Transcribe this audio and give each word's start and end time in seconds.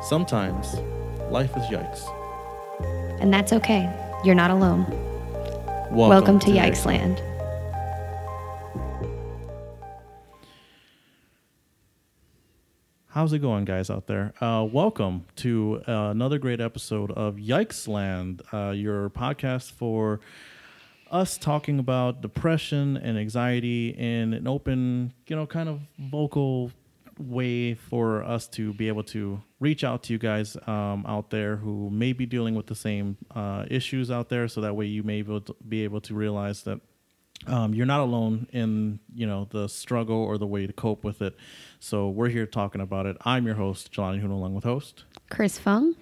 Sometimes 0.00 0.74
life 1.28 1.56
is 1.56 1.64
yikes. 1.64 2.06
And 3.20 3.34
that's 3.34 3.52
okay. 3.52 3.92
You're 4.24 4.36
not 4.36 4.52
alone. 4.52 4.86
Welcome, 5.90 6.38
to 6.40 6.50
Yikes 6.50 6.86
Land. 6.86 7.20
How's 13.08 13.32
it 13.32 13.40
going, 13.40 13.64
guys 13.64 13.90
out 13.90 14.06
there? 14.06 14.34
Uh, 14.40 14.64
welcome 14.70 15.24
to 15.36 15.82
uh, 15.88 16.10
another 16.10 16.38
great 16.38 16.60
episode 16.60 17.10
of 17.10 17.34
Yikes 17.34 17.88
Land, 17.88 18.42
uh, 18.52 18.70
your 18.70 19.10
podcast 19.10 19.72
for 19.72 20.20
us 21.10 21.36
talking 21.36 21.80
about 21.80 22.20
depression 22.20 22.96
and 22.96 23.18
anxiety 23.18 23.88
in 23.88 24.32
an 24.32 24.46
open, 24.46 25.12
you 25.26 25.34
know, 25.34 25.46
kind 25.46 25.68
of 25.68 25.80
vocal 25.98 26.70
way 27.18 27.74
for 27.74 28.22
us 28.22 28.46
to 28.48 28.72
be 28.74 28.88
able 28.88 29.02
to 29.04 29.42
reach 29.60 29.84
out 29.84 30.02
to 30.04 30.12
you 30.12 30.18
guys 30.18 30.56
um, 30.66 31.04
out 31.06 31.30
there 31.30 31.56
who 31.56 31.90
may 31.90 32.12
be 32.12 32.26
dealing 32.26 32.54
with 32.54 32.66
the 32.66 32.74
same 32.74 33.16
uh, 33.34 33.64
issues 33.68 34.10
out 34.10 34.28
there, 34.28 34.48
so 34.48 34.60
that 34.60 34.74
way 34.74 34.86
you 34.86 35.02
may 35.02 35.22
be 35.22 35.28
able 35.30 35.40
to, 35.40 35.56
be 35.68 35.84
able 35.84 36.00
to 36.02 36.14
realize 36.14 36.62
that 36.62 36.80
um, 37.46 37.74
you're 37.74 37.86
not 37.86 38.00
alone 38.00 38.48
in 38.52 39.00
you 39.14 39.26
know 39.26 39.46
the 39.50 39.68
struggle 39.68 40.16
or 40.16 40.38
the 40.38 40.46
way 40.46 40.66
to 40.66 40.72
cope 40.72 41.04
with 41.04 41.22
it. 41.22 41.36
So 41.80 42.08
we're 42.08 42.28
here 42.28 42.46
talking 42.46 42.80
about 42.80 43.06
it. 43.06 43.16
I'm 43.24 43.46
your 43.46 43.54
host, 43.54 43.92
Jelani 43.92 44.20
Hoon, 44.20 44.30
along 44.30 44.54
with 44.54 44.64
host 44.64 45.04
Chris 45.30 45.58
Fung. 45.58 45.94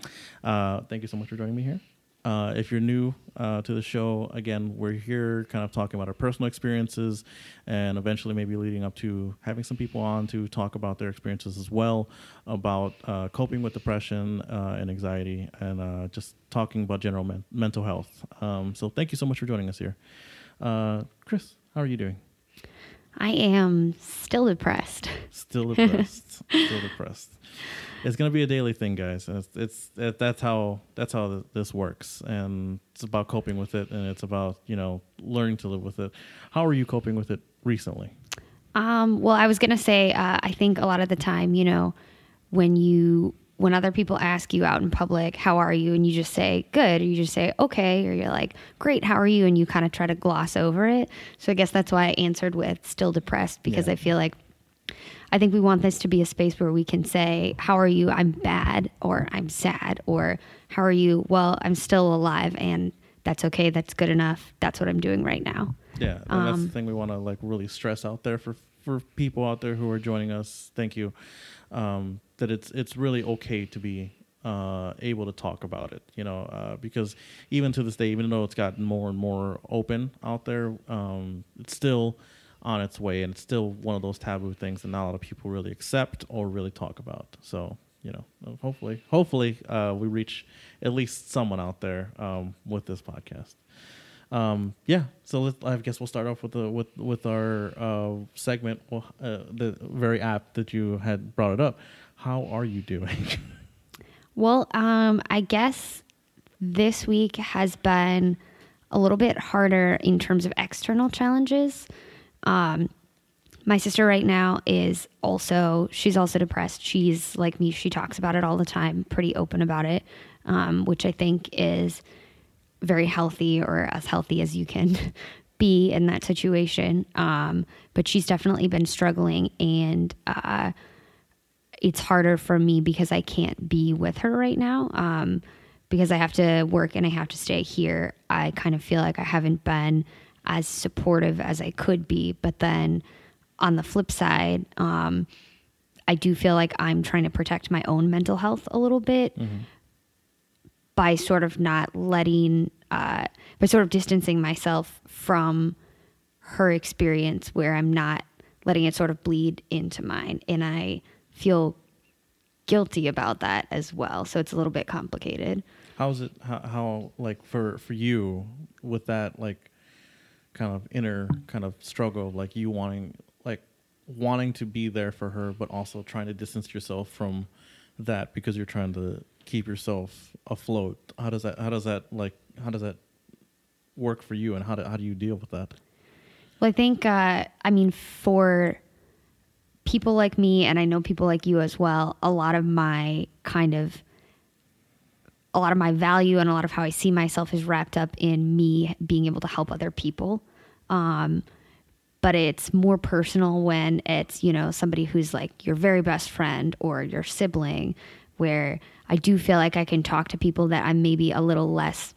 Uh, 0.42 0.80
thank 0.89 1.03
you 1.03 1.09
so 1.09 1.17
much 1.17 1.28
for 1.28 1.37
joining 1.37 1.55
me 1.55 1.62
here. 1.62 1.80
Uh, 2.26 2.52
if 2.56 2.72
you're 2.72 2.80
new 2.80 3.14
uh, 3.36 3.62
to 3.62 3.72
the 3.72 3.80
show, 3.80 4.28
again, 4.34 4.76
we're 4.76 4.90
here 4.90 5.46
kind 5.48 5.64
of 5.64 5.70
talking 5.70 5.96
about 5.96 6.08
our 6.08 6.14
personal 6.14 6.48
experiences 6.48 7.22
and 7.68 7.96
eventually 7.96 8.34
maybe 8.34 8.56
leading 8.56 8.82
up 8.82 8.96
to 8.96 9.32
having 9.42 9.62
some 9.62 9.76
people 9.76 10.00
on 10.00 10.26
to 10.26 10.48
talk 10.48 10.74
about 10.74 10.98
their 10.98 11.08
experiences 11.08 11.56
as 11.56 11.70
well 11.70 12.08
about 12.48 12.94
uh, 13.05 13.28
coping 13.28 13.62
with 13.62 13.74
depression 13.74 14.42
uh, 14.42 14.77
and 14.77 14.91
anxiety 14.91 15.48
and 15.60 15.80
uh, 15.80 16.08
just 16.08 16.34
talking 16.50 16.83
about 16.83 16.98
general 16.98 17.22
men- 17.22 17.44
mental 17.52 17.84
health. 17.84 18.24
Um, 18.40 18.74
so 18.74 18.88
thank 18.88 19.12
you 19.12 19.16
so 19.16 19.24
much 19.24 19.38
for 19.38 19.46
joining 19.46 19.68
us 19.68 19.78
here. 19.78 19.94
Uh, 20.61 21.05
Chris, 21.27 21.55
how 21.77 21.83
are 21.83 21.86
you 21.86 21.96
doing? 21.96 22.16
I 23.16 23.30
am 23.30 23.94
still 24.00 24.46
depressed. 24.46 25.08
Still 25.30 25.74
depressed. 25.74 26.42
still 26.48 26.80
depressed 26.80 27.30
it's 28.06 28.14
gonna 28.14 28.30
be 28.30 28.44
a 28.44 28.46
daily 28.46 28.72
thing, 28.72 28.94
guys. 28.94 29.28
It's, 29.28 29.48
it's 29.56 29.90
it, 29.96 30.18
that's 30.18 30.40
how 30.40 30.80
that's 30.94 31.12
how 31.12 31.42
this 31.54 31.74
works, 31.74 32.22
and 32.24 32.78
it's 32.94 33.02
about 33.02 33.26
coping 33.26 33.56
with 33.56 33.74
it, 33.74 33.90
and 33.90 34.06
it's 34.06 34.22
about 34.22 34.60
you 34.66 34.76
know 34.76 35.02
learning 35.20 35.56
to 35.58 35.68
live 35.68 35.82
with 35.82 35.98
it. 35.98 36.12
How 36.52 36.64
are 36.64 36.72
you 36.72 36.86
coping 36.86 37.16
with 37.16 37.32
it 37.32 37.40
recently? 37.64 38.12
Um, 38.77 39.20
well, 39.20 39.34
I 39.34 39.48
was 39.48 39.58
gonna 39.58 39.77
say, 39.77 40.12
uh, 40.12 40.38
I 40.40 40.52
think 40.52 40.78
a 40.78 40.86
lot 40.86 41.00
of 41.00 41.08
the 41.08 41.16
time, 41.16 41.54
you 41.54 41.64
know, 41.64 41.94
when 42.50 42.77
you 42.77 43.34
when 43.56 43.74
other 43.74 43.90
people 43.90 44.18
ask 44.18 44.54
you 44.54 44.64
out 44.64 44.82
in 44.82 44.90
public, 44.90 45.34
how 45.34 45.58
are 45.58 45.72
you? 45.72 45.92
And 45.94 46.06
you 46.06 46.12
just 46.12 46.32
say, 46.32 46.68
good, 46.72 47.00
or 47.00 47.04
you 47.04 47.16
just 47.16 47.32
say, 47.32 47.52
okay, 47.58 48.06
or 48.06 48.12
you're 48.12 48.28
like, 48.28 48.54
great, 48.78 49.02
how 49.02 49.16
are 49.16 49.27
you? 49.27 49.46
And 49.46 49.56
you 49.56 49.66
kind 49.66 49.84
of 49.84 49.92
try 49.92 50.06
to 50.06 50.14
gloss 50.14 50.56
over 50.56 50.86
it. 50.86 51.08
So 51.38 51.52
I 51.52 51.54
guess 51.54 51.70
that's 51.70 51.90
why 51.90 52.08
I 52.08 52.10
answered 52.18 52.54
with 52.54 52.86
still 52.86 53.12
depressed 53.12 53.62
because 53.62 53.86
yeah. 53.86 53.94
I 53.94 53.96
feel 53.96 54.16
like 54.16 54.34
I 55.33 55.39
think 55.39 55.53
we 55.53 55.61
want 55.61 55.83
this 55.83 55.98
to 56.01 56.09
be 56.09 56.23
a 56.23 56.27
space 56.27 56.59
where 56.59 56.73
we 56.73 56.84
can 56.84 57.05
say, 57.05 57.55
How 57.59 57.79
are 57.79 57.87
you? 57.87 58.11
I'm 58.11 58.31
bad, 58.31 58.91
or 59.03 59.29
I'm 59.33 59.48
sad, 59.48 60.01
or 60.06 60.39
How 60.69 60.83
are 60.83 60.92
you? 60.92 61.25
Well, 61.29 61.59
I'm 61.62 61.75
still 61.75 62.15
alive, 62.15 62.55
and 62.59 62.92
that's 63.25 63.45
okay. 63.45 63.70
That's 63.70 63.92
good 63.92 64.09
enough. 64.09 64.55
That's 64.61 64.79
what 64.79 64.89
I'm 64.89 65.01
doing 65.01 65.25
right 65.25 65.42
now. 65.42 65.75
Yeah. 65.98 66.19
And 66.29 66.33
um, 66.33 66.47
that's 66.47 66.62
the 66.62 66.69
thing 66.69 66.87
we 66.87 66.92
want 66.95 67.11
to 67.11 67.19
like 67.19 67.39
really 67.42 67.69
stress 67.69 68.05
out 68.05 68.23
there 68.23 68.39
for, 68.39 68.57
for 68.83 69.01
people 69.17 69.45
out 69.45 69.61
there 69.61 69.75
who 69.75 69.91
are 69.91 69.98
joining 69.98 70.31
us. 70.31 70.70
Thank 70.75 70.97
you. 70.97 71.12
Um, 71.73 72.20
that 72.37 72.51
it's, 72.51 72.70
it's 72.70 72.97
really 72.97 73.25
okay 73.25 73.67
to 73.67 73.81
be 73.81 74.12
uh, 74.45 74.95
able 75.01 75.27
to 75.27 75.33
talk 75.33 75.64
about 75.64 75.92
it, 75.92 76.03
you 76.14 76.23
know, 76.23 76.42
uh, 76.42 76.77
because 76.77 77.17
even 77.51 77.73
to 77.73 77.83
this 77.83 77.96
day, 77.96 78.08
even 78.08 78.30
though 78.30 78.45
it's 78.45 78.55
gotten 78.55 78.85
more 78.85 79.08
and 79.08 79.19
more 79.19 79.58
open 79.69 80.13
out 80.23 80.45
there, 80.45 80.73
um, 80.89 81.42
it's 81.58 81.75
still 81.75 82.17
on 82.62 82.80
its 82.80 82.98
way, 82.98 83.22
and 83.22 83.33
it's 83.33 83.40
still 83.40 83.70
one 83.70 83.96
of 83.96 84.02
those 84.02 84.18
taboo 84.18 84.55
things 84.55 84.83
that 84.83 84.89
not 84.89 85.05
a 85.05 85.06
lot 85.06 85.14
of 85.14 85.20
people 85.20 85.50
really 85.50 85.70
accept 85.70 86.24
or 86.28 86.48
really 86.48 86.70
talk 86.70 86.98
about. 86.98 87.36
So 87.40 87.77
you 88.06 88.12
know, 88.12 88.58
hopefully, 88.62 89.02
hopefully, 89.11 89.58
uh, 89.68 89.92
we 89.98 90.06
reach 90.06 90.46
at 90.80 90.92
least 90.92 91.33
someone 91.33 91.58
out 91.58 91.80
there 91.80 92.12
um, 92.20 92.55
with 92.64 92.86
this 92.86 93.02
podcast. 93.02 93.55
Um, 94.30 94.74
yeah, 94.86 95.05
so 95.24 95.52
I 95.64 95.77
guess 95.77 95.98
we'll 95.98 96.06
start 96.06 96.28
off 96.28 96.42
with 96.42 96.52
the 96.52 96.70
with 96.70 96.96
with 96.96 97.27
our 97.27 97.72
uh, 97.77 98.14
segment, 98.34 98.80
well, 98.90 99.05
uh, 99.20 99.39
the 99.50 99.77
very 99.80 100.20
app 100.20 100.55
that 100.55 100.72
you 100.72 100.98
had 100.98 101.34
brought 101.34 101.55
it 101.55 101.61
up. 101.61 101.80
How 102.14 102.46
are 102.46 102.64
you 102.64 102.80
doing? 102.80 103.27
well, 104.36 104.68
um, 104.72 105.20
I 105.28 105.40
guess 105.40 106.05
this 106.61 107.08
week 107.08 107.36
has 107.36 107.74
been 107.74 108.36
a 108.92 109.00
little 109.00 109.16
bit 109.16 109.36
harder 109.36 109.98
in 110.00 110.20
terms 110.20 110.46
of 110.46 110.52
external 110.56 111.11
challenges. 111.11 111.89
Um, 112.45 112.89
my 113.64 113.79
sister 113.79 114.07
right 114.07 114.24
now 114.24 114.61
is 114.64 115.08
also 115.23 115.89
she's 115.91 116.17
also 116.17 116.39
depressed. 116.39 116.83
She's 116.83 117.36
like 117.36 117.58
me. 117.58 117.73
She 117.73 117.91
talks 117.91 118.19
about 118.19 118.36
it 118.36 118.45
all 118.45 118.57
the 118.57 118.64
time, 118.64 119.05
pretty 119.11 119.35
open 119.35 119.61
about 119.61 119.85
it, 119.85 120.05
um, 120.45 120.85
which 120.85 121.05
I 121.05 121.11
think 121.13 121.48
is 121.52 122.01
very 122.83 123.07
healthy 123.07 123.61
or 123.61 123.89
as 123.91 124.07
healthy 124.07 124.41
as 124.41 124.55
you 124.57 124.64
can 124.67 124.96
be 125.58 125.91
in 125.91 126.07
that 126.07 126.23
situation. 126.23 127.07
Um, 127.17 127.67
but 127.92 128.06
she's 128.06 128.26
definitely 128.26 128.69
been 128.69 128.87
struggling, 128.87 129.50
and 129.58 130.14
uh, 130.29 130.70
it's 131.82 131.99
harder 132.00 132.37
for 132.37 132.58
me 132.58 132.81
because 132.81 133.11
I 133.11 133.20
can't 133.20 133.69
be 133.69 133.93
with 133.93 134.19
her 134.19 134.31
right 134.31 134.58
now. 134.58 134.91
Um, 134.94 135.43
because 135.88 136.11
I 136.11 136.17
have 136.17 136.32
to 136.35 136.64
work 136.64 136.96
and 136.96 137.06
I 137.06 137.11
have 137.11 137.29
to 137.29 137.38
stay 137.38 137.62
here. 137.62 138.14
I 138.29 138.50
kind 138.52 138.75
of 138.75 138.82
feel 138.82 139.00
like 139.00 139.19
I 139.19 139.23
haven't 139.23 139.62
been 139.64 140.05
as 140.46 140.67
supportive 140.67 141.40
as 141.40 141.61
I 141.61 141.70
could 141.73 142.06
be. 142.06 142.32
But 142.40 142.61
then 142.61 143.02
on 143.58 143.76
the 143.76 143.82
flip 143.82 144.12
side, 144.12 144.64
um, 144.76 145.26
I 146.08 146.14
do 146.14 146.34
feel 146.34 146.55
like 146.55 146.73
I'm 146.79 147.02
trying 147.02 147.25
to 147.25 147.31
protect 147.31 147.70
my 147.70 147.82
own 147.88 148.11
mental 148.11 148.37
health 148.37 148.69
a 148.70 148.79
little 148.79 149.00
bit 149.00 149.37
mm-hmm. 149.37 149.58
by 150.94 151.17
sort 151.17 151.43
of 151.43 151.58
not 151.58 151.94
letting, 151.96 152.70
uh, 152.90 153.26
by 153.58 153.67
sort 153.67 153.82
of 153.82 153.90
distancing 153.90 154.40
myself 154.40 155.00
from 155.06 155.75
her 156.38 156.70
experience 156.70 157.49
where 157.55 157.75
I'm 157.75 157.93
not 157.93 158.25
letting 158.64 158.84
it 158.84 158.94
sort 158.94 159.11
of 159.11 159.23
bleed 159.25 159.62
into 159.69 160.05
mine. 160.05 160.40
And 160.46 160.62
I 160.62 161.02
feel 161.31 161.76
guilty 162.67 163.08
about 163.08 163.40
that 163.40 163.67
as 163.70 163.93
well. 163.93 164.25
So 164.25 164.38
it's 164.38 164.52
a 164.52 164.56
little 164.56 164.73
bit 164.73 164.87
complicated. 164.87 165.64
How's 165.99 166.20
it, 166.20 166.32
how, 166.43 166.61
how 166.61 167.12
like 167.19 167.44
for, 167.44 167.78
for 167.78 167.94
you 167.94 168.46
with 168.82 169.06
that, 169.06 169.40
like, 169.40 169.70
kind 170.56 170.75
of 170.75 170.88
inner 170.90 171.28
kind 171.46 171.64
of 171.64 171.75
struggle, 171.78 172.31
like 172.31 172.56
you 172.56 172.70
wanting 172.70 173.14
like 173.44 173.62
wanting 174.06 174.52
to 174.55 174.67
be 174.67 174.88
there 174.88 175.12
for 175.12 175.31
her, 175.31 175.52
but 175.52 175.70
also 175.70 176.02
trying 176.02 176.26
to 176.26 176.34
distance 176.34 176.72
yourself 176.72 177.08
from 177.08 177.46
that 177.99 178.34
because 178.34 178.56
you're 178.56 178.66
trying 178.66 178.93
to 178.94 179.22
keep 179.44 179.69
yourself 179.69 180.34
afloat. 180.49 181.12
How 181.19 181.31
does 181.31 181.43
that? 181.43 181.58
How 181.58 181.70
does 181.70 181.84
that 181.84 182.12
like? 182.12 182.34
How 182.62 182.70
does 182.70 182.81
that 182.81 182.96
work 183.96 184.22
for 184.22 184.34
you, 184.34 184.55
and 184.55 184.64
how 184.64 184.75
do 184.75 184.82
how 184.82 184.96
do 184.96 185.05
you 185.05 185.14
deal 185.14 185.37
with 185.37 185.50
that? 185.50 185.75
Well, 186.58 186.69
I 186.69 186.72
think 186.72 187.05
uh, 187.05 187.44
I 187.62 187.70
mean 187.70 187.90
for 187.90 188.81
people 189.84 190.14
like 190.14 190.38
me, 190.38 190.64
and 190.64 190.78
I 190.78 190.84
know 190.87 191.00
people 191.00 191.26
like 191.26 191.46
you 191.46 191.61
as 191.61 191.78
well. 191.78 192.16
A 192.22 192.31
lot 192.31 192.55
of 192.55 192.64
my 192.64 193.26
kind 193.43 193.75
of 193.75 194.02
a 195.56 195.58
lot 195.58 195.72
of 195.72 195.78
my 195.78 195.90
value 195.90 196.38
and 196.38 196.50
a 196.50 196.52
lot 196.52 196.67
of 196.67 196.70
how 196.70 196.82
I 196.82 196.90
see 196.90 197.11
myself 197.11 197.55
is 197.55 197.64
wrapped 197.64 197.96
up 197.96 198.11
in 198.19 198.55
me 198.55 198.94
being 199.05 199.25
able 199.25 199.40
to 199.40 199.49
help 199.49 199.72
other 199.72 199.90
people. 199.90 200.43
Um, 200.90 201.43
but 202.20 202.34
it's 202.34 202.75
more 202.75 202.99
personal 202.99 203.62
when 203.62 204.02
it's, 204.05 204.44
you 204.44 204.52
know, 204.52 204.70
somebody 204.70 205.04
who's 205.04 205.32
like 205.32 205.64
your 205.64 205.75
very 205.75 206.02
best 206.02 206.31
friend 206.31 206.76
or 206.78 207.02
your 207.02 207.22
sibling, 207.22 207.94
where 208.36 208.81
I 209.08 209.16
do 209.16 209.38
feel 209.38 209.56
like 209.56 209.78
I 209.78 209.86
can 209.86 210.02
talk 210.02 210.28
to 210.28 210.38
people 210.38 210.69
that 210.69 210.84
I'm 210.84 211.00
maybe 211.00 211.32
a 211.32 211.40
little 211.40 211.72
less 211.72 212.12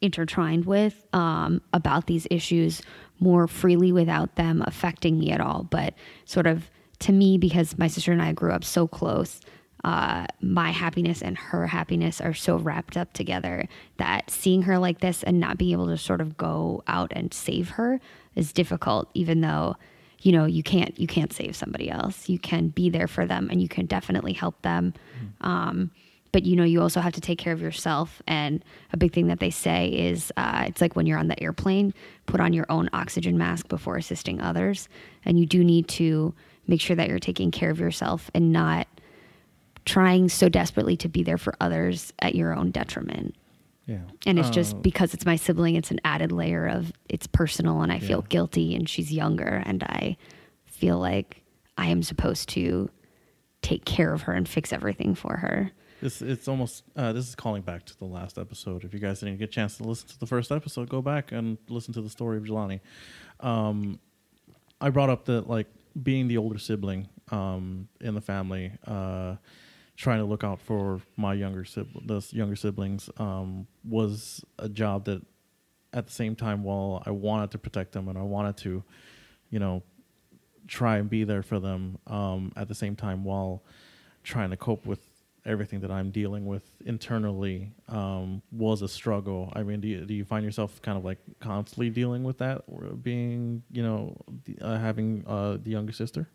intertwined 0.00 0.64
with 0.64 1.06
um, 1.12 1.60
about 1.72 2.06
these 2.06 2.26
issues 2.30 2.82
more 3.20 3.46
freely 3.46 3.92
without 3.92 4.34
them 4.34 4.64
affecting 4.66 5.18
me 5.18 5.30
at 5.30 5.40
all. 5.40 5.62
But 5.62 5.94
sort 6.24 6.48
of 6.48 6.68
to 7.00 7.12
me, 7.12 7.38
because 7.38 7.78
my 7.78 7.86
sister 7.86 8.10
and 8.10 8.22
I 8.22 8.32
grew 8.32 8.50
up 8.50 8.64
so 8.64 8.88
close, 8.88 9.40
uh, 9.84 10.26
my 10.40 10.70
happiness 10.70 11.22
and 11.22 11.36
her 11.36 11.66
happiness 11.66 12.20
are 12.20 12.32
so 12.32 12.56
wrapped 12.56 12.96
up 12.96 13.12
together 13.12 13.68
that 13.98 14.30
seeing 14.30 14.62
her 14.62 14.78
like 14.78 15.00
this 15.00 15.22
and 15.22 15.38
not 15.38 15.58
being 15.58 15.72
able 15.72 15.86
to 15.86 15.98
sort 15.98 16.22
of 16.22 16.36
go 16.36 16.82
out 16.86 17.12
and 17.14 17.34
save 17.34 17.70
her 17.70 18.00
is 18.34 18.52
difficult 18.52 19.08
even 19.14 19.42
though 19.42 19.76
you 20.22 20.32
know 20.32 20.46
you 20.46 20.62
can't 20.62 20.98
you 20.98 21.06
can't 21.06 21.32
save 21.32 21.54
somebody 21.54 21.90
else. 21.90 22.28
You 22.28 22.38
can 22.38 22.68
be 22.68 22.88
there 22.88 23.06
for 23.06 23.26
them 23.26 23.48
and 23.50 23.60
you 23.60 23.68
can 23.68 23.86
definitely 23.86 24.32
help 24.32 24.60
them. 24.62 24.94
Mm-hmm. 25.16 25.46
um, 25.46 25.90
but 26.32 26.44
you 26.44 26.56
know 26.56 26.64
you 26.64 26.80
also 26.80 27.00
have 27.00 27.12
to 27.12 27.20
take 27.20 27.38
care 27.38 27.52
of 27.52 27.60
yourself. 27.60 28.22
And 28.26 28.64
a 28.92 28.96
big 28.96 29.12
thing 29.12 29.28
that 29.28 29.38
they 29.38 29.50
say 29.50 29.88
is 29.88 30.32
uh, 30.36 30.64
it's 30.66 30.80
like 30.80 30.96
when 30.96 31.06
you're 31.06 31.18
on 31.18 31.28
the 31.28 31.40
airplane 31.40 31.94
put 32.26 32.40
on 32.40 32.52
your 32.52 32.66
own 32.70 32.88
oxygen 32.92 33.36
mask 33.38 33.68
before 33.68 33.96
assisting 33.96 34.40
others. 34.40 34.88
And 35.24 35.38
you 35.38 35.46
do 35.46 35.62
need 35.62 35.88
to 35.88 36.34
make 36.66 36.80
sure 36.80 36.96
that 36.96 37.08
you're 37.08 37.18
taking 37.18 37.50
care 37.50 37.70
of 37.70 37.78
yourself 37.78 38.30
and 38.34 38.50
not 38.50 38.88
trying 39.84 40.28
so 40.28 40.48
desperately 40.48 40.96
to 40.98 41.08
be 41.08 41.22
there 41.22 41.38
for 41.38 41.54
others 41.60 42.12
at 42.20 42.34
your 42.34 42.54
own 42.54 42.70
detriment. 42.70 43.34
Yeah. 43.86 43.98
And 44.26 44.38
it's 44.38 44.48
Uh, 44.48 44.52
just 44.52 44.82
because 44.82 45.12
it's 45.12 45.26
my 45.26 45.36
sibling, 45.36 45.74
it's 45.74 45.90
an 45.90 46.00
added 46.04 46.32
layer 46.32 46.66
of 46.66 46.92
it's 47.08 47.26
personal 47.26 47.82
and 47.82 47.92
I 47.92 47.98
feel 47.98 48.22
guilty 48.22 48.74
and 48.74 48.88
she's 48.88 49.12
younger 49.12 49.62
and 49.66 49.82
I 49.82 50.16
feel 50.64 50.98
like 50.98 51.42
I 51.76 51.88
am 51.88 52.02
supposed 52.02 52.48
to 52.50 52.88
take 53.60 53.84
care 53.84 54.12
of 54.14 54.22
her 54.22 54.32
and 54.32 54.48
fix 54.48 54.72
everything 54.72 55.14
for 55.14 55.36
her. 55.36 55.70
This 56.00 56.22
it's 56.22 56.48
almost 56.48 56.82
uh, 56.96 57.12
this 57.12 57.28
is 57.28 57.34
calling 57.34 57.62
back 57.62 57.84
to 57.86 57.98
the 57.98 58.04
last 58.06 58.38
episode. 58.38 58.84
If 58.84 58.94
you 58.94 59.00
guys 59.00 59.20
didn't 59.20 59.36
get 59.38 59.44
a 59.50 59.52
chance 59.52 59.76
to 59.78 59.84
listen 59.84 60.08
to 60.08 60.18
the 60.18 60.26
first 60.26 60.50
episode, 60.50 60.88
go 60.88 61.02
back 61.02 61.30
and 61.32 61.58
listen 61.68 61.92
to 61.94 62.00
the 62.02 62.10
story 62.10 62.36
of 62.38 62.44
Jelani. 62.44 62.80
Um, 63.40 63.98
I 64.80 64.90
brought 64.90 65.10
up 65.10 65.26
that 65.26 65.48
like 65.48 65.66
being 66.02 66.28
the 66.28 66.36
older 66.38 66.58
sibling 66.58 67.08
um, 67.30 67.88
in 68.00 68.14
the 68.14 68.20
family, 68.20 68.72
uh, 68.86 69.36
trying 69.96 70.18
to 70.18 70.24
look 70.24 70.42
out 70.42 70.60
for 70.60 71.00
my 71.16 71.34
younger 71.34 71.64
sib- 71.64 72.06
the 72.06 72.26
younger 72.30 72.56
siblings 72.56 73.08
um, 73.18 73.66
was 73.84 74.44
a 74.58 74.68
job 74.68 75.04
that 75.04 75.22
at 75.92 76.06
the 76.06 76.12
same 76.12 76.34
time 76.34 76.64
while 76.64 77.02
I 77.06 77.10
wanted 77.10 77.52
to 77.52 77.58
protect 77.58 77.92
them 77.92 78.08
and 78.08 78.18
I 78.18 78.22
wanted 78.22 78.56
to, 78.58 78.82
you 79.50 79.58
know, 79.58 79.82
try 80.66 80.96
and 80.96 81.08
be 81.08 81.24
there 81.24 81.42
for 81.42 81.60
them 81.60 81.98
um, 82.06 82.52
at 82.56 82.68
the 82.68 82.74
same 82.74 82.96
time 82.96 83.22
while 83.22 83.62
trying 84.24 84.50
to 84.50 84.56
cope 84.56 84.84
with 84.86 85.00
everything 85.46 85.80
that 85.80 85.90
I'm 85.90 86.10
dealing 86.10 86.46
with 86.46 86.62
internally 86.86 87.70
um, 87.88 88.42
was 88.50 88.82
a 88.82 88.88
struggle. 88.88 89.52
I 89.54 89.62
mean, 89.62 89.80
do 89.80 89.88
you, 89.88 90.00
do 90.06 90.14
you 90.14 90.24
find 90.24 90.44
yourself 90.44 90.80
kind 90.82 90.96
of 90.96 91.04
like 91.04 91.18
constantly 91.38 91.90
dealing 91.90 92.24
with 92.24 92.38
that, 92.38 92.62
being, 93.02 93.62
you 93.70 93.82
know, 93.82 94.16
uh, 94.60 94.78
having 94.78 95.22
uh, 95.26 95.58
the 95.62 95.70
younger 95.70 95.92
sister? 95.92 96.28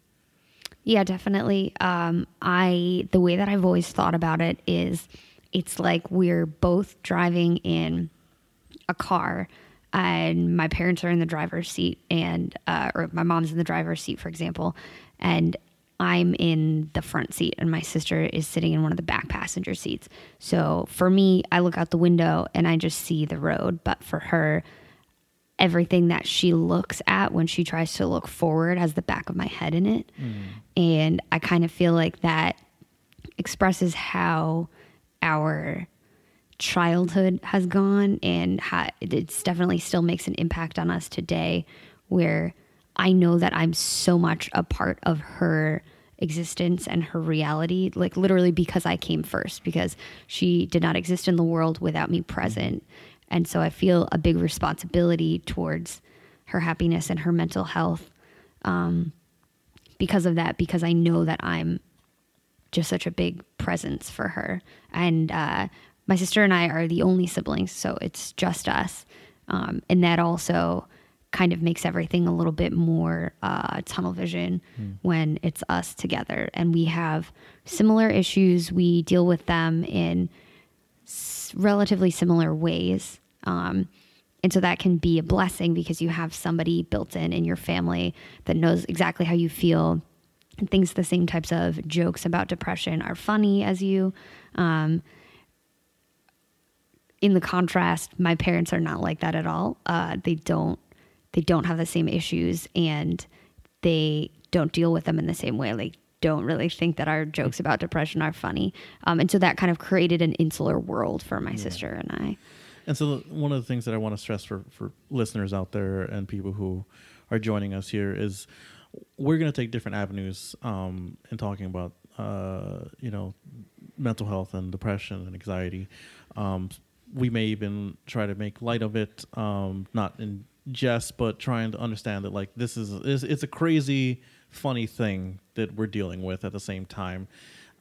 Yeah, 0.84 1.04
definitely. 1.04 1.74
Um, 1.80 2.26
I 2.42 3.08
the 3.12 3.20
way 3.20 3.36
that 3.36 3.48
I've 3.50 3.66
always 3.66 3.90
thought 3.90 4.16
about 4.16 4.42
it 4.42 4.60
is, 4.66 5.08
it's 5.52 5.80
like 5.80 6.10
we're 6.10 6.46
both 6.46 7.02
driving 7.04 7.58
in 7.58 8.10
a 8.88 8.94
car, 8.94 9.48
and 9.94 10.56
my 10.56 10.68
parents 10.68 11.04
are 11.04 11.10
in 11.10 11.20
the 11.20 11.26
driver's 11.26 11.70
seat, 11.72 12.00
and 12.10 12.56
uh, 12.68 12.92
or 12.96 13.10
my 13.12 13.24
mom's 13.24 13.52
in 13.52 13.58
the 13.58 13.64
driver's 13.64 14.02
seat, 14.02 14.20
for 14.20 14.30
example, 14.30 14.76
and 15.20 15.58
I'm 16.00 16.34
in 16.36 16.90
the 16.94 17.02
front 17.02 17.34
seat, 17.34 17.56
and 17.58 17.70
my 17.70 17.81
sister 17.81 18.22
is 18.22 18.48
sitting 18.48 18.72
in 18.74 18.81
one 18.81 18.92
of 18.92 18.98
the 18.98 19.04
back 19.04 19.28
passenger 19.28 19.76
seats. 19.76 20.08
So 20.40 20.86
for 20.88 21.10
me, 21.10 21.44
I 21.52 21.60
look 21.60 21.78
out 21.78 21.90
the 21.90 21.98
window 21.98 22.48
and 22.54 22.68
I 22.68 22.78
just 22.78 23.00
see 23.02 23.26
the 23.26 23.38
road, 23.38 23.84
but 23.84 24.02
for 24.02 24.20
her, 24.20 24.64
everything 25.60 26.08
that 26.08 26.26
she 26.26 26.54
looks 26.54 27.02
at 27.06 27.34
when 27.34 27.46
she 27.46 27.64
tries 27.64 27.94
to 27.94 28.08
look 28.08 28.28
forward 28.28 28.78
has 28.78 28.94
the 28.94 29.02
back 29.02 29.30
of 29.30 29.36
my 29.36 29.46
head 29.46 29.76
in 29.76 29.86
it. 29.86 30.12
Mm. 30.20 30.44
And 30.78 31.22
I 31.32 31.40
kind 31.40 31.66
of 31.66 31.72
feel 31.72 31.94
like 31.94 32.22
that 32.22 32.58
expresses 33.38 33.94
how 33.94 34.70
our 35.22 35.88
childhood 36.58 37.40
has 37.44 37.66
gone 37.66 38.20
and 38.24 38.60
how 38.60 38.90
it's 39.02 39.44
definitely 39.44 39.80
still 39.80 40.02
makes 40.02 40.28
an 40.28 40.36
impact 40.36 40.80
on 40.80 40.90
us 40.90 41.08
today 41.08 41.66
where 42.08 42.54
I 42.96 43.14
know 43.14 43.38
that 43.40 43.56
I'm 43.56 43.74
so 43.74 44.18
much 44.18 44.50
a 44.54 44.64
part 44.64 45.00
of 45.04 45.20
her 45.20 45.82
existence 46.18 46.86
and 46.86 47.02
her 47.02 47.20
reality 47.20 47.92
like 47.96 48.18
literally 48.18 48.52
because 48.52 48.86
I 48.86 48.98
came 48.98 49.24
first 49.24 49.64
because 49.64 49.96
she 50.28 50.66
did 50.66 50.82
not 50.82 50.98
exist 50.98 51.30
in 51.30 51.38
the 51.38 51.44
world 51.44 51.80
without 51.80 52.12
me 52.12 52.20
mm. 52.20 52.28
present 52.28 52.84
and 53.30 53.48
so 53.48 53.62
I 53.62 53.70
feel 53.70 54.08
a 54.12 54.18
big 54.18 54.38
responsibility 54.38 55.40
towards 55.40 56.02
her 56.46 56.60
happiness 56.60 57.10
and 57.10 57.20
her 57.20 57.31
mental 57.31 57.64
health 57.64 58.10
um, 58.66 59.14
because 59.98 60.26
of 60.26 60.36
that 60.36 60.58
because 60.58 60.84
I 60.84 60.94
know 60.94 61.26
that 61.26 61.40
I'm 61.44 61.80
just 62.72 62.90
such 62.90 63.06
a 63.08 63.12
big 63.12 63.44
presence 63.58 64.10
for 64.10 64.30
her. 64.30 64.62
And 64.92 65.31
uh, 65.31 65.68
my 66.08 66.16
sister 66.16 66.44
and 66.44 66.54
I 66.54 66.68
are 66.68 66.88
the 66.88 67.02
only 67.02 67.28
siblings, 67.28 67.72
so 67.72 67.98
it's 68.02 68.31
just 68.34 68.68
us. 68.68 69.06
Um, 69.48 69.81
and 69.90 70.04
that 70.04 70.20
also 70.20 70.88
kind 71.31 71.54
of 71.54 71.62
makes 71.62 71.86
everything 71.86 72.28
a 72.28 72.36
little 72.36 72.52
bit 72.52 72.74
more 72.74 73.34
uh, 73.44 73.81
tunnel 73.86 74.14
vision 74.14 74.62
when 75.04 75.40
it's 75.44 75.64
us 75.70 75.94
together. 75.94 76.50
And 76.56 76.74
we 76.74 76.86
have 76.86 77.31
similar 77.66 78.10
issues. 78.10 78.72
We 78.72 79.04
deal 79.04 79.28
with 79.28 79.46
them 79.46 79.84
in 79.84 80.30
relatively 81.56 82.12
similar 82.12 82.54
ways. 82.54 83.19
Um, 83.44 83.88
and 84.44 84.54
so 84.54 84.60
that 84.60 84.80
can 84.80 84.98
be 84.98 85.19
a 85.19 85.24
blessing 85.24 85.74
because 85.74 86.01
you 86.01 86.10
have 86.10 86.34
somebody 86.34 86.84
built 86.84 87.16
in 87.16 87.34
in 87.34 87.44
your 87.44 87.56
family 87.56 88.13
that 88.46 88.56
knows 88.56 88.86
exactly 88.86 89.25
how 89.25 89.34
you 89.34 89.50
feel 89.50 90.01
and 90.57 90.69
thinks 90.69 90.94
the 90.94 91.04
same 91.04 91.25
types 91.25 91.51
of 91.51 91.86
jokes 91.88 92.25
about 92.25 92.48
depression 92.48 93.01
are 93.01 93.16
funny 93.16 93.63
as 93.63 93.81
you. 93.81 94.13
Um, 94.56 95.01
in 97.22 97.34
the 97.34 97.42
contrast, 97.42 98.18
my 98.18 98.36
parents 98.36 98.72
are 98.72 98.80
not 98.80 99.02
like 99.02 99.19
that 99.22 99.36
at 99.36 99.45
all. 99.45 99.78
Uh, 99.86 100.18
they 100.24 100.36
don't 100.36 100.80
they 101.34 101.42
don't 101.42 101.66
have 101.66 101.78
the 101.78 101.86
same 101.86 102.07
issues 102.07 102.68
and 102.75 103.25
they 103.81 104.31
don't 104.52 104.72
deal 104.72 104.92
with 104.92 105.04
them 105.04 105.19
in 105.19 105.28
the 105.28 105.34
same 105.34 105.57
way. 105.57 105.74
Like 105.74 105.95
don't 106.21 106.44
really 106.44 106.69
think 106.69 106.98
that 106.98 107.07
our 107.07 107.25
jokes 107.25 107.60
about 107.60 107.80
depression 107.80 108.21
are 108.21 108.33
funny. 108.33 108.74
Um, 109.06 109.19
and 109.19 109.30
so 109.31 109.39
that 109.39 109.57
kind 109.57 109.71
of 109.71 109.80
created 109.80 110.21
an 110.21 110.33
insular 110.33 110.77
world 110.80 111.24
for 111.24 111.39
my 111.39 111.56
sister 111.56 111.88
and 111.88 112.12
I. 112.12 112.38
And 112.88 112.98
so 112.98 113.18
one 113.30 113.51
of 113.51 113.62
the 113.62 113.68
things 113.68 113.86
that 113.86 113.94
I 113.94 113.98
want 113.98 114.13
to 114.13 114.18
stress 114.18 114.44
for, 114.44 114.66
for 114.71 114.92
listeners 115.10 115.54
out 115.54 115.71
there 115.71 116.01
and 116.01 116.27
people 116.27 116.51
who 116.51 116.86
are 117.30 117.39
joining 117.39 117.74
us 117.74 117.88
here 117.89 118.13
is 118.13 118.48
we're 119.18 119.38
going 119.38 119.51
to 119.51 119.62
take 119.62 119.71
different 119.71 119.95
avenues 119.95 120.56
um, 120.63 121.18
in 121.31 121.38
talking 121.38 121.68
about, 121.68 121.94
uh, 122.18 122.86
you 123.00 123.12
know, 123.12 123.33
mental 123.98 124.25
health 124.25 124.54
and 124.54 124.71
depression 124.71 125.25
and 125.27 125.36
anxiety. 125.36 125.88
Um, 126.36 126.69
we 127.13 127.30
may 127.30 127.45
even 127.45 127.98
try 128.06 128.25
to 128.25 128.36
make 128.36 128.62
light 128.62 128.81
of 128.81 128.95
it, 128.95 129.25
um, 129.33 129.88
not 129.94 130.19
in 130.19 130.45
jest, 130.71 131.18
but 131.18 131.39
trying 131.39 131.71
to 131.71 131.80
understand 131.80 132.25
that 132.25 132.33
like 132.33 132.50
this 132.56 132.77
is 132.77 132.92
it's, 132.92 133.24
it's 133.24 133.44
a 133.44 133.48
crazy, 133.48 134.21
funny 134.50 134.88
thing 134.88 135.40
that 135.56 135.75
we're 135.75 135.88
dealing 135.88 136.24
with 136.24 136.44
at 136.46 136.51
the 136.51 136.60
same 136.60 136.86
time. 136.86 137.28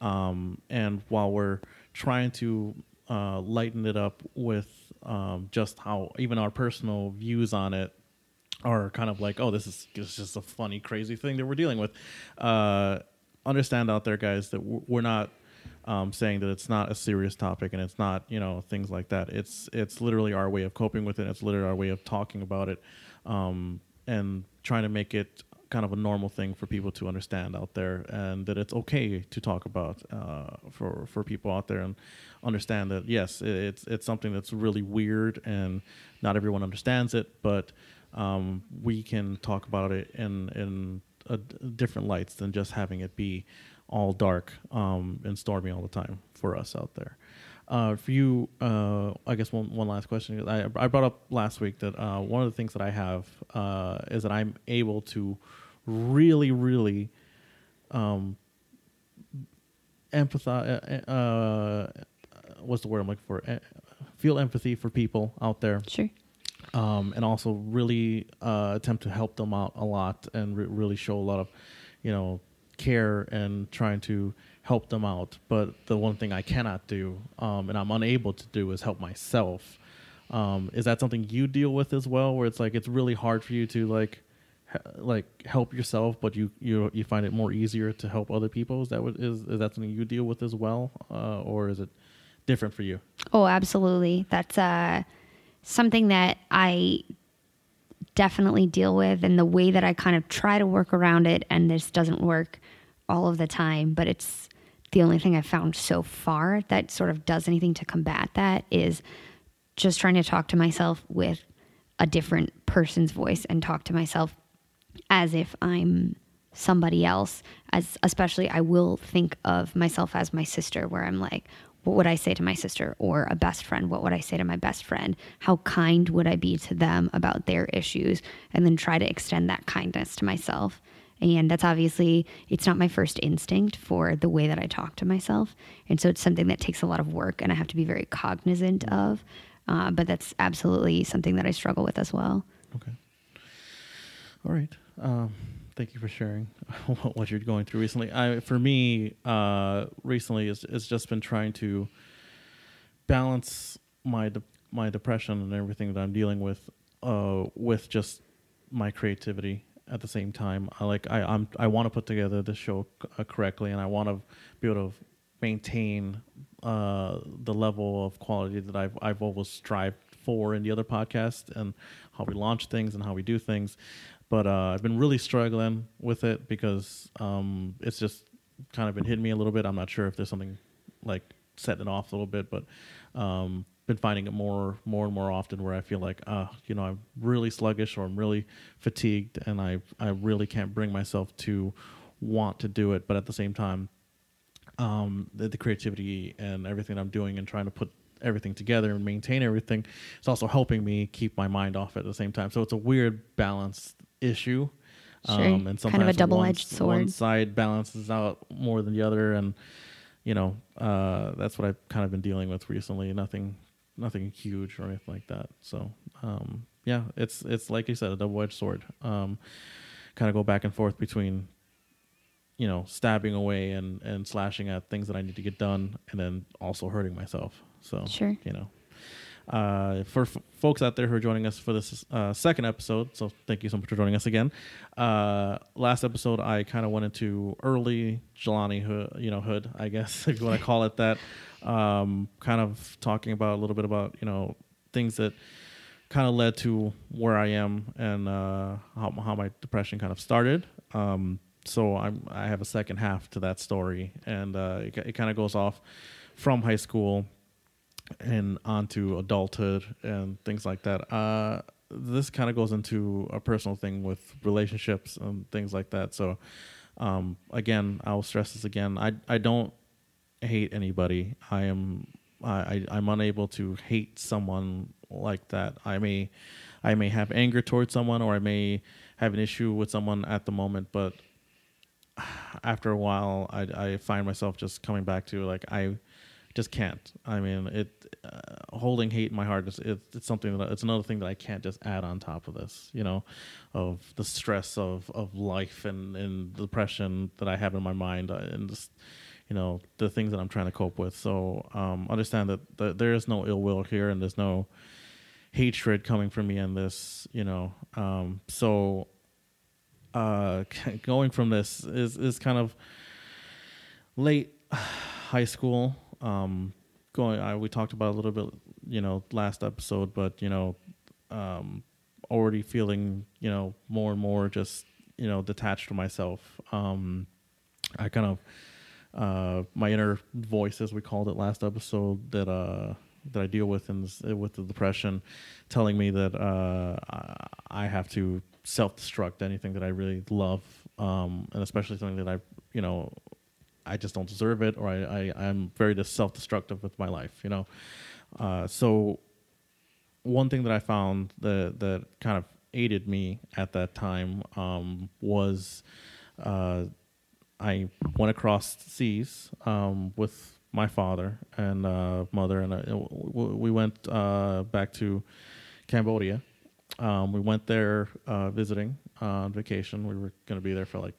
Um, 0.00 0.60
and 0.70 1.02
while 1.08 1.30
we're 1.30 1.60
trying 1.92 2.30
to 2.32 2.74
uh, 3.10 3.40
lighten 3.40 3.86
it 3.86 3.96
up 3.96 4.22
with 4.34 4.68
um, 5.02 5.48
just 5.50 5.78
how 5.78 6.12
even 6.18 6.38
our 6.38 6.50
personal 6.50 7.10
views 7.10 7.52
on 7.52 7.74
it 7.74 7.92
are 8.64 8.90
kind 8.90 9.08
of 9.08 9.20
like, 9.20 9.40
oh, 9.40 9.50
this 9.50 9.66
is 9.66 9.86
this 9.94 10.10
is 10.10 10.16
just 10.16 10.36
a 10.36 10.42
funny, 10.42 10.80
crazy 10.80 11.16
thing 11.16 11.36
that 11.36 11.46
we're 11.46 11.54
dealing 11.54 11.78
with. 11.78 11.92
Uh, 12.36 12.98
understand 13.46 13.90
out 13.90 14.04
there, 14.04 14.16
guys, 14.16 14.50
that 14.50 14.60
we're 14.60 15.00
not 15.00 15.30
um, 15.84 16.12
saying 16.12 16.40
that 16.40 16.50
it's 16.50 16.68
not 16.68 16.90
a 16.90 16.94
serious 16.94 17.34
topic 17.34 17.72
and 17.72 17.80
it's 17.80 17.98
not, 17.98 18.24
you 18.28 18.40
know, 18.40 18.62
things 18.68 18.90
like 18.90 19.08
that. 19.08 19.30
It's 19.30 19.68
it's 19.72 20.00
literally 20.00 20.32
our 20.32 20.50
way 20.50 20.62
of 20.62 20.74
coping 20.74 21.04
with 21.04 21.18
it. 21.18 21.26
It's 21.26 21.42
literally 21.42 21.66
our 21.66 21.74
way 21.74 21.88
of 21.88 22.04
talking 22.04 22.42
about 22.42 22.68
it, 22.68 22.82
um, 23.24 23.80
and 24.06 24.44
trying 24.62 24.82
to 24.82 24.88
make 24.88 25.14
it 25.14 25.42
kind 25.70 25.84
of 25.84 25.92
a 25.92 25.96
normal 25.96 26.28
thing 26.28 26.54
for 26.54 26.66
people 26.66 26.90
to 26.92 27.08
understand 27.08 27.54
out 27.54 27.74
there, 27.74 28.04
and 28.08 28.46
that 28.46 28.56
it's 28.58 28.72
okay 28.72 29.20
to 29.30 29.40
talk 29.40 29.64
about 29.64 30.02
uh, 30.10 30.56
for 30.70 31.06
for 31.06 31.24
people 31.24 31.50
out 31.50 31.68
there 31.68 31.80
and 31.80 31.96
understand 32.42 32.90
that 32.90 33.08
yes, 33.08 33.42
it, 33.42 33.48
it's 33.48 33.84
it's 33.84 34.06
something 34.06 34.32
that's 34.32 34.52
really 34.52 34.82
weird 34.82 35.40
and 35.44 35.82
not 36.22 36.36
everyone 36.36 36.62
understands 36.62 37.14
it, 37.14 37.42
but 37.42 37.72
um, 38.14 38.62
we 38.82 39.02
can 39.02 39.36
talk 39.36 39.66
about 39.66 39.92
it 39.92 40.10
in 40.14 40.48
in 40.50 41.02
a 41.26 41.36
different 41.36 42.08
lights 42.08 42.34
than 42.34 42.52
just 42.52 42.72
having 42.72 43.00
it 43.00 43.14
be 43.16 43.44
all 43.88 44.12
dark 44.12 44.52
um, 44.70 45.20
and 45.24 45.38
stormy 45.38 45.70
all 45.70 45.82
the 45.82 45.88
time 45.88 46.18
for 46.34 46.56
us 46.56 46.76
out 46.76 46.94
there. 46.94 47.16
Uh, 47.68 47.96
for 47.96 48.12
you, 48.12 48.48
uh, 48.62 49.12
I 49.26 49.34
guess 49.34 49.52
one, 49.52 49.70
one 49.70 49.88
last 49.88 50.08
question. 50.08 50.48
I, 50.48 50.64
I 50.74 50.86
brought 50.88 51.04
up 51.04 51.20
last 51.28 51.60
week 51.60 51.78
that 51.80 51.94
uh, 51.98 52.18
one 52.20 52.42
of 52.42 52.50
the 52.50 52.56
things 52.56 52.72
that 52.72 52.80
I 52.80 52.90
have 52.90 53.26
uh, 53.52 53.98
is 54.10 54.22
that 54.22 54.32
I'm 54.32 54.54
able 54.66 55.02
to 55.02 55.36
really, 55.84 56.50
really 56.50 57.10
um, 57.90 58.38
empathize. 60.12 61.06
Uh, 61.06 61.10
uh, 61.10 61.86
what's 62.60 62.82
the 62.82 62.88
word 62.88 63.00
I'm 63.00 63.06
looking 63.08 63.24
for? 63.26 63.42
Feel 64.16 64.38
empathy 64.38 64.74
for 64.74 64.90
people 64.90 65.32
out 65.40 65.60
there 65.60 65.80
Sure. 65.86 66.08
um, 66.74 67.12
and 67.14 67.24
also 67.24 67.52
really 67.52 68.26
uh, 68.40 68.72
attempt 68.76 69.02
to 69.04 69.10
help 69.10 69.36
them 69.36 69.52
out 69.54 69.72
a 69.76 69.84
lot 69.84 70.26
and 70.32 70.56
re- 70.56 70.66
really 70.66 70.96
show 70.96 71.16
a 71.16 71.20
lot 71.20 71.38
of, 71.38 71.48
you 72.02 72.10
know, 72.10 72.40
care 72.78 73.22
and 73.32 73.70
trying 73.70 74.00
to 74.00 74.34
help 74.68 74.90
them 74.90 75.04
out. 75.04 75.38
But 75.48 75.66
the 75.86 75.96
one 75.96 76.16
thing 76.16 76.30
I 76.30 76.42
cannot 76.42 76.86
do, 76.86 77.20
um, 77.38 77.70
and 77.70 77.78
I'm 77.78 77.90
unable 77.90 78.32
to 78.34 78.46
do, 78.48 78.70
is 78.72 78.82
help 78.82 79.00
myself. 79.00 79.78
Um, 80.30 80.70
is 80.74 80.84
that 80.84 81.00
something 81.00 81.24
you 81.30 81.46
deal 81.46 81.72
with 81.72 81.92
as 81.94 82.06
well, 82.06 82.34
where 82.36 82.46
it's 82.46 82.60
like 82.60 82.74
it's 82.74 82.86
really 82.86 83.14
hard 83.14 83.42
for 83.42 83.54
you 83.54 83.66
to 83.68 83.86
like, 83.86 84.20
he- 84.72 85.00
like 85.00 85.24
help 85.46 85.72
yourself, 85.72 86.20
but 86.20 86.36
you 86.36 86.50
you 86.60 86.90
you 86.92 87.04
find 87.04 87.24
it 87.24 87.32
more 87.32 87.50
easier 87.50 87.92
to 87.94 88.08
help 88.08 88.30
other 88.30 88.50
people? 88.50 88.82
Is 88.82 88.88
that 88.90 89.02
what 89.02 89.16
is 89.16 89.40
is 89.52 89.58
that 89.58 89.74
something 89.74 89.90
you 89.90 90.04
deal 90.04 90.24
with 90.24 90.42
as 90.42 90.54
well, 90.54 90.90
uh, 91.10 91.40
or 91.42 91.70
is 91.70 91.80
it 91.80 91.88
different 92.44 92.74
for 92.74 92.82
you? 92.82 93.00
Oh, 93.32 93.46
absolutely. 93.46 94.26
That's 94.28 94.58
uh, 94.58 95.02
something 95.62 96.08
that 96.08 96.36
I 96.50 97.04
definitely 98.14 98.66
deal 98.66 98.94
with, 98.94 99.24
and 99.24 99.38
the 99.38 99.46
way 99.46 99.70
that 99.70 99.84
I 99.84 99.94
kind 99.94 100.14
of 100.16 100.28
try 100.28 100.58
to 100.58 100.66
work 100.66 100.92
around 100.92 101.26
it, 101.26 101.46
and 101.48 101.70
this 101.70 101.90
doesn't 101.90 102.20
work 102.20 102.60
all 103.08 103.28
of 103.28 103.38
the 103.38 103.46
time, 103.46 103.94
but 103.94 104.06
it's 104.06 104.47
the 104.92 105.02
only 105.02 105.18
thing 105.18 105.36
I've 105.36 105.46
found 105.46 105.76
so 105.76 106.02
far 106.02 106.62
that 106.68 106.90
sort 106.90 107.10
of 107.10 107.24
does 107.24 107.48
anything 107.48 107.74
to 107.74 107.84
combat 107.84 108.30
that 108.34 108.64
is 108.70 109.02
just 109.76 110.00
trying 110.00 110.14
to 110.14 110.24
talk 110.24 110.48
to 110.48 110.56
myself 110.56 111.04
with 111.08 111.44
a 111.98 112.06
different 112.06 112.66
person's 112.66 113.12
voice 113.12 113.44
and 113.46 113.62
talk 113.62 113.84
to 113.84 113.94
myself 113.94 114.34
as 115.10 115.34
if 115.34 115.54
I'm 115.60 116.16
somebody 116.52 117.04
else 117.04 117.42
as 117.72 117.96
especially 118.02 118.48
I 118.48 118.62
will 118.62 118.96
think 118.96 119.36
of 119.44 119.76
myself 119.76 120.16
as 120.16 120.32
my 120.32 120.42
sister 120.42 120.88
where 120.88 121.04
I'm 121.04 121.20
like 121.20 121.44
what 121.88 121.96
would 121.96 122.06
I 122.06 122.16
say 122.16 122.34
to 122.34 122.42
my 122.42 122.52
sister 122.52 122.94
or 122.98 123.26
a 123.30 123.34
best 123.34 123.64
friend? 123.64 123.88
What 123.88 124.02
would 124.02 124.12
I 124.12 124.20
say 124.20 124.36
to 124.36 124.44
my 124.44 124.56
best 124.56 124.84
friend? 124.84 125.16
How 125.38 125.56
kind 125.58 126.06
would 126.10 126.26
I 126.26 126.36
be 126.36 126.58
to 126.58 126.74
them 126.74 127.08
about 127.14 127.46
their 127.46 127.64
issues? 127.72 128.20
And 128.52 128.66
then 128.66 128.76
try 128.76 128.98
to 128.98 129.08
extend 129.08 129.48
that 129.48 129.64
kindness 129.64 130.14
to 130.16 130.26
myself. 130.26 130.82
And 131.20 131.50
that's 131.50 131.64
obviously, 131.64 132.26
it's 132.48 132.66
not 132.66 132.76
my 132.76 132.88
first 132.88 133.18
instinct 133.22 133.76
for 133.76 134.14
the 134.14 134.28
way 134.28 134.46
that 134.46 134.58
I 134.58 134.66
talk 134.66 134.96
to 134.96 135.04
myself. 135.04 135.56
And 135.88 136.00
so 136.00 136.08
it's 136.08 136.20
something 136.20 136.46
that 136.48 136.60
takes 136.60 136.82
a 136.82 136.86
lot 136.86 137.00
of 137.00 137.12
work 137.12 137.42
and 137.42 137.50
I 137.50 137.54
have 137.54 137.66
to 137.68 137.76
be 137.76 137.84
very 137.84 138.06
cognizant 138.10 138.84
of. 138.92 139.24
Uh, 139.66 139.90
but 139.90 140.06
that's 140.06 140.34
absolutely 140.38 141.04
something 141.04 141.36
that 141.36 141.46
I 141.46 141.50
struggle 141.50 141.84
with 141.84 141.98
as 141.98 142.12
well. 142.12 142.44
Okay. 142.76 142.92
All 144.46 144.52
right. 144.52 144.72
Um, 145.00 145.34
thank 145.76 145.94
you 145.94 146.00
for 146.00 146.08
sharing 146.08 146.46
what 147.14 147.30
you're 147.30 147.40
going 147.40 147.64
through 147.64 147.80
recently. 147.80 148.10
I, 148.12 148.40
for 148.40 148.58
me, 148.58 149.14
uh, 149.24 149.86
recently, 150.02 150.48
it's, 150.48 150.64
it's 150.64 150.86
just 150.86 151.08
been 151.08 151.20
trying 151.20 151.52
to 151.54 151.88
balance 153.06 153.78
my 154.04 154.28
de- 154.28 154.42
my 154.70 154.90
depression 154.90 155.40
and 155.40 155.52
everything 155.54 155.94
that 155.94 156.00
I'm 156.00 156.12
dealing 156.12 156.40
with 156.40 156.60
uh, 157.02 157.44
with 157.54 157.88
just 157.88 158.20
my 158.70 158.90
creativity 158.90 159.64
at 159.90 160.00
the 160.00 160.08
same 160.08 160.32
time. 160.32 160.68
I 160.78 160.84
like 160.84 161.06
I 161.10 161.22
I'm, 161.22 161.48
I 161.58 161.66
want 161.66 161.86
to 161.86 161.90
put 161.90 162.06
together 162.06 162.42
the 162.42 162.54
show 162.54 162.86
uh, 163.18 163.24
correctly, 163.24 163.70
and 163.70 163.80
I 163.80 163.86
want 163.86 164.08
to 164.08 164.20
be 164.60 164.68
able 164.70 164.90
to 164.90 164.96
maintain 165.40 166.20
uh, 166.62 167.18
the 167.44 167.54
level 167.54 168.04
of 168.04 168.18
quality 168.18 168.60
that 168.60 168.76
I've 168.76 168.96
I've 169.00 169.22
always 169.22 169.48
strived 169.48 169.96
for 170.24 170.54
in 170.54 170.62
the 170.62 170.70
other 170.70 170.84
podcast 170.84 171.54
and 171.56 171.74
how 172.12 172.24
we 172.24 172.34
launch 172.34 172.66
things 172.66 172.94
and 172.94 173.04
how 173.04 173.14
we 173.14 173.22
do 173.22 173.38
things. 173.38 173.76
But 174.30 174.46
uh, 174.46 174.74
I've 174.74 174.82
been 174.82 174.98
really 174.98 175.18
struggling 175.18 175.88
with 176.00 176.24
it 176.24 176.48
because 176.48 177.08
um, 177.18 177.74
it's 177.80 177.98
just 177.98 178.24
kind 178.72 178.88
of 178.88 178.94
been 178.94 179.04
hitting 179.04 179.22
me 179.22 179.30
a 179.30 179.36
little 179.36 179.52
bit. 179.52 179.64
I'm 179.64 179.76
not 179.76 179.88
sure 179.88 180.06
if 180.06 180.16
there's 180.16 180.28
something 180.28 180.58
like 181.02 181.22
setting 181.56 181.82
it 181.82 181.88
off 181.88 182.12
a 182.12 182.16
little 182.16 182.26
bit, 182.26 182.50
but 182.50 182.64
um, 183.18 183.64
been 183.88 183.96
finding 183.96 184.28
it 184.28 184.32
more, 184.32 184.78
more 184.84 185.06
and 185.06 185.14
more 185.14 185.32
often 185.32 185.60
where 185.64 185.74
I 185.74 185.80
feel 185.80 185.98
like, 185.98 186.20
uh, 186.28 186.46
you 186.66 186.76
know, 186.76 186.82
I'm 186.82 187.00
really 187.20 187.50
sluggish 187.50 187.98
or 187.98 188.04
I'm 188.04 188.16
really 188.16 188.46
fatigued, 188.78 189.40
and 189.46 189.60
I, 189.60 189.80
I 189.98 190.10
really 190.10 190.46
can't 190.46 190.72
bring 190.72 190.92
myself 190.92 191.36
to 191.38 191.72
want 192.20 192.60
to 192.60 192.68
do 192.68 192.92
it. 192.92 193.08
But 193.08 193.16
at 193.16 193.26
the 193.26 193.32
same 193.32 193.52
time, 193.52 193.88
um, 194.78 195.28
the, 195.34 195.48
the 195.48 195.58
creativity 195.58 196.36
and 196.38 196.66
everything 196.66 196.98
I'm 196.98 197.08
doing 197.08 197.38
and 197.38 197.48
trying 197.48 197.64
to 197.64 197.72
put 197.72 197.90
everything 198.22 198.54
together 198.54 198.94
and 198.94 199.04
maintain 199.04 199.42
everything, 199.42 199.84
it's 200.18 200.28
also 200.28 200.46
helping 200.46 200.84
me 200.84 201.06
keep 201.06 201.36
my 201.36 201.48
mind 201.48 201.76
off 201.76 201.96
at 201.96 202.04
the 202.04 202.14
same 202.14 202.30
time. 202.30 202.50
So 202.50 202.62
it's 202.62 202.72
a 202.72 202.76
weird 202.76 203.36
balance 203.36 203.94
issue. 204.20 204.68
Sure. 205.26 205.34
Um, 205.34 205.66
and 205.66 205.80
sometimes 205.80 205.98
kind 205.98 206.02
of 206.02 206.08
a 206.08 206.12
double-edged 206.18 206.72
one, 206.72 206.76
sword. 206.78 206.96
One 206.98 207.08
side 207.08 207.54
balances 207.56 208.08
out 208.08 208.46
more 208.50 208.82
than 208.82 208.92
the 208.92 209.02
other, 209.02 209.32
and 209.32 209.54
you 210.22 210.34
know 210.34 210.56
uh, 210.76 211.32
that's 211.36 211.58
what 211.58 211.66
I've 211.66 211.88
kind 211.88 212.04
of 212.04 212.12
been 212.12 212.20
dealing 212.20 212.48
with 212.48 212.70
recently. 212.70 213.12
Nothing, 213.12 213.56
nothing 213.98 214.30
huge 214.30 214.78
or 214.78 214.84
anything 214.84 215.14
like 215.14 215.26
that. 215.28 215.50
So 215.60 215.92
um, 216.22 216.66
yeah, 216.84 217.02
it's 217.16 217.42
it's 217.42 217.70
like 217.70 217.88
you 217.88 217.94
said, 217.94 218.12
a 218.12 218.16
double-edged 218.16 218.56
sword. 218.56 218.84
Um, 219.02 219.38
kind 220.14 220.28
of 220.28 220.34
go 220.34 220.42
back 220.42 220.64
and 220.64 220.74
forth 220.74 220.98
between 220.98 221.48
you 222.56 222.66
know 222.66 222.84
stabbing 222.86 223.34
away 223.34 223.72
and 223.72 224.02
and 224.02 224.26
slashing 224.26 224.68
at 224.68 224.88
things 224.90 225.06
that 225.08 225.16
I 225.16 225.22
need 225.22 225.36
to 225.36 225.42
get 225.42 225.58
done, 225.58 225.98
and 226.10 226.18
then 226.18 226.46
also 226.60 226.88
hurting 226.88 227.14
myself. 227.14 227.62
So 227.80 228.04
sure, 228.06 228.36
you 228.44 228.52
know. 228.52 228.68
Uh, 229.48 230.04
for 230.04 230.22
f- 230.22 230.36
folks 230.58 230.82
out 230.82 230.96
there 230.96 231.06
who 231.06 231.14
are 231.14 231.20
joining 231.20 231.46
us 231.46 231.58
for 231.58 231.72
this 231.72 232.04
uh, 232.10 232.32
second 232.32 232.66
episode, 232.66 233.16
so 233.16 233.30
thank 233.46 233.62
you 233.62 233.70
so 233.70 233.78
much 233.78 233.88
for 233.88 233.96
joining 233.96 234.14
us 234.14 234.26
again. 234.26 234.52
Uh, 234.96 235.58
last 235.74 236.04
episode, 236.04 236.38
I 236.38 236.64
kind 236.64 236.84
of 236.84 236.90
went 236.90 237.06
into 237.06 237.56
early 237.62 238.20
Jelani 238.36 238.82
hood, 238.82 239.16
you 239.18 239.30
know, 239.30 239.40
hood, 239.40 239.70
I 239.74 239.88
guess, 239.88 240.28
if 240.28 240.40
you 240.40 240.46
want 240.46 240.58
to 240.58 240.64
call 240.64 240.84
it 240.84 240.96
that. 240.98 241.18
Um, 241.62 242.28
kind 242.40 242.60
of 242.60 242.98
talking 243.00 243.32
about 243.32 243.54
a 243.54 243.60
little 243.60 243.74
bit 243.74 243.84
about 243.84 244.16
you 244.20 244.26
know 244.26 244.54
things 244.92 245.16
that 245.16 245.32
kind 246.08 246.28
of 246.28 246.34
led 246.34 246.56
to 246.58 246.92
where 247.10 247.36
I 247.36 247.48
am 247.48 247.92
and 247.96 248.28
uh, 248.28 248.76
how, 248.94 249.10
how 249.22 249.34
my 249.34 249.50
depression 249.60 249.98
kind 249.98 250.12
of 250.12 250.20
started. 250.20 250.66
Um, 250.94 251.40
so 251.64 251.96
I'm 251.96 252.26
I 252.28 252.46
have 252.48 252.60
a 252.60 252.64
second 252.66 252.98
half 252.98 253.28
to 253.30 253.40
that 253.40 253.60
story, 253.60 254.12
and 254.26 254.56
uh, 254.56 254.80
it, 254.82 254.96
it 254.98 255.12
kind 255.12 255.30
of 255.30 255.36
goes 255.36 255.54
off 255.54 255.80
from 256.34 256.62
high 256.62 256.76
school 256.76 257.26
and 258.20 258.58
onto 258.64 259.18
adulthood 259.18 259.84
and 260.02 260.42
things 260.44 260.64
like 260.64 260.82
that. 260.82 261.12
Uh, 261.12 261.62
this 261.90 262.30
kind 262.30 262.50
of 262.50 262.56
goes 262.56 262.72
into 262.72 263.28
a 263.32 263.40
personal 263.40 263.74
thing 263.74 264.02
with 264.02 264.34
relationships 264.44 265.16
and 265.16 265.50
things 265.50 265.72
like 265.72 265.90
that. 265.90 266.14
So, 266.14 266.38
um, 266.98 267.36
again, 267.52 268.00
I'll 268.04 268.22
stress 268.22 268.52
this 268.52 268.64
again. 268.64 268.98
I 268.98 269.12
I 269.28 269.38
don't 269.38 269.72
hate 270.40 270.72
anybody. 270.72 271.34
I 271.50 271.64
am 271.64 272.06
I, 272.42 272.86
I 272.90 272.96
am 272.98 273.08
unable 273.08 273.48
to 273.48 273.76
hate 273.86 274.18
someone 274.18 274.92
like 275.10 275.48
that. 275.48 275.78
I 275.84 275.98
may 275.98 276.30
I 276.84 276.94
may 276.94 277.08
have 277.08 277.32
anger 277.32 277.62
towards 277.62 277.92
someone 277.92 278.22
or 278.22 278.34
I 278.34 278.38
may 278.38 278.82
have 279.16 279.34
an 279.34 279.40
issue 279.40 279.72
with 279.72 279.90
someone 279.90 280.24
at 280.24 280.46
the 280.46 280.52
moment, 280.52 280.88
but 280.92 281.14
after 282.64 282.90
a 282.90 282.96
while, 282.96 283.46
I 283.50 283.62
I 283.62 283.96
find 283.96 284.26
myself 284.26 284.56
just 284.56 284.82
coming 284.82 285.04
back 285.04 285.26
to 285.26 285.44
like 285.44 285.64
I 285.70 285.96
just 286.58 286.72
can't. 286.72 287.12
I 287.24 287.38
mean, 287.38 287.68
it 287.68 288.16
uh, 288.24 288.76
holding 288.76 289.12
hate 289.12 289.30
in 289.30 289.36
my 289.36 289.44
heart 289.44 289.68
is 289.68 289.78
it, 289.78 290.00
it's 290.12 290.26
something 290.26 290.58
that 290.58 290.72
it's 290.72 290.82
another 290.82 291.04
thing 291.04 291.20
that 291.20 291.26
I 291.26 291.34
can't 291.34 291.62
just 291.62 291.78
add 291.86 292.02
on 292.02 292.18
top 292.18 292.48
of 292.48 292.54
this. 292.54 292.90
You 292.92 293.04
know, 293.04 293.22
of 293.74 294.12
the 294.16 294.24
stress 294.24 294.76
of 294.76 295.08
of 295.14 295.36
life 295.36 295.84
and 295.84 296.16
and 296.16 296.52
the 296.56 296.62
depression 296.62 297.30
that 297.36 297.46
I 297.46 297.56
have 297.56 297.76
in 297.76 297.84
my 297.84 297.92
mind 297.92 298.32
uh, 298.32 298.38
and 298.38 298.68
just 298.68 298.90
you 299.48 299.54
know 299.54 299.80
the 299.98 300.10
things 300.10 300.32
that 300.32 300.40
I'm 300.40 300.48
trying 300.48 300.66
to 300.66 300.72
cope 300.72 300.98
with. 300.98 301.14
So 301.14 301.68
um, 301.74 302.08
understand 302.10 302.50
that, 302.50 302.76
that 302.78 302.98
there 302.98 303.14
is 303.14 303.28
no 303.28 303.46
ill 303.46 303.62
will 303.62 303.84
here 303.84 304.10
and 304.10 304.20
there's 304.20 304.36
no 304.36 304.66
hatred 305.52 306.02
coming 306.02 306.28
from 306.28 306.48
me 306.48 306.58
in 306.58 306.74
this. 306.74 307.28
You 307.30 307.44
know, 307.44 307.72
um, 307.94 308.40
so 308.48 309.06
uh, 310.12 310.64
going 311.04 311.30
from 311.30 311.50
this 311.50 311.84
is 311.84 312.16
is 312.16 312.40
kind 312.40 312.58
of 312.58 312.74
late 314.16 314.54
high 314.72 315.44
school 315.44 315.94
um, 316.20 316.72
going, 317.12 317.40
I, 317.40 317.56
we 317.56 317.68
talked 317.68 317.92
about 317.92 318.12
a 318.14 318.16
little 318.16 318.32
bit, 318.32 318.46
you 318.88 319.00
know, 319.00 319.22
last 319.32 319.62
episode, 319.62 320.14
but 320.14 320.40
you 320.40 320.48
know, 320.48 320.76
um, 321.30 321.82
already 322.30 322.62
feeling, 322.62 323.24
you 323.40 323.50
know, 323.50 323.74
more 323.88 324.12
and 324.12 324.20
more 324.20 324.48
just, 324.48 324.86
you 325.16 325.28
know, 325.28 325.42
detached 325.42 325.86
from 325.86 325.96
myself. 325.96 326.60
Um, 326.72 327.26
I 327.98 328.08
kind 328.08 328.26
of, 328.26 328.38
uh, 329.14 329.62
my 329.74 329.90
inner 329.90 330.18
voice, 330.34 330.80
as 330.80 330.92
we 330.92 331.00
called 331.00 331.28
it 331.28 331.36
last 331.36 331.64
episode, 331.64 332.30
that 332.32 332.48
uh, 332.48 332.94
that 333.32 333.42
I 333.42 333.46
deal 333.46 333.66
with 333.66 333.90
in 333.90 334.02
this, 334.02 334.20
with 334.20 334.54
the 334.54 334.62
depression, 334.62 335.22
telling 335.68 335.96
me 335.96 336.10
that 336.10 336.34
uh, 336.34 336.96
I 337.70 337.86
have 337.86 338.08
to 338.10 338.42
self 338.64 338.96
destruct 338.96 339.42
anything 339.42 339.72
that 339.74 339.82
I 339.82 339.88
really 339.88 340.22
love, 340.30 340.62
um, 340.98 341.48
and 341.52 341.62
especially 341.62 341.98
something 341.98 342.24
that 342.24 342.28
I, 342.28 342.38
you 342.72 342.82
know, 342.82 343.12
I 343.88 343.96
just 343.96 344.14
don't 344.14 344.28
deserve 344.28 344.62
it, 344.62 344.76
or 344.76 344.88
I, 344.88 345.32
I 345.36 345.44
am 345.48 345.72
very 345.76 346.02
self 346.04 346.32
destructive 346.32 346.82
with 346.82 346.98
my 346.98 347.08
life, 347.08 347.40
you 347.42 347.50
know. 347.50 347.66
Uh, 348.38 348.66
so 348.66 349.20
one 350.22 350.48
thing 350.48 350.62
that 350.64 350.72
I 350.72 350.78
found 350.78 351.32
that 351.40 351.80
that 351.80 352.04
kind 352.20 352.36
of 352.38 352.44
aided 352.74 353.08
me 353.08 353.40
at 353.56 353.72
that 353.72 353.94
time 353.94 354.42
um, 354.56 355.08
was 355.20 355.82
uh, 356.42 356.84
I 357.58 357.88
went 358.16 358.30
across 358.30 358.76
seas 358.86 359.50
um, 359.66 360.12
with 360.16 360.58
my 360.72 360.86
father 360.86 361.38
and 361.56 361.86
uh, 361.86 362.26
mother, 362.30 362.60
and 362.60 362.72
uh, 362.72 362.98
we 363.10 363.70
went 363.70 364.06
uh, 364.08 364.64
back 364.64 364.92
to 364.94 365.22
Cambodia. 365.86 366.42
Um, 366.98 367.32
we 367.32 367.40
went 367.40 367.66
there 367.66 368.08
uh, 368.26 368.50
visiting 368.50 368.98
on 369.20 369.52
vacation. 369.52 370.06
We 370.06 370.16
were 370.16 370.32
going 370.46 370.60
to 370.60 370.64
be 370.64 370.74
there 370.74 370.86
for 370.86 370.98
like 370.98 371.14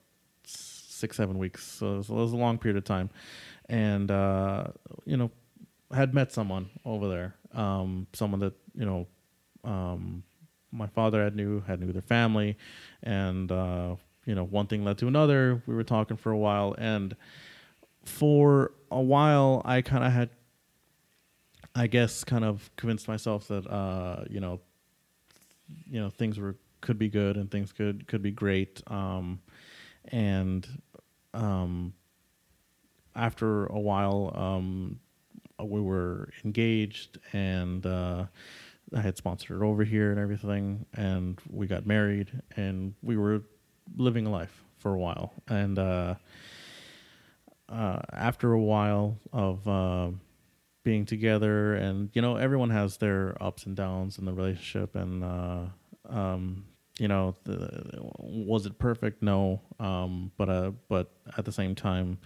six 1.00 1.18
seven 1.18 1.38
weeks. 1.38 1.64
So 1.64 1.96
it 1.96 2.10
was, 2.10 2.32
a 2.32 2.38
long 2.38 2.58
period 2.58 2.78
of 2.78 2.84
time, 2.84 3.10
and 3.68 4.12
uh, 4.12 4.68
you 5.06 5.18
know, 5.18 5.32
had 5.94 6.14
met 6.14 6.32
someone 6.32 6.70
over 6.86 7.08
there, 7.08 7.36
um, 7.54 8.08
someone 8.14 8.40
that 8.42 8.54
you 8.76 8.86
know, 8.86 9.08
um, 9.64 10.24
my 10.72 10.88
father 10.88 11.24
had 11.24 11.36
knew 11.36 11.62
had 11.62 11.80
knew 11.80 11.92
their 11.92 12.02
family, 12.02 12.58
and 13.04 13.52
uh, 13.52 13.96
you 14.26 14.36
know, 14.36 14.44
one 14.44 14.68
thing 14.68 14.84
led 14.84 14.98
to 15.00 15.08
another. 15.08 15.64
We 15.66 15.74
were 15.74 15.84
talking 15.84 16.18
for 16.18 16.32
a 16.32 16.38
while, 16.38 16.76
and 16.78 17.16
for 18.06 18.74
a 18.92 19.02
while, 19.02 19.62
I 19.66 19.82
kind 19.82 20.04
of 20.04 20.12
had, 20.12 20.30
I 21.76 21.88
guess, 21.88 22.24
kind 22.24 22.44
of 22.44 22.70
convinced 22.76 23.08
myself 23.08 23.48
that 23.48 23.68
uh, 23.68 24.26
you 24.30 24.40
know, 24.40 24.60
you 25.86 26.00
know, 26.00 26.10
things 26.10 26.40
were 26.40 26.56
could 26.82 26.98
be 26.98 27.10
good 27.10 27.38
and 27.38 27.52
things 27.52 27.72
could 27.72 28.08
could 28.08 28.22
be 28.22 28.32
great. 28.32 28.82
Um, 28.88 29.42
and 30.06 30.68
um, 31.34 31.94
after 33.16 33.66
a 33.66 33.80
while, 33.80 34.32
um, 34.36 35.00
we 35.64 35.82
were 35.82 36.30
engaged, 36.46 37.18
and 37.34 37.86
uh, 37.86 38.26
I 38.96 39.02
had 39.02 39.18
sponsored 39.18 39.62
over 39.62 39.84
here 39.84 40.12
and 40.12 40.20
everything, 40.20 40.86
and 40.94 41.40
we 41.50 41.68
got 41.68 41.86
married, 41.86 42.30
and 42.56 42.94
we 43.02 43.18
were 43.18 43.44
living 43.98 44.26
a 44.26 44.30
life 44.30 44.64
for 44.78 44.94
a 44.94 45.00
while, 45.00 45.34
and 45.48 45.78
uh, 45.78 46.16
uh, 47.68 48.00
after 48.14 48.54
a 48.54 48.62
while 48.62 49.18
of 49.34 49.68
uh, 49.68 50.10
being 50.84 51.06
together, 51.06 51.76
and 51.76 52.10
you 52.14 52.22
know, 52.22 52.38
everyone 52.38 52.70
has 52.70 52.98
their 52.98 53.36
ups 53.42 53.66
and 53.66 53.76
downs 53.76 54.18
in 54.18 54.26
the 54.26 54.34
relationship, 54.34 54.96
and 54.96 55.24
uh, 55.24 55.66
um, 56.08 56.66
you 57.00 57.08
know, 57.08 57.36
the, 57.44 58.00
was 58.20 58.66
it 58.66 58.78
perfect? 58.78 59.22
No, 59.22 59.62
um, 59.80 60.32
but 60.38 60.50
uh, 60.50 60.72
but 60.88 61.12
at 61.38 61.46
the 61.46 61.52
same 61.52 61.76
time, 61.76 62.18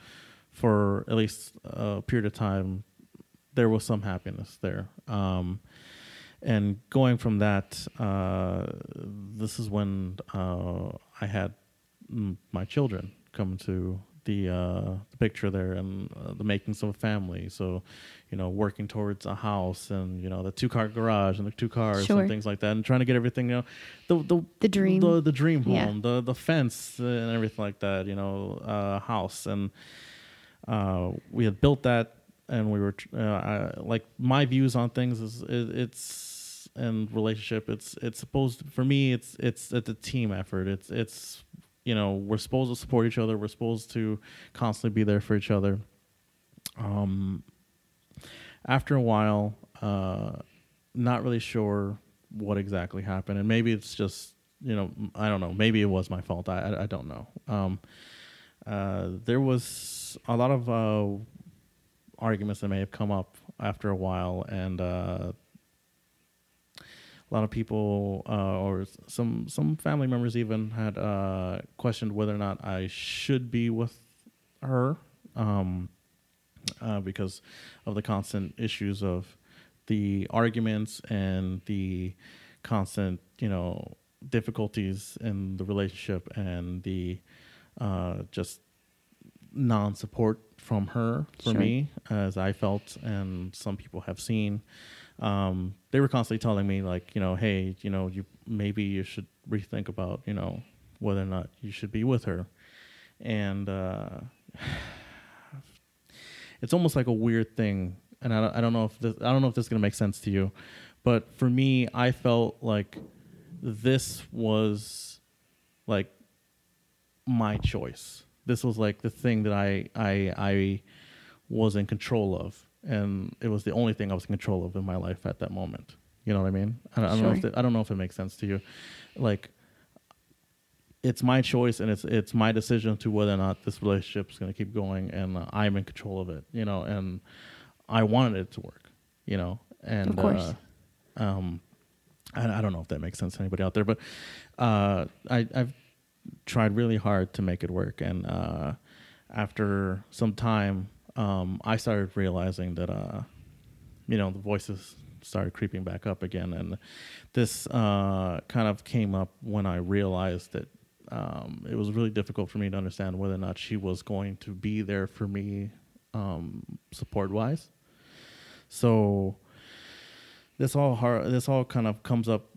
for 0.52 1.06
at 1.08 1.16
least 1.16 1.54
a 1.64 2.02
period 2.02 2.26
of 2.26 2.34
time, 2.34 2.84
there 3.54 3.70
was 3.70 3.84
some 3.84 4.02
happiness 4.02 4.58
there. 4.62 4.88
Um, 5.08 5.60
and 6.42 6.80
going 6.90 7.18
from 7.18 7.40
that, 7.40 7.88
uh, 8.00 8.66
this 8.96 9.60
is 9.60 9.70
when 9.70 10.18
uh, 10.34 10.90
I 11.22 11.26
had 11.26 11.54
my 12.52 12.66
children 12.66 13.14
come 13.32 13.58
to 13.58 14.00
the, 14.26 14.50
uh, 14.50 14.96
the 15.12 15.18
picture 15.18 15.50
there 15.50 15.74
and 15.74 16.10
uh, 16.16 16.34
the 16.34 16.44
makings 16.44 16.84
of 16.84 16.90
a 16.90 16.94
family. 16.94 17.50
So, 17.50 17.84
you 18.34 18.38
know, 18.38 18.50
working 18.50 18.88
towards 18.88 19.28
a 19.28 19.36
house 19.36 19.92
and 19.92 20.20
you 20.24 20.28
know 20.28 20.42
the 20.42 20.50
two 20.52 20.68
car 20.68 20.88
garage 20.88 21.38
and 21.38 21.46
the 21.46 21.52
two 21.52 21.70
cars 21.70 22.04
Sure. 22.08 22.22
and 22.22 22.28
things 22.32 22.46
like 22.48 22.60
that, 22.62 22.72
and 22.76 22.84
trying 22.84 23.02
to 23.04 23.06
get 23.06 23.16
everything, 23.16 23.46
you 23.50 23.58
know, 23.58 23.66
the 24.08 24.16
the 24.32 24.38
The 24.60 24.68
dream. 24.80 25.02
the, 25.02 25.22
the 25.22 25.32
dream 25.32 25.62
home, 25.64 25.74
Yeah. 25.76 25.94
the 26.02 26.22
the 26.22 26.34
fence 26.34 26.98
and 26.98 27.30
everything 27.38 27.62
like 27.68 27.78
that. 27.88 28.08
You 28.08 28.16
know, 28.16 28.34
uh, 28.74 29.00
house 29.02 29.46
and 29.46 29.70
uh, 30.68 31.12
we 31.30 31.46
had 31.46 31.62
built 31.62 31.84
that 31.84 32.06
and 32.50 32.72
we 32.72 32.80
were 32.80 32.96
uh, 33.16 33.20
I, 33.22 33.74
like 33.94 34.04
my 34.18 34.46
views 34.46 34.76
on 34.76 34.90
things 34.90 35.22
is 35.22 35.44
it, 35.44 35.70
it's 35.84 36.68
and 36.76 37.12
relationship 37.14 37.70
it's 37.70 37.96
it's 38.02 38.20
supposed 38.20 38.64
for 38.76 38.84
me 38.84 39.14
it's 39.14 39.36
it's 39.40 39.72
it's 39.72 39.90
a 39.90 39.94
team 39.94 40.32
effort 40.32 40.68
it's 40.68 40.90
it's 40.90 41.44
you 41.86 41.94
know 41.94 42.14
we're 42.30 42.38
supposed 42.48 42.72
to 42.72 42.76
support 42.76 43.06
each 43.06 43.20
other 43.20 43.38
we're 43.38 43.48
supposed 43.58 43.92
to 43.92 44.20
constantly 44.54 44.94
be 45.00 45.04
there 45.04 45.22
for 45.22 45.36
each 45.36 45.52
other 45.52 45.80
um 46.78 47.44
after 48.68 48.96
a 48.96 49.02
while 49.02 49.56
uh 49.82 50.34
not 50.96 51.24
really 51.24 51.40
sure 51.40 51.98
what 52.30 52.58
exactly 52.58 53.02
happened. 53.02 53.40
And 53.40 53.48
maybe 53.48 53.72
it's 53.72 53.96
just 53.96 54.34
you 54.62 54.76
know 54.76 54.92
i 55.16 55.30
don't 55.30 55.42
know. 55.42 55.54
Maybe 55.54 55.82
it 55.82 55.90
was 55.90 56.10
my 56.10 56.22
fault. 56.22 56.50
I 56.50 56.60
i, 56.60 56.84
I 56.84 56.86
don't 56.86 57.08
know. 57.08 57.28
Um 57.48 57.80
uh, 58.66 59.10
there 59.26 59.42
was 59.42 60.18
a 60.28 60.38
lot 60.38 60.52
of 60.52 60.70
uh, 60.70 61.22
arguments 62.20 62.62
that 62.62 62.70
may 62.70 62.80
have 62.80 62.92
come 62.92 63.12
up 63.12 63.38
after 63.60 63.90
a 63.90 63.96
while, 63.96 64.46
and 64.48 64.80
uh, 64.80 65.34
a 66.80 67.32
lot 67.32 67.44
of 67.44 67.50
people 67.50 68.24
uh, 68.28 68.60
or 68.60 68.86
some 69.08 69.48
some 69.50 69.76
family 69.76 70.08
members 70.08 70.38
even 70.38 70.72
had 70.72 70.98
uh, 70.98 71.60
questioned 71.78 72.14
whether 72.14 72.34
or 72.34 72.38
not 72.38 72.64
I 72.64 72.88
should 72.88 73.52
be 73.52 73.70
with 73.70 73.98
her. 74.62 74.98
Um, 75.36 75.90
uh, 76.82 77.00
because 77.00 77.42
of 77.86 77.96
the 77.96 78.02
constant 78.02 78.54
issues 78.58 79.04
of 79.04 79.38
the 79.88 80.28
arguments 80.30 81.02
and 81.10 81.62
the 81.66 82.14
constant, 82.64 83.20
you 83.40 83.50
know, 83.50 83.98
difficulties 84.30 85.18
in 85.22 85.58
the 85.58 85.66
relationship 85.66 86.30
and 86.38 86.82
the 86.84 87.20
uh, 87.82 88.16
just 88.32 88.62
non-support 89.54 90.40
from 90.58 90.88
her 90.88 91.26
for 91.42 91.52
Sure. 91.52 91.60
me 91.60 91.90
as 92.10 92.38
I 92.38 92.54
felt 92.54 92.98
and 93.04 93.54
some 93.56 93.78
people 93.78 94.02
have 94.02 94.20
seen. 94.20 94.62
Um, 95.20 95.76
they 95.92 96.00
were 96.00 96.08
constantly 96.08 96.40
telling 96.40 96.66
me 96.66 96.82
like, 96.82 97.14
you 97.14 97.22
know, 97.22 97.36
hey, 97.36 97.76
you 97.82 97.90
know, 97.90 98.08
you 98.08 98.26
maybe 98.48 98.84
you 98.84 99.04
should 99.04 99.28
rethink 99.50 99.90
about, 99.90 100.22
you 100.26 100.34
know, 100.34 100.64
whether 101.00 101.22
or 101.22 101.26
not 101.26 101.50
you 101.62 101.72
should 101.72 101.92
be 101.92 102.04
with 102.04 102.24
her. 102.26 102.48
And 103.20 103.70
uh, 103.70 104.22
it's 106.64 106.74
almost 106.74 106.96
like 106.96 107.06
a 107.08 107.12
weird 107.14 107.56
thing, 107.56 107.98
and 108.22 108.34
I 108.34 108.42
don't, 108.42 108.56
I 108.56 108.62
don't 108.62 108.74
know 108.74 108.86
if 108.86 108.98
this, 109.00 109.14
I 109.22 109.32
don't 109.32 109.42
know 109.44 109.50
if 109.50 109.54
this 109.54 109.66
is 109.66 109.70
gonna 109.70 109.80
make 109.82 109.94
sense 109.94 110.20
to 110.22 110.32
you, 110.32 110.52
but 111.04 111.32
for 111.36 111.50
me, 111.50 111.88
I 111.94 112.12
felt 112.12 112.58
like 112.62 112.98
this 113.62 114.24
was 114.32 115.20
like 115.88 116.10
my 117.28 117.58
choice. 117.58 118.24
This 118.46 118.64
was 118.64 118.78
like 118.78 119.02
the 119.02 119.10
thing 119.10 119.44
that 119.44 119.54
I 119.54 119.90
I 119.96 120.34
I 120.38 120.82
was 121.50 121.76
in 121.76 121.86
control 121.86 122.36
of, 122.38 122.62
and 122.84 123.36
it 123.42 123.48
was 123.48 123.64
the 123.64 123.72
only 123.72 123.94
thing 123.94 124.12
I 124.12 124.16
was 124.16 124.24
in 124.24 124.28
control 124.28 124.66
of 124.66 124.76
in 124.76 124.86
my 124.86 124.96
life 124.98 125.26
at 125.26 125.40
that 125.40 125.52
moment. 125.52 125.96
You 126.26 126.34
know 126.34 126.42
what 126.42 126.48
I 126.48 126.52
mean? 126.52 126.80
I, 126.96 127.02
don't- 127.02 127.06
I 127.06 127.14
don't 127.16 127.22
know 127.24 127.32
if 127.32 127.42
Sure. 127.42 127.50
that, 127.52 127.58
I 127.58 127.62
don't 127.62 127.74
know 127.74 127.82
if 127.82 127.92
it 127.92 127.96
makes 127.96 128.16
sense 128.16 128.38
to 128.38 128.46
you. 128.46 128.62
Like, 129.18 129.50
it's 131.04 131.22
my 131.22 131.42
choice, 131.42 131.80
and 131.82 131.92
it's 131.92 132.06
it's 132.06 132.34
my 132.34 132.52
decision 132.52 132.98
to 132.98 133.12
whether 133.12 133.34
or 133.34 133.38
not 133.38 133.64
this 133.64 133.82
relationship 133.82 134.32
is 134.32 134.40
going 134.40 134.52
to 134.52 134.58
keep 134.58 134.74
going, 134.74 135.12
and 135.12 135.38
uh, 135.38 135.46
I'm 135.52 135.76
in 135.76 135.84
control 135.84 136.22
of 136.22 136.30
it. 136.30 136.46
You 136.54 136.66
know, 136.66 136.84
and 136.84 137.20
I 137.90 138.04
wanted 138.04 138.40
it 138.40 138.52
to 138.54 138.62
work. 138.62 138.90
You 139.26 139.38
know, 139.38 139.60
and 139.84 140.10
Of 140.12 140.16
course. 140.16 140.54
Uh, 141.20 141.24
um, 141.24 141.62
I, 142.34 142.58
I 142.58 142.62
don't 142.62 142.74
know 142.74 142.82
if 142.82 142.88
that 142.88 143.02
makes 143.02 143.20
sense 143.20 143.34
to 143.36 143.42
anybody 143.42 143.64
out 143.64 143.74
there, 143.74 143.84
but 143.86 144.00
uh, 144.58 145.06
I, 145.30 145.48
I've 145.54 145.74
tried 146.46 146.76
really 146.76 146.98
hard 146.98 147.34
to 147.34 147.42
make 147.42 147.64
it 147.64 147.70
work, 147.70 148.02
and 148.02 148.26
uh, 148.26 148.74
after 149.30 150.04
some 150.10 150.34
time, 150.34 150.90
um, 151.16 151.60
I 151.64 151.78
started 151.78 152.16
realizing 152.16 152.76
that 152.76 152.90
uh, 152.90 153.22
you 154.08 154.18
know 154.18 154.32
the 154.32 154.40
voices 154.40 154.96
started 155.22 155.54
creeping 155.54 155.84
back 155.84 156.08
up 156.08 156.24
again, 156.24 156.54
and 156.54 156.78
this 157.34 157.68
uh, 157.68 158.40
kind 158.48 158.68
of 158.68 158.84
came 158.86 159.14
up 159.16 159.32
when 159.42 159.66
I 159.66 159.76
realized 159.76 160.54
that 160.54 160.68
um, 161.14 161.64
it 161.70 161.76
was 161.76 161.92
really 161.92 162.10
difficult 162.10 162.50
for 162.50 162.58
me 162.58 162.72
to 162.72 162.76
understand 162.76 163.18
whether 163.20 163.36
or 163.36 163.38
not 163.38 163.60
she 163.60 163.78
was 163.78 164.02
going 164.02 164.36
to 164.38 164.52
be 164.52 164.82
there 164.82 165.06
for 165.06 165.28
me 165.28 165.70
um, 166.16 166.64
support 166.92 167.30
wise. 167.30 167.70
So 168.68 169.38
this 170.58 170.76
all 170.76 170.96
hard, 170.96 171.32
this 171.32 171.48
all 171.48 171.66
kind 171.66 171.86
of 171.86 172.02
comes 172.02 172.28
up. 172.28 172.50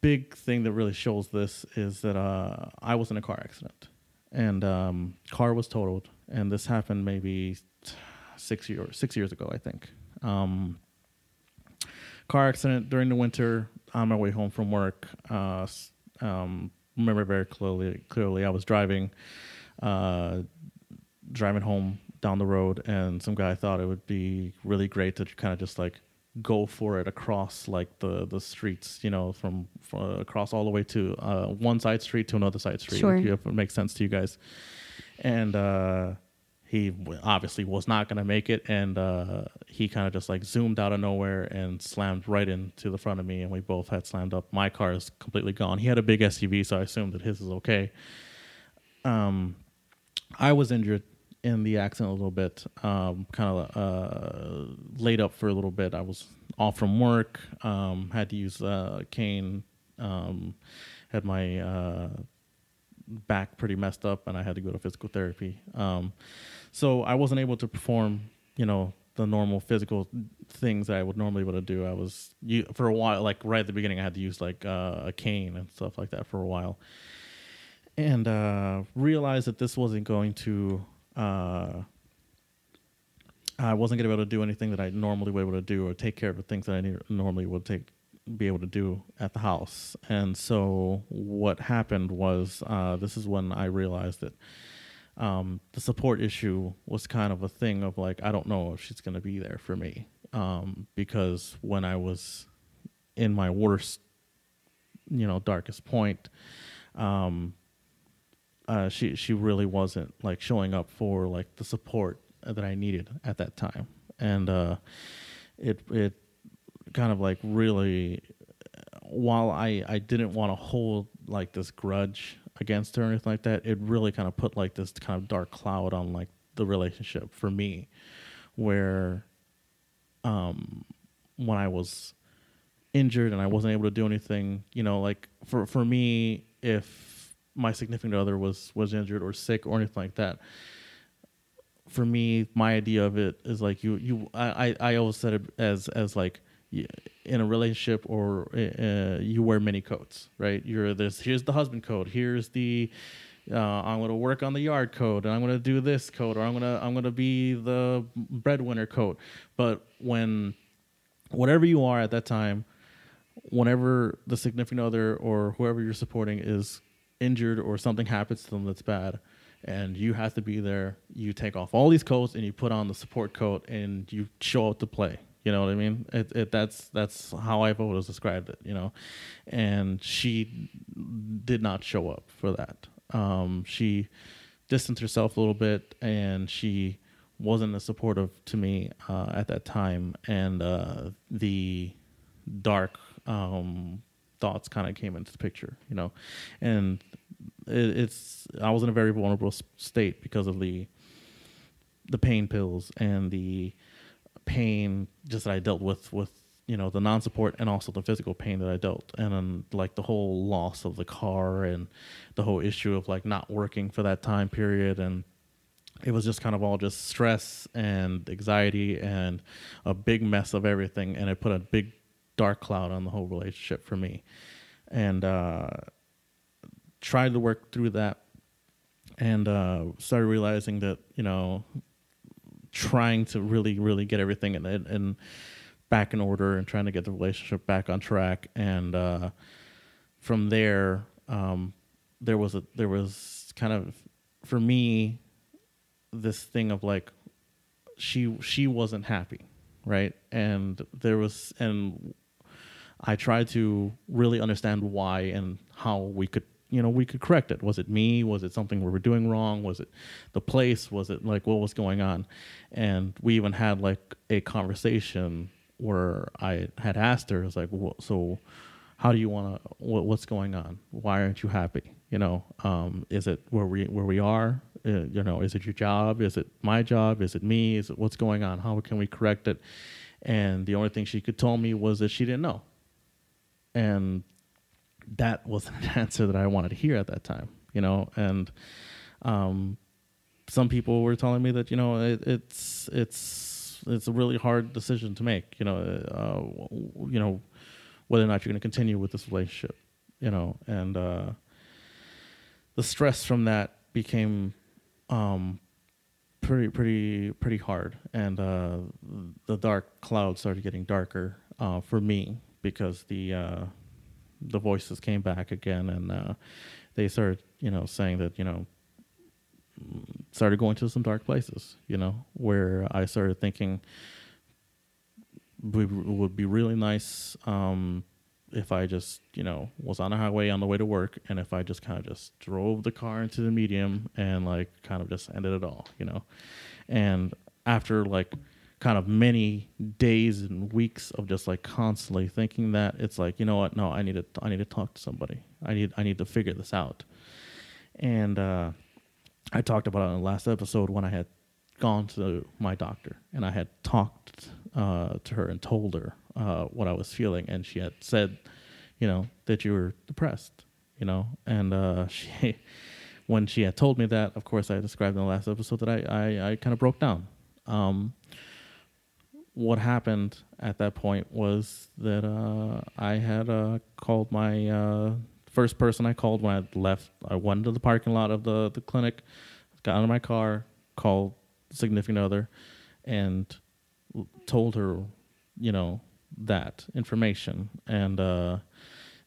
Big 0.00 0.34
thing 0.34 0.62
that 0.62 0.72
really 0.72 0.92
shows 0.92 1.28
this 1.28 1.66
is 1.74 2.00
that 2.02 2.16
uh, 2.16 2.70
I 2.80 2.94
was 2.94 3.10
in 3.10 3.16
a 3.16 3.22
car 3.22 3.40
accident, 3.42 3.88
and 4.30 4.62
um, 4.64 5.14
car 5.30 5.52
was 5.52 5.66
totaled, 5.66 6.08
and 6.30 6.52
this 6.52 6.66
happened 6.66 7.04
maybe 7.04 7.56
six 8.36 8.68
years 8.68 8.96
six 8.96 9.16
years 9.16 9.32
ago, 9.32 9.50
I 9.52 9.58
think. 9.58 9.90
Um, 10.22 10.78
car 12.28 12.48
accident 12.48 12.88
during 12.88 13.08
the 13.08 13.16
winter 13.16 13.68
on 13.92 14.08
my 14.08 14.16
way 14.16 14.30
home 14.30 14.50
from 14.50 14.70
work. 14.70 15.08
Uh, 15.28 15.66
um, 16.20 16.70
remember 16.96 17.24
very 17.24 17.44
clearly. 17.44 18.02
Clearly, 18.08 18.44
I 18.44 18.50
was 18.50 18.64
driving, 18.64 19.10
uh, 19.82 20.38
driving 21.32 21.62
home 21.62 21.98
down 22.20 22.38
the 22.38 22.46
road, 22.46 22.82
and 22.86 23.22
some 23.22 23.34
guy 23.34 23.54
thought 23.54 23.80
it 23.80 23.86
would 23.86 24.06
be 24.06 24.52
really 24.64 24.88
great 24.88 25.16
to 25.16 25.24
kind 25.24 25.52
of 25.52 25.58
just 25.58 25.78
like 25.78 26.00
go 26.42 26.66
for 26.66 26.98
it 26.98 27.06
across 27.06 27.68
like 27.68 27.98
the 28.00 28.26
the 28.26 28.40
streets, 28.40 29.00
you 29.02 29.10
know, 29.10 29.32
from, 29.32 29.68
from 29.80 30.20
across 30.20 30.52
all 30.52 30.64
the 30.64 30.70
way 30.70 30.82
to 30.82 31.14
uh, 31.18 31.46
one 31.46 31.78
side 31.78 32.02
street 32.02 32.28
to 32.28 32.36
another 32.36 32.58
side 32.58 32.80
street. 32.80 32.98
Sure. 32.98 33.16
If 33.16 33.46
it 33.46 33.54
makes 33.54 33.74
sense 33.74 33.94
to 33.94 34.02
you 34.02 34.08
guys, 34.08 34.38
and. 35.20 35.54
uh 35.54 36.12
he 36.66 36.92
obviously 37.22 37.64
was 37.64 37.86
not 37.86 38.08
going 38.08 38.16
to 38.16 38.24
make 38.24 38.50
it 38.50 38.62
and 38.68 38.98
uh, 38.98 39.44
he 39.68 39.88
kind 39.88 40.06
of 40.06 40.12
just 40.12 40.28
like 40.28 40.44
zoomed 40.44 40.80
out 40.80 40.92
of 40.92 41.00
nowhere 41.00 41.44
and 41.44 41.80
slammed 41.80 42.26
right 42.26 42.48
into 42.48 42.90
the 42.90 42.98
front 42.98 43.20
of 43.20 43.26
me 43.26 43.42
and 43.42 43.50
we 43.50 43.60
both 43.60 43.88
had 43.88 44.06
slammed 44.06 44.34
up. 44.34 44.52
My 44.52 44.68
car 44.68 44.92
is 44.92 45.10
completely 45.18 45.52
gone. 45.52 45.78
He 45.78 45.86
had 45.86 45.98
a 45.98 46.02
big 46.02 46.20
suv 46.20 46.66
so 46.66 46.78
i 46.78 46.82
assumed 46.82 47.12
that 47.12 47.22
his 47.22 47.40
is 47.40 47.50
okay. 47.50 47.92
Um, 49.04 49.56
i 50.38 50.52
was 50.52 50.72
injured 50.72 51.02
in 51.42 51.62
the 51.62 51.76
accident 51.76 52.08
a 52.08 52.12
little 52.12 52.30
bit 52.30 52.64
um, 52.82 53.26
kind 53.30 53.58
of 53.58 53.76
uh, 53.76 54.72
laid 54.96 55.20
up 55.20 55.34
for 55.34 55.48
a 55.48 55.52
little 55.52 55.70
bit. 55.70 55.94
I 55.94 56.00
was 56.00 56.24
off 56.58 56.78
from 56.78 56.98
work 56.98 57.40
um, 57.62 58.10
had 58.12 58.30
to 58.30 58.36
use 58.36 58.62
uh, 58.62 59.02
cane 59.10 59.62
um, 59.98 60.54
had 61.08 61.24
my 61.24 61.58
uh, 61.58 62.08
back 63.06 63.56
pretty 63.56 63.76
messed 63.76 64.04
up 64.04 64.26
and 64.26 64.36
I 64.36 64.42
had 64.42 64.54
to 64.54 64.60
go 64.60 64.70
to 64.72 64.78
physical 64.78 65.08
therapy. 65.08 65.62
So 66.74 67.04
I 67.04 67.14
wasn't 67.14 67.38
able 67.38 67.56
to 67.58 67.68
perform, 67.68 68.22
you 68.56 68.66
know, 68.66 68.92
the 69.14 69.28
normal 69.28 69.60
physical 69.60 70.08
things 70.48 70.88
that 70.88 70.96
I 70.96 71.04
would 71.04 71.16
normally 71.16 71.42
able 71.42 71.52
to 71.52 71.60
do. 71.60 71.86
I 71.86 71.92
was 71.92 72.34
you, 72.42 72.66
for 72.74 72.88
a 72.88 72.92
while, 72.92 73.22
like 73.22 73.36
right 73.44 73.60
at 73.60 73.68
the 73.68 73.72
beginning, 73.72 74.00
I 74.00 74.02
had 74.02 74.14
to 74.14 74.20
use 74.20 74.40
like 74.40 74.64
uh, 74.66 75.02
a 75.04 75.12
cane 75.12 75.56
and 75.56 75.70
stuff 75.70 75.96
like 75.96 76.10
that 76.10 76.26
for 76.26 76.42
a 76.42 76.44
while, 76.44 76.80
and 77.96 78.26
uh, 78.26 78.82
realized 78.96 79.46
that 79.46 79.58
this 79.58 79.76
wasn't 79.76 80.02
going 80.02 80.34
to. 80.34 80.84
Uh, 81.14 81.72
I 83.56 83.74
wasn't 83.74 84.00
going 84.00 84.10
to 84.10 84.16
be 84.16 84.20
able 84.20 84.24
to 84.24 84.28
do 84.28 84.42
anything 84.42 84.70
that 84.72 84.80
I 84.80 84.90
normally 84.90 85.30
would 85.30 85.42
be 85.42 85.48
able 85.48 85.58
to 85.60 85.64
do, 85.64 85.86
or 85.86 85.94
take 85.94 86.16
care 86.16 86.30
of 86.30 86.36
the 86.36 86.42
things 86.42 86.66
that 86.66 86.74
I 86.74 86.80
need, 86.80 86.98
normally 87.08 87.46
would 87.46 87.64
take 87.64 87.92
be 88.36 88.48
able 88.48 88.58
to 88.58 88.66
do 88.66 89.00
at 89.20 89.32
the 89.32 89.38
house. 89.38 89.94
And 90.08 90.36
so 90.36 91.04
what 91.08 91.60
happened 91.60 92.10
was 92.10 92.64
uh, 92.66 92.96
this 92.96 93.16
is 93.16 93.28
when 93.28 93.52
I 93.52 93.66
realized 93.66 94.22
that 94.22 94.34
um, 95.16 95.60
the 95.72 95.80
support 95.80 96.20
issue 96.20 96.72
was 96.86 97.06
kind 97.06 97.32
of 97.32 97.42
a 97.42 97.48
thing 97.48 97.82
of 97.82 97.98
like 97.98 98.22
I 98.22 98.32
don't 98.32 98.46
know 98.46 98.72
if 98.72 98.80
she's 98.82 99.00
gonna 99.00 99.20
be 99.20 99.38
there 99.38 99.58
for 99.62 99.76
me 99.76 100.08
um, 100.32 100.86
because 100.96 101.56
when 101.60 101.84
I 101.84 101.96
was 101.96 102.46
in 103.16 103.32
my 103.32 103.50
worst, 103.50 104.00
you 105.08 105.26
know, 105.26 105.38
darkest 105.38 105.84
point, 105.84 106.28
um, 106.96 107.54
uh, 108.66 108.88
she 108.88 109.14
she 109.14 109.32
really 109.32 109.66
wasn't 109.66 110.12
like 110.22 110.40
showing 110.40 110.74
up 110.74 110.90
for 110.90 111.28
like 111.28 111.56
the 111.56 111.64
support 111.64 112.20
that 112.42 112.64
I 112.64 112.74
needed 112.74 113.08
at 113.22 113.38
that 113.38 113.56
time, 113.56 113.86
and 114.18 114.50
uh, 114.50 114.76
it 115.58 115.80
it 115.90 116.14
kind 116.92 117.12
of 117.12 117.20
like 117.20 117.38
really 117.42 118.22
while 119.02 119.50
I 119.50 119.84
I 119.86 119.98
didn't 119.98 120.34
want 120.34 120.50
to 120.50 120.56
hold 120.56 121.08
like 121.26 121.52
this 121.52 121.70
grudge 121.70 122.38
against 122.60 122.96
her 122.96 123.02
or 123.02 123.06
anything 123.06 123.32
like 123.32 123.42
that, 123.42 123.66
it 123.66 123.78
really 123.80 124.12
kind 124.12 124.28
of 124.28 124.36
put 124.36 124.56
like 124.56 124.74
this 124.74 124.92
kind 124.92 125.20
of 125.20 125.28
dark 125.28 125.50
cloud 125.50 125.92
on 125.92 126.12
like 126.12 126.28
the 126.54 126.64
relationship 126.66 127.32
for 127.32 127.50
me, 127.50 127.88
where 128.54 129.24
um 130.22 130.84
when 131.36 131.58
I 131.58 131.68
was 131.68 132.14
injured 132.92 133.32
and 133.32 133.42
I 133.42 133.46
wasn't 133.46 133.72
able 133.72 133.84
to 133.84 133.90
do 133.90 134.06
anything, 134.06 134.64
you 134.72 134.82
know, 134.82 135.00
like 135.00 135.28
for 135.44 135.66
for 135.66 135.84
me, 135.84 136.44
if 136.62 137.34
my 137.56 137.72
significant 137.72 138.14
other 138.14 138.38
was 138.38 138.72
was 138.74 138.94
injured 138.94 139.22
or 139.22 139.32
sick 139.32 139.66
or 139.66 139.76
anything 139.76 140.02
like 140.04 140.14
that, 140.14 140.38
for 141.88 142.06
me, 142.06 142.48
my 142.54 142.74
idea 142.74 143.04
of 143.04 143.18
it 143.18 143.38
is 143.44 143.60
like 143.60 143.82
you 143.82 143.96
you 143.96 144.30
I 144.32 144.76
I 144.80 144.94
always 144.96 145.16
said 145.16 145.34
it 145.34 145.42
as 145.58 145.88
as 145.88 146.16
like 146.16 146.40
in 147.24 147.40
a 147.40 147.46
relationship 147.46 148.04
or 148.06 148.48
uh, 148.54 149.18
you 149.20 149.42
wear 149.42 149.60
many 149.60 149.80
coats, 149.80 150.28
right? 150.38 150.64
You're 150.64 150.94
this. 150.94 151.20
Here's 151.20 151.42
the 151.42 151.52
husband 151.52 151.82
coat. 151.82 152.08
Here's 152.08 152.48
the 152.50 152.90
uh, 153.50 153.58
I'm 153.58 153.98
going 153.98 154.08
to 154.08 154.14
work 154.14 154.42
on 154.42 154.54
the 154.54 154.60
yard 154.60 154.92
code, 154.92 155.26
and 155.26 155.34
I'm 155.34 155.40
going 155.40 155.52
to 155.52 155.58
do 155.58 155.80
this 155.80 156.10
code, 156.10 156.36
or 156.36 156.42
I'm 156.42 156.52
going 156.52 156.62
to 156.62 156.82
I'm 156.82 156.92
going 156.92 157.04
to 157.04 157.10
be 157.10 157.54
the 157.54 158.04
breadwinner 158.16 158.86
code. 158.86 159.16
But 159.56 159.86
when 159.98 160.54
whatever 161.30 161.66
you 161.66 161.84
are 161.84 162.00
at 162.00 162.10
that 162.12 162.24
time, 162.24 162.64
whenever 163.34 164.18
the 164.26 164.36
significant 164.36 164.80
other 164.80 165.16
or 165.16 165.54
whoever 165.58 165.82
you're 165.82 165.92
supporting 165.92 166.38
is 166.38 166.80
injured 167.20 167.60
or 167.60 167.76
something 167.76 168.06
happens 168.06 168.44
to 168.44 168.50
them 168.50 168.64
that's 168.64 168.82
bad, 168.82 169.18
and 169.64 169.96
you 169.96 170.14
have 170.14 170.34
to 170.34 170.42
be 170.42 170.60
there, 170.60 170.96
you 171.12 171.32
take 171.32 171.56
off 171.56 171.74
all 171.74 171.88
these 171.88 172.02
coats 172.02 172.34
and 172.34 172.44
you 172.44 172.52
put 172.52 172.72
on 172.72 172.88
the 172.88 172.94
support 172.94 173.34
coat 173.34 173.68
and 173.68 174.10
you 174.12 174.28
show 174.40 174.70
up 174.70 174.78
to 174.78 174.86
play 174.86 175.18
you 175.44 175.52
know 175.52 175.60
what 175.60 175.70
I 175.70 175.74
mean? 175.74 176.06
It, 176.12 176.32
it 176.32 176.52
that's 176.52 176.88
that's 176.88 177.32
how 177.32 177.62
I've 177.62 177.80
always 177.80 178.06
described 178.06 178.48
it. 178.48 178.58
You 178.64 178.74
know, 178.74 178.92
and 179.46 180.02
she 180.02 180.70
did 181.44 181.62
not 181.62 181.84
show 181.84 182.08
up 182.08 182.24
for 182.28 182.52
that. 182.52 182.86
Um, 183.12 183.62
she 183.64 184.08
distanced 184.68 185.02
herself 185.02 185.36
a 185.36 185.40
little 185.40 185.54
bit, 185.54 185.94
and 186.00 186.48
she 186.48 186.98
wasn't 187.38 187.74
as 187.74 187.84
supportive 187.84 188.30
to 188.46 188.56
me 188.56 188.90
uh, 189.08 189.30
at 189.34 189.48
that 189.48 189.66
time. 189.66 190.14
And 190.26 190.62
uh, 190.62 191.10
the 191.30 191.92
dark 192.62 192.98
um, 193.26 194.02
thoughts 194.40 194.68
kind 194.68 194.88
of 194.88 194.94
came 194.94 195.14
into 195.14 195.30
the 195.30 195.38
picture. 195.38 195.76
You 195.90 195.96
know, 195.96 196.12
and 196.62 197.04
it, 197.66 197.98
it's 197.98 198.46
I 198.62 198.70
was 198.70 198.82
in 198.82 198.88
a 198.88 198.92
very 198.92 199.12
vulnerable 199.12 199.52
state 199.76 200.22
because 200.22 200.46
of 200.46 200.58
the 200.58 200.86
the 202.10 202.18
pain 202.18 202.48
pills 202.48 202.90
and 202.96 203.30
the 203.30 203.74
pain 204.46 205.08
just 205.28 205.44
that 205.44 205.52
I 205.52 205.58
dealt 205.58 205.82
with 205.82 206.12
with 206.12 206.30
you 206.66 206.76
know 206.76 206.90
the 206.90 207.00
non-support 207.00 207.56
and 207.58 207.68
also 207.68 207.92
the 207.92 208.02
physical 208.02 208.34
pain 208.34 208.58
that 208.60 208.68
I 208.68 208.76
dealt 208.76 209.12
and 209.18 209.32
then 209.32 209.64
like 209.72 209.94
the 209.94 210.02
whole 210.02 210.46
loss 210.46 210.84
of 210.84 210.96
the 210.96 211.04
car 211.04 211.64
and 211.64 211.88
the 212.36 212.42
whole 212.42 212.60
issue 212.60 212.96
of 212.96 213.08
like 213.08 213.24
not 213.24 213.50
working 213.50 213.90
for 213.90 214.02
that 214.02 214.22
time 214.22 214.48
period 214.48 214.98
and 214.98 215.24
it 216.02 216.10
was 216.10 216.24
just 216.24 216.40
kind 216.40 216.54
of 216.54 216.62
all 216.62 216.78
just 216.78 217.06
stress 217.06 217.68
and 217.74 218.28
anxiety 218.28 218.98
and 218.98 219.42
a 219.84 219.94
big 219.94 220.22
mess 220.22 220.54
of 220.54 220.66
everything 220.66 221.16
and 221.16 221.30
it 221.30 221.40
put 221.40 221.52
a 221.52 221.58
big 221.58 221.92
dark 222.36 222.60
cloud 222.60 222.90
on 222.90 223.04
the 223.04 223.10
whole 223.10 223.26
relationship 223.26 223.84
for 223.84 223.96
me. 223.96 224.22
And 224.88 225.24
uh 225.24 225.68
tried 227.00 227.34
to 227.34 227.38
work 227.38 227.70
through 227.70 227.90
that 227.90 228.22
and 229.18 229.46
uh 229.46 229.84
started 229.98 230.26
realizing 230.26 230.80
that 230.80 230.98
you 231.14 231.22
know 231.22 231.64
trying 232.74 233.24
to 233.26 233.40
really, 233.40 233.78
really 233.78 234.04
get 234.04 234.20
everything 234.20 234.54
in, 234.54 234.66
in, 234.66 234.86
in 234.88 235.16
back 235.88 236.12
in 236.12 236.20
order 236.20 236.58
and 236.58 236.66
trying 236.66 236.84
to 236.86 236.90
get 236.90 237.04
the 237.04 237.12
relationship 237.12 237.66
back 237.66 237.88
on 237.88 238.00
track. 238.00 238.48
And 238.56 238.94
uh, 238.94 239.30
from 240.18 240.50
there, 240.50 241.06
um, 241.28 241.72
there 242.20 242.36
was 242.36 242.54
a 242.54 242.64
there 242.74 242.88
was 242.88 243.52
kind 243.56 243.72
of 243.72 243.94
for 244.44 244.58
me 244.58 245.20
this 246.12 246.42
thing 246.42 246.70
of 246.70 246.82
like 246.82 247.12
she 247.96 248.36
she 248.40 248.66
wasn't 248.66 249.04
happy, 249.04 249.46
right? 249.86 250.12
And 250.32 250.84
there 250.92 251.16
was 251.16 251.52
and 251.58 252.14
I 253.00 253.16
tried 253.16 253.48
to 253.48 253.92
really 254.08 254.40
understand 254.40 254.82
why 254.82 255.20
and 255.20 255.58
how 255.76 255.98
we 255.98 256.26
could 256.26 256.44
you 256.70 256.82
know 256.82 256.88
we 256.88 257.04
could 257.04 257.20
correct 257.20 257.50
it. 257.50 257.62
Was 257.62 257.78
it 257.78 257.88
me? 257.88 258.24
Was 258.24 258.42
it 258.42 258.52
something 258.52 258.82
we 258.82 258.90
were 258.90 258.98
doing 258.98 259.28
wrong? 259.28 259.62
Was 259.62 259.80
it 259.80 259.88
the 260.32 260.40
place? 260.40 260.90
Was 260.90 261.10
it 261.10 261.24
like 261.24 261.46
what 261.46 261.60
was 261.60 261.74
going 261.74 262.00
on? 262.00 262.26
And 262.72 263.14
we 263.20 263.34
even 263.34 263.52
had 263.52 263.80
like 263.80 264.14
a 264.30 264.40
conversation 264.40 265.50
where 265.78 266.28
i 266.40 266.68
had 266.78 266.96
asked 266.96 267.28
her 267.30 267.42
it's 267.42 267.56
like 267.56 267.68
well, 267.72 267.96
so 267.98 268.38
how 268.96 269.10
do 269.10 269.18
you 269.18 269.28
want 269.28 269.60
to 269.60 269.70
what, 269.78 270.06
what's 270.06 270.24
going 270.24 270.54
on? 270.54 270.78
Why 270.90 271.20
aren't 271.20 271.42
you 271.42 271.48
happy? 271.48 271.92
You 272.10 272.18
know 272.18 272.44
um, 272.62 273.06
is 273.10 273.26
it 273.26 273.40
where 273.50 273.66
we 273.66 273.84
where 273.84 274.04
we 274.04 274.18
are? 274.18 274.62
Uh, 274.86 275.04
you 275.04 275.22
know 275.22 275.40
is 275.40 275.54
it 275.54 275.64
your 275.64 275.74
job? 275.74 276.22
Is 276.22 276.36
it 276.36 276.46
my 276.62 276.82
job? 276.82 277.22
Is 277.22 277.34
it 277.34 277.42
me? 277.42 277.76
Is 277.76 277.90
it 277.90 277.98
what's 277.98 278.16
going 278.16 278.42
on? 278.42 278.58
How 278.58 278.80
can 278.80 278.98
we 278.98 279.06
correct 279.06 279.48
it? 279.48 279.60
And 280.22 280.64
the 280.64 280.74
only 280.74 280.88
thing 280.88 281.04
she 281.04 281.20
could 281.20 281.38
tell 281.38 281.56
me 281.56 281.74
was 281.74 281.98
that 281.98 282.08
she 282.08 282.24
didn't 282.24 282.42
know. 282.42 282.62
And 283.74 284.22
that 285.16 285.46
wasn't 285.46 285.76
an 285.82 285.90
answer 285.96 286.26
that 286.26 286.36
I 286.36 286.46
wanted 286.46 286.70
to 286.70 286.74
hear 286.74 286.96
at 286.96 287.06
that 287.08 287.24
time, 287.24 287.48
you 287.72 287.80
know. 287.80 288.08
And 288.16 288.50
um, 289.22 289.76
some 290.48 290.68
people 290.68 291.02
were 291.02 291.16
telling 291.16 291.42
me 291.42 291.50
that 291.52 291.70
you 291.70 291.76
know 291.76 292.00
it, 292.00 292.22
it's 292.26 292.88
it's 292.92 293.82
it's 293.86 294.08
a 294.08 294.12
really 294.12 294.36
hard 294.36 294.72
decision 294.72 295.14
to 295.16 295.22
make, 295.22 295.58
you 295.58 295.64
know, 295.64 295.76
uh, 295.78 296.74
you 297.10 297.18
know 297.18 297.40
whether 298.08 298.24
or 298.24 298.26
not 298.26 298.44
you're 298.44 298.52
going 298.52 298.60
to 298.60 298.64
continue 298.64 298.98
with 298.98 299.12
this 299.12 299.28
relationship, 299.28 299.76
you 300.20 300.30
know, 300.30 300.56
and 300.66 300.96
uh, 300.96 301.30
the 302.76 302.82
stress 302.82 303.24
from 303.24 303.44
that 303.44 303.76
became 303.92 304.52
um, 305.08 305.58
pretty 306.40 306.68
pretty 306.68 307.32
pretty 307.32 307.56
hard, 307.56 307.96
and 308.12 308.38
uh, 308.40 308.78
the 309.46 309.56
dark 309.56 310.00
cloud 310.00 310.38
started 310.38 310.62
getting 310.62 310.84
darker 310.84 311.36
uh, 311.58 311.80
for 311.80 312.00
me 312.00 312.38
because 312.62 313.04
the 313.04 313.34
uh, 313.34 313.64
the 314.40 314.58
voices 314.58 315.00
came 315.00 315.20
back 315.20 315.52
again, 315.52 315.88
and 315.88 316.12
uh, 316.12 316.34
they 316.94 317.08
started, 317.08 317.42
you 317.60 317.70
know, 317.70 317.86
saying 317.86 318.18
that, 318.18 318.38
you 318.38 318.44
know, 318.44 318.66
started 320.32 320.58
going 320.58 320.76
to 320.76 320.88
some 320.88 321.02
dark 321.02 321.24
places, 321.24 321.76
you 321.86 321.96
know, 321.96 322.24
where 322.34 322.86
I 322.90 323.06
started 323.06 323.40
thinking 323.40 323.80
it 325.62 325.90
would 325.90 326.36
be 326.36 326.44
really 326.44 326.74
nice 326.74 327.36
um, 327.46 328.04
if 328.52 328.70
I 328.70 328.86
just, 328.86 329.22
you 329.34 329.42
know, 329.42 329.70
was 329.78 329.98
on 329.98 330.12
a 330.12 330.16
highway 330.16 330.50
on 330.50 330.60
the 330.60 330.66
way 330.66 330.76
to 330.76 330.84
work, 330.84 331.18
and 331.28 331.38
if 331.38 331.52
I 331.52 331.62
just 331.62 331.82
kind 331.82 331.98
of 331.98 332.06
just 332.06 332.38
drove 332.38 332.82
the 332.82 332.92
car 332.92 333.22
into 333.22 333.40
the 333.40 333.50
medium 333.50 334.10
and 334.16 334.44
like 334.44 334.70
kind 334.82 335.02
of 335.02 335.08
just 335.08 335.30
ended 335.34 335.54
it 335.54 335.64
all, 335.64 335.86
you 335.98 336.04
know, 336.04 336.22
and 336.88 337.34
after 337.66 338.04
like 338.04 338.32
kind 338.84 338.98
of 338.98 339.08
many 339.08 339.66
days 339.96 340.42
and 340.42 340.70
weeks 340.70 341.10
of 341.12 341.26
just 341.26 341.48
like 341.48 341.62
constantly 341.62 342.28
thinking 342.28 342.72
that 342.72 342.94
it's 342.98 343.18
like 343.18 343.40
you 343.40 343.46
know 343.46 343.56
what? 343.56 343.74
No 343.74 343.90
i 343.90 344.02
need 344.02 344.16
to 344.16 344.26
i 344.42 344.50
need 344.50 344.58
to 344.58 344.66
talk 344.66 344.92
to 344.92 345.00
somebody. 345.00 345.38
I 345.64 345.72
need 345.72 345.94
i 345.96 346.02
need 346.02 346.18
to 346.18 346.26
figure 346.26 346.52
this 346.52 346.74
out. 346.74 347.02
And 347.98 348.38
uh, 348.38 348.72
i 349.54 349.62
talked 349.62 349.86
about 349.86 350.02
it 350.02 350.12
in 350.12 350.18
the 350.18 350.26
last 350.32 350.46
episode 350.46 350.90
when 350.90 351.02
i 351.02 351.08
had 351.08 351.24
gone 351.80 352.06
to 352.08 352.46
my 352.58 352.74
doctor 352.74 353.16
and 353.32 353.46
i 353.46 353.50
had 353.50 353.68
talked 353.82 354.50
uh, 354.76 355.14
to 355.24 355.34
her 355.34 355.46
and 355.46 355.62
told 355.62 355.94
her 355.94 356.14
uh, 356.36 356.64
what 356.64 356.86
i 356.86 356.92
was 356.92 357.10
feeling. 357.10 357.46
And 357.48 357.64
she 357.64 357.78
had 357.78 357.94
said 358.00 358.36
you 358.98 359.08
know 359.08 359.28
that 359.46 359.64
you 359.64 359.72
were 359.72 359.94
depressed 360.06 360.66
you 360.98 361.06
know? 361.06 361.26
And 361.46 361.72
uh, 361.72 362.06
she 362.16 362.58
when 363.28 363.46
she 363.46 363.62
had 363.62 363.78
told 363.78 363.96
me 363.96 364.04
that 364.04 364.32
of 364.36 364.44
course 364.44 364.70
i 364.70 364.78
described 364.78 365.16
in 365.16 365.22
the 365.22 365.30
last 365.34 365.48
episode 365.48 365.80
that 365.80 365.88
i 365.88 365.98
i, 366.22 366.50
I 366.50 366.56
kind 366.56 366.74
of 366.74 366.78
broke 366.78 366.98
down. 366.98 367.28
Um, 367.66 368.12
what 369.54 369.78
happened 369.78 370.38
at 370.58 370.78
that 370.78 370.94
point 370.94 371.32
was 371.32 371.88
that 371.98 372.24
uh, 372.24 372.82
I 372.98 373.14
had 373.14 373.48
uh, 373.48 373.78
called 373.96 374.30
my 374.32 374.68
uh, 374.68 375.12
first 375.50 375.78
person 375.78 376.06
I 376.06 376.12
called 376.12 376.42
when 376.42 376.56
I 376.56 376.78
left. 376.78 377.10
I 377.26 377.36
went 377.36 377.64
to 377.64 377.70
the 377.70 377.80
parking 377.80 378.12
lot 378.12 378.30
of 378.30 378.42
the, 378.42 378.70
the 378.70 378.80
clinic, 378.80 379.22
got 379.84 379.96
out 379.96 380.02
of 380.02 380.08
my 380.08 380.18
car, 380.18 380.66
called 380.96 381.34
significant 381.70 382.18
other, 382.18 382.48
and 383.04 383.54
told 384.46 384.74
her, 384.74 385.04
you 385.58 385.70
know, 385.70 386.00
that 386.36 386.84
information. 386.94 387.70
And 387.86 388.18
uh, 388.18 388.58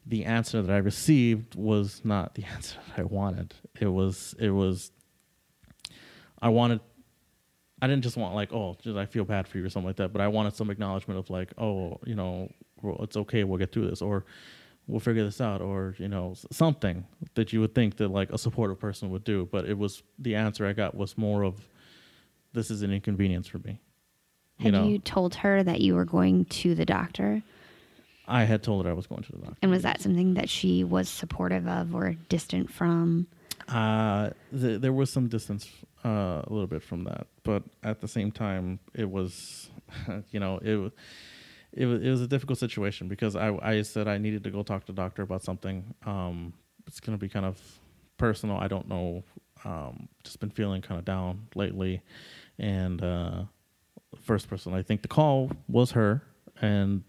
the 0.05 0.25
answer 0.25 0.61
that 0.61 0.73
I 0.73 0.77
received 0.77 1.55
was 1.55 2.01
not 2.03 2.35
the 2.35 2.43
answer 2.53 2.77
that 2.89 2.99
I 2.99 3.03
wanted. 3.03 3.53
It 3.79 3.87
was 3.87 4.35
it 4.39 4.49
was 4.49 4.91
I 6.41 6.49
wanted 6.49 6.81
I 7.81 7.87
didn't 7.87 8.03
just 8.03 8.17
want 8.17 8.33
like, 8.33 8.51
oh, 8.53 8.75
just 8.81 8.97
I 8.97 9.05
feel 9.05 9.23
bad 9.23 9.47
for 9.47 9.57
you 9.57 9.65
or 9.65 9.69
something 9.69 9.87
like 9.87 9.97
that, 9.97 10.11
but 10.11 10.21
I 10.21 10.27
wanted 10.27 10.55
some 10.55 10.69
acknowledgement 10.69 11.19
of 11.19 11.29
like, 11.29 11.53
oh, 11.57 11.99
you 12.05 12.15
know, 12.15 12.51
well, 12.81 12.97
it's 13.01 13.17
okay, 13.17 13.43
we'll 13.43 13.59
get 13.59 13.71
through 13.71 13.89
this, 13.89 14.01
or 14.01 14.25
we'll 14.87 14.99
figure 14.99 15.23
this 15.23 15.41
out, 15.41 15.61
or 15.61 15.95
you 15.99 16.07
know, 16.07 16.33
something 16.51 17.05
that 17.35 17.53
you 17.53 17.61
would 17.61 17.75
think 17.75 17.97
that 17.97 18.09
like 18.09 18.31
a 18.31 18.37
supportive 18.37 18.79
person 18.79 19.09
would 19.11 19.23
do. 19.23 19.47
But 19.51 19.65
it 19.65 19.77
was 19.77 20.01
the 20.17 20.35
answer 20.35 20.65
I 20.65 20.73
got 20.73 20.95
was 20.95 21.17
more 21.17 21.43
of, 21.43 21.67
this 22.53 22.71
is 22.71 22.81
an 22.81 22.91
inconvenience 22.91 23.47
for 23.47 23.59
me. 23.59 23.79
Had 24.57 24.65
you, 24.65 24.71
know, 24.71 24.87
you 24.87 24.97
told 24.97 25.35
her 25.35 25.61
that 25.61 25.81
you 25.81 25.93
were 25.93 26.05
going 26.05 26.45
to 26.45 26.73
the 26.73 26.85
doctor? 26.85 27.43
I 28.27 28.43
had 28.43 28.63
told 28.63 28.85
her 28.85 28.91
I 28.91 28.93
was 28.93 29.05
going 29.05 29.23
to 29.23 29.31
the 29.33 29.37
doctor. 29.37 29.57
And 29.61 29.69
was 29.71 29.83
that 29.83 30.01
something 30.01 30.33
that 30.33 30.49
she 30.49 30.83
was 30.83 31.07
supportive 31.07 31.67
of 31.67 31.93
or 31.93 32.15
distant 32.27 32.71
from? 32.71 33.27
Uh, 33.67 34.31
th- 34.51 34.81
there 34.81 34.93
was 34.93 35.11
some 35.11 35.27
distance 35.27 35.69
uh, 36.07 36.41
a 36.47 36.49
little 36.49 36.67
bit 36.67 36.81
from 36.81 37.03
that, 37.03 37.27
but 37.43 37.63
at 37.83 37.99
the 37.99 38.07
same 38.07 38.31
time, 38.31 38.79
it 38.93 39.09
was, 39.09 39.69
you 40.31 40.39
know, 40.39 40.57
it 40.63 40.93
it 41.73 41.85
was 41.85 42.01
it 42.01 42.09
was 42.09 42.21
a 42.21 42.27
difficult 42.27 42.57
situation 42.59 43.09
because 43.09 43.35
I 43.35 43.53
I 43.61 43.81
said 43.81 44.07
I 44.07 44.17
needed 44.17 44.43
to 44.45 44.49
go 44.49 44.63
talk 44.63 44.85
to 44.85 44.93
the 44.93 45.01
doctor 45.01 45.21
about 45.21 45.43
something. 45.43 45.93
Um, 46.05 46.53
it's 46.87 47.01
gonna 47.01 47.17
be 47.17 47.27
kind 47.27 47.45
of 47.45 47.59
personal. 48.17 48.57
I 48.57 48.67
don't 48.67 48.87
know. 48.87 49.23
Um, 49.65 50.07
just 50.23 50.39
been 50.39 50.49
feeling 50.49 50.81
kind 50.81 50.97
of 50.97 51.03
down 51.03 51.47
lately, 51.55 52.01
and 52.57 53.03
uh, 53.03 53.43
first 54.21 54.47
person 54.49 54.73
I 54.73 54.83
think 54.83 55.01
the 55.01 55.09
call 55.09 55.51
was 55.67 55.91
her, 55.91 56.21
and 56.61 57.03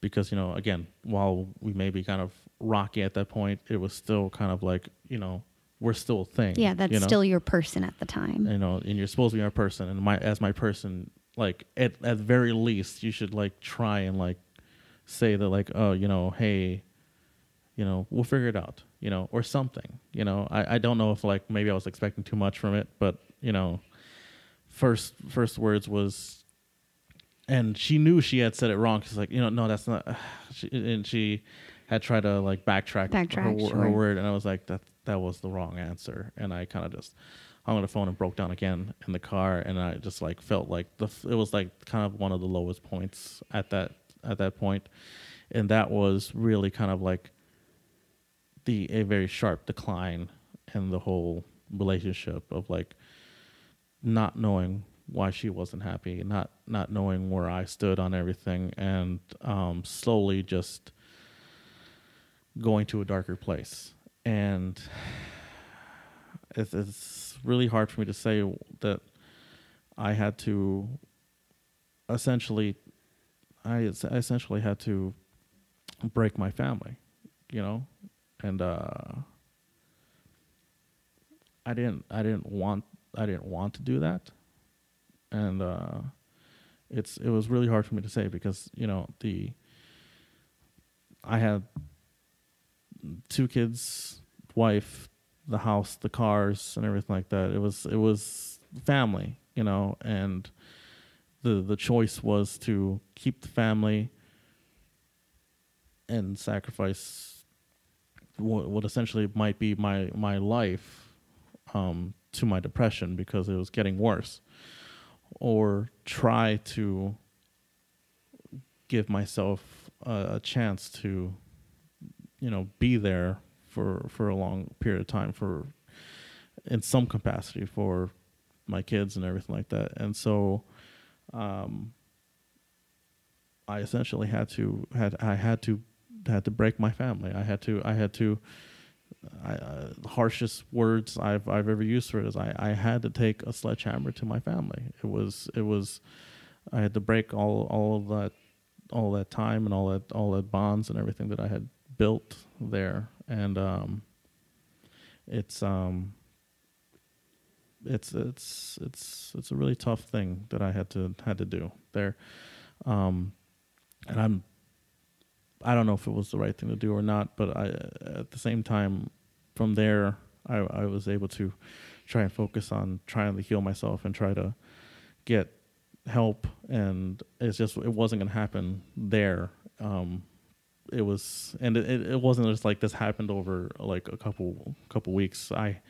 because 0.00 0.30
you 0.30 0.36
know 0.36 0.52
again 0.54 0.86
while 1.02 1.48
we 1.60 1.72
may 1.72 1.90
be 1.90 2.04
kind 2.04 2.20
of 2.20 2.30
rocky 2.60 3.02
at 3.02 3.14
that 3.14 3.28
point, 3.28 3.60
it 3.68 3.78
was 3.78 3.92
still 3.92 4.30
kind 4.30 4.52
of 4.52 4.62
like 4.62 4.88
you 5.08 5.18
know 5.18 5.42
we're 5.84 5.92
still 5.92 6.22
a 6.22 6.24
thing. 6.24 6.54
Yeah, 6.56 6.74
that's 6.74 6.92
you 6.92 6.98
know? 6.98 7.06
still 7.06 7.22
your 7.22 7.40
person 7.40 7.84
at 7.84 7.98
the 7.98 8.06
time. 8.06 8.46
You 8.50 8.58
know, 8.58 8.80
and 8.84 8.96
you're 8.96 9.06
supposed 9.06 9.32
to 9.32 9.36
be 9.36 9.42
my 9.42 9.50
person, 9.50 9.88
and 9.88 10.00
my 10.00 10.16
as 10.16 10.40
my 10.40 10.50
person, 10.50 11.10
like 11.36 11.64
at 11.76 11.92
at 12.02 12.16
very 12.16 12.52
least, 12.52 13.02
you 13.02 13.10
should 13.10 13.34
like 13.34 13.60
try 13.60 14.00
and 14.00 14.18
like 14.18 14.38
say 15.04 15.36
that 15.36 15.48
like, 15.48 15.70
oh, 15.74 15.92
you 15.92 16.08
know, 16.08 16.30
hey, 16.30 16.82
you 17.76 17.84
know, 17.84 18.06
we'll 18.08 18.24
figure 18.24 18.48
it 18.48 18.56
out, 18.56 18.82
you 18.98 19.10
know, 19.10 19.28
or 19.30 19.42
something. 19.42 20.00
You 20.12 20.24
know, 20.24 20.48
I 20.50 20.76
I 20.76 20.78
don't 20.78 20.96
know 20.96 21.12
if 21.12 21.22
like 21.22 21.50
maybe 21.50 21.70
I 21.70 21.74
was 21.74 21.86
expecting 21.86 22.24
too 22.24 22.36
much 22.36 22.58
from 22.58 22.74
it, 22.74 22.88
but 22.98 23.18
you 23.42 23.52
know, 23.52 23.80
first 24.68 25.14
first 25.28 25.58
words 25.58 25.86
was 25.86 26.44
and 27.46 27.76
she 27.76 27.98
knew 27.98 28.22
she 28.22 28.38
had 28.38 28.56
said 28.56 28.70
it 28.70 28.78
wrong. 28.78 29.02
She's 29.02 29.18
like, 29.18 29.30
you 29.30 29.40
know, 29.40 29.50
no, 29.50 29.68
that's 29.68 29.86
not. 29.86 30.06
She, 30.54 30.68
and 30.70 31.04
she 31.04 31.42
had 31.88 32.00
tried 32.00 32.22
to 32.22 32.38
like 32.38 32.64
backtrack, 32.64 33.10
backtrack 33.10 33.60
her, 33.60 33.68
sure. 33.68 33.76
her, 33.76 33.90
word, 33.90 34.18
and 34.18 34.26
I 34.26 34.30
was 34.30 34.44
like, 34.44 34.66
that 34.66 34.80
that 35.04 35.20
was 35.20 35.40
the 35.40 35.50
wrong 35.50 35.78
answer, 35.78 36.32
and 36.36 36.52
I 36.52 36.64
kind 36.64 36.86
of 36.86 36.92
just 36.92 37.14
hung 37.64 37.76
on 37.76 37.82
the 37.82 37.88
phone 37.88 38.08
and 38.08 38.16
broke 38.16 38.36
down 38.36 38.50
again 38.50 38.94
in 39.06 39.12
the 39.12 39.18
car, 39.18 39.58
and 39.58 39.78
I 39.80 39.94
just 39.94 40.22
like 40.22 40.40
felt 40.40 40.68
like 40.68 40.96
the 40.98 41.08
it 41.28 41.34
was 41.34 41.52
like 41.52 41.84
kind 41.84 42.04
of 42.04 42.18
one 42.18 42.32
of 42.32 42.40
the 42.40 42.46
lowest 42.46 42.82
points 42.82 43.42
at 43.52 43.70
that 43.70 43.92
at 44.22 44.38
that 44.38 44.58
point, 44.58 44.88
and 45.50 45.68
that 45.68 45.90
was 45.90 46.32
really 46.34 46.70
kind 46.70 46.90
of 46.90 47.02
like 47.02 47.30
the 48.64 48.90
a 48.90 49.02
very 49.02 49.26
sharp 49.26 49.66
decline 49.66 50.28
in 50.74 50.90
the 50.90 50.98
whole 50.98 51.44
relationship 51.70 52.44
of 52.50 52.68
like 52.70 52.94
not 54.02 54.38
knowing 54.38 54.84
why 55.06 55.30
she 55.30 55.50
wasn't 55.50 55.82
happy, 55.82 56.22
not 56.22 56.50
not 56.66 56.90
knowing 56.90 57.30
where 57.30 57.48
I 57.48 57.64
stood 57.64 57.98
on 57.98 58.14
everything, 58.14 58.72
and 58.76 59.20
um, 59.40 59.82
slowly 59.84 60.42
just 60.42 60.92
going 62.60 62.86
to 62.86 63.00
a 63.00 63.04
darker 63.04 63.36
place. 63.36 63.93
And 64.24 64.80
it's, 66.56 67.34
really 67.44 67.66
hard 67.66 67.90
for 67.90 68.00
me 68.00 68.06
to 68.06 68.14
say 68.14 68.42
that 68.80 69.00
I 69.98 70.14
had 70.14 70.38
to 70.38 70.88
essentially, 72.08 72.74
I 73.66 73.80
essentially 73.80 74.62
had 74.62 74.78
to 74.80 75.12
break 76.02 76.38
my 76.38 76.50
family, 76.50 76.96
you 77.52 77.60
know, 77.60 77.86
and 78.42 78.62
uh, 78.62 78.88
I 81.66 81.74
didn't, 81.74 82.06
I 82.10 82.22
didn't 82.22 82.46
want, 82.46 82.84
I 83.14 83.26
didn't 83.26 83.44
want 83.44 83.74
to 83.74 83.82
do 83.82 84.00
that, 84.00 84.30
and 85.30 85.60
uh, 85.60 85.98
it's, 86.88 87.18
it 87.18 87.28
was 87.28 87.48
really 87.48 87.68
hard 87.68 87.84
for 87.84 87.94
me 87.94 88.02
to 88.02 88.08
say 88.08 88.28
because 88.28 88.70
you 88.74 88.86
know 88.86 89.06
the, 89.20 89.52
I 91.22 91.38
had 91.38 91.62
two 93.28 93.48
kids, 93.48 94.20
wife, 94.54 95.08
the 95.46 95.58
house, 95.58 95.96
the 95.96 96.08
cars, 96.08 96.74
and 96.76 96.86
everything 96.86 97.14
like 97.14 97.28
that. 97.28 97.50
It 97.50 97.60
was 97.60 97.86
it 97.86 97.96
was 97.96 98.58
family, 98.84 99.40
you 99.54 99.64
know, 99.64 99.96
and 100.00 100.48
the 101.42 101.60
the 101.60 101.76
choice 101.76 102.22
was 102.22 102.58
to 102.58 103.00
keep 103.14 103.42
the 103.42 103.48
family 103.48 104.10
and 106.08 106.38
sacrifice 106.38 107.44
what, 108.36 108.68
what 108.68 108.84
essentially 108.84 109.28
might 109.34 109.58
be 109.58 109.74
my 109.74 110.10
my 110.14 110.38
life 110.38 111.12
um, 111.72 112.14
to 112.32 112.46
my 112.46 112.60
depression 112.60 113.16
because 113.16 113.48
it 113.48 113.54
was 113.54 113.70
getting 113.70 113.98
worse, 113.98 114.40
or 115.40 115.90
try 116.04 116.60
to 116.64 117.16
give 118.88 119.08
myself 119.08 119.90
a, 120.04 120.34
a 120.36 120.40
chance 120.40 120.90
to 120.90 121.34
you 122.40 122.50
know 122.50 122.68
be 122.78 122.96
there 122.96 123.38
for 123.68 124.06
for 124.08 124.28
a 124.28 124.36
long 124.36 124.74
period 124.80 125.00
of 125.00 125.06
time 125.06 125.32
for 125.32 125.66
in 126.66 126.82
some 126.82 127.06
capacity 127.06 127.64
for 127.64 128.10
my 128.66 128.82
kids 128.82 129.16
and 129.16 129.24
everything 129.24 129.54
like 129.54 129.68
that 129.68 129.92
and 129.96 130.16
so 130.16 130.62
um 131.32 131.92
i 133.68 133.78
essentially 133.80 134.28
had 134.28 134.48
to 134.48 134.86
had 134.94 135.14
i 135.20 135.34
had 135.34 135.60
to 135.62 135.80
had 136.26 136.44
to 136.44 136.50
break 136.50 136.78
my 136.80 136.90
family 136.90 137.32
i 137.34 137.42
had 137.42 137.60
to 137.60 137.82
i 137.84 137.92
had 137.92 138.12
to 138.12 138.38
I, 139.42 139.54
uh, 139.54 139.88
harshest 140.06 140.64
words 140.72 141.18
I've 141.18 141.48
I've 141.48 141.68
ever 141.68 141.82
used 141.82 142.10
for 142.10 142.20
it 142.20 142.26
is 142.26 142.36
I, 142.36 142.54
I 142.56 142.68
had 142.70 143.02
to 143.02 143.10
take 143.10 143.42
a 143.42 143.52
sledgehammer 143.52 144.12
to 144.12 144.24
my 144.24 144.40
family. 144.40 144.92
It 145.02 145.06
was 145.06 145.48
it 145.54 145.62
was 145.62 146.00
I 146.72 146.80
had 146.80 146.94
to 146.94 147.00
break 147.00 147.32
all 147.32 147.66
all 147.70 148.00
that 148.16 148.32
all 148.92 149.12
that 149.12 149.30
time 149.30 149.66
and 149.66 149.74
all 149.74 149.88
that 149.88 150.12
all 150.12 150.32
that 150.32 150.50
bonds 150.50 150.90
and 150.90 150.98
everything 150.98 151.28
that 151.28 151.40
I 151.40 151.48
had 151.48 151.68
built 151.96 152.36
there, 152.60 153.08
and 153.28 153.58
um, 153.58 154.02
it's 155.26 155.62
um, 155.62 156.14
it's 157.84 158.12
it's 158.12 158.78
it's 158.82 159.32
it's 159.36 159.50
a 159.50 159.54
really 159.54 159.74
tough 159.76 160.00
thing 160.00 160.46
that 160.50 160.62
I 160.62 160.72
had 160.72 160.90
to 160.90 161.14
had 161.24 161.38
to 161.38 161.44
do 161.44 161.72
there, 161.92 162.16
um, 162.86 163.32
and 164.08 164.20
I'm 164.20 164.44
I 165.62 165.74
don't 165.74 165.86
know 165.86 165.94
if 165.94 166.06
it 166.06 166.12
was 166.12 166.30
the 166.30 166.38
right 166.38 166.56
thing 166.56 166.68
to 166.68 166.76
do 166.76 166.94
or 166.94 167.02
not, 167.02 167.36
but 167.36 167.56
I 167.56 167.66
at 168.18 168.30
the 168.30 168.38
same 168.38 168.62
time, 168.62 169.10
from 169.54 169.74
there 169.74 170.18
I 170.46 170.58
I 170.58 170.86
was 170.86 171.08
able 171.08 171.28
to 171.28 171.52
try 172.06 172.22
and 172.22 172.32
focus 172.32 172.70
on 172.70 173.00
trying 173.06 173.36
to 173.36 173.42
heal 173.42 173.60
myself 173.60 174.04
and 174.04 174.14
try 174.14 174.34
to 174.34 174.54
get 175.24 175.50
help. 176.06 176.46
And 176.68 177.22
it's 177.40 177.56
just 177.56 177.76
it 177.76 177.92
wasn't 177.92 178.20
going 178.20 178.28
to 178.28 178.34
happen 178.34 178.82
there. 178.96 179.50
Um, 179.80 180.24
it 180.92 181.02
was 181.02 181.56
and 181.60 181.76
it, 181.76 182.06
it 182.10 182.20
wasn't 182.20 182.46
just 182.48 182.64
like 182.64 182.80
this 182.80 182.92
happened 182.92 183.30
over 183.30 183.70
like 183.78 184.08
a 184.08 184.16
couple 184.16 184.74
couple 184.88 185.12
weeks. 185.12 185.50
I 185.52 185.80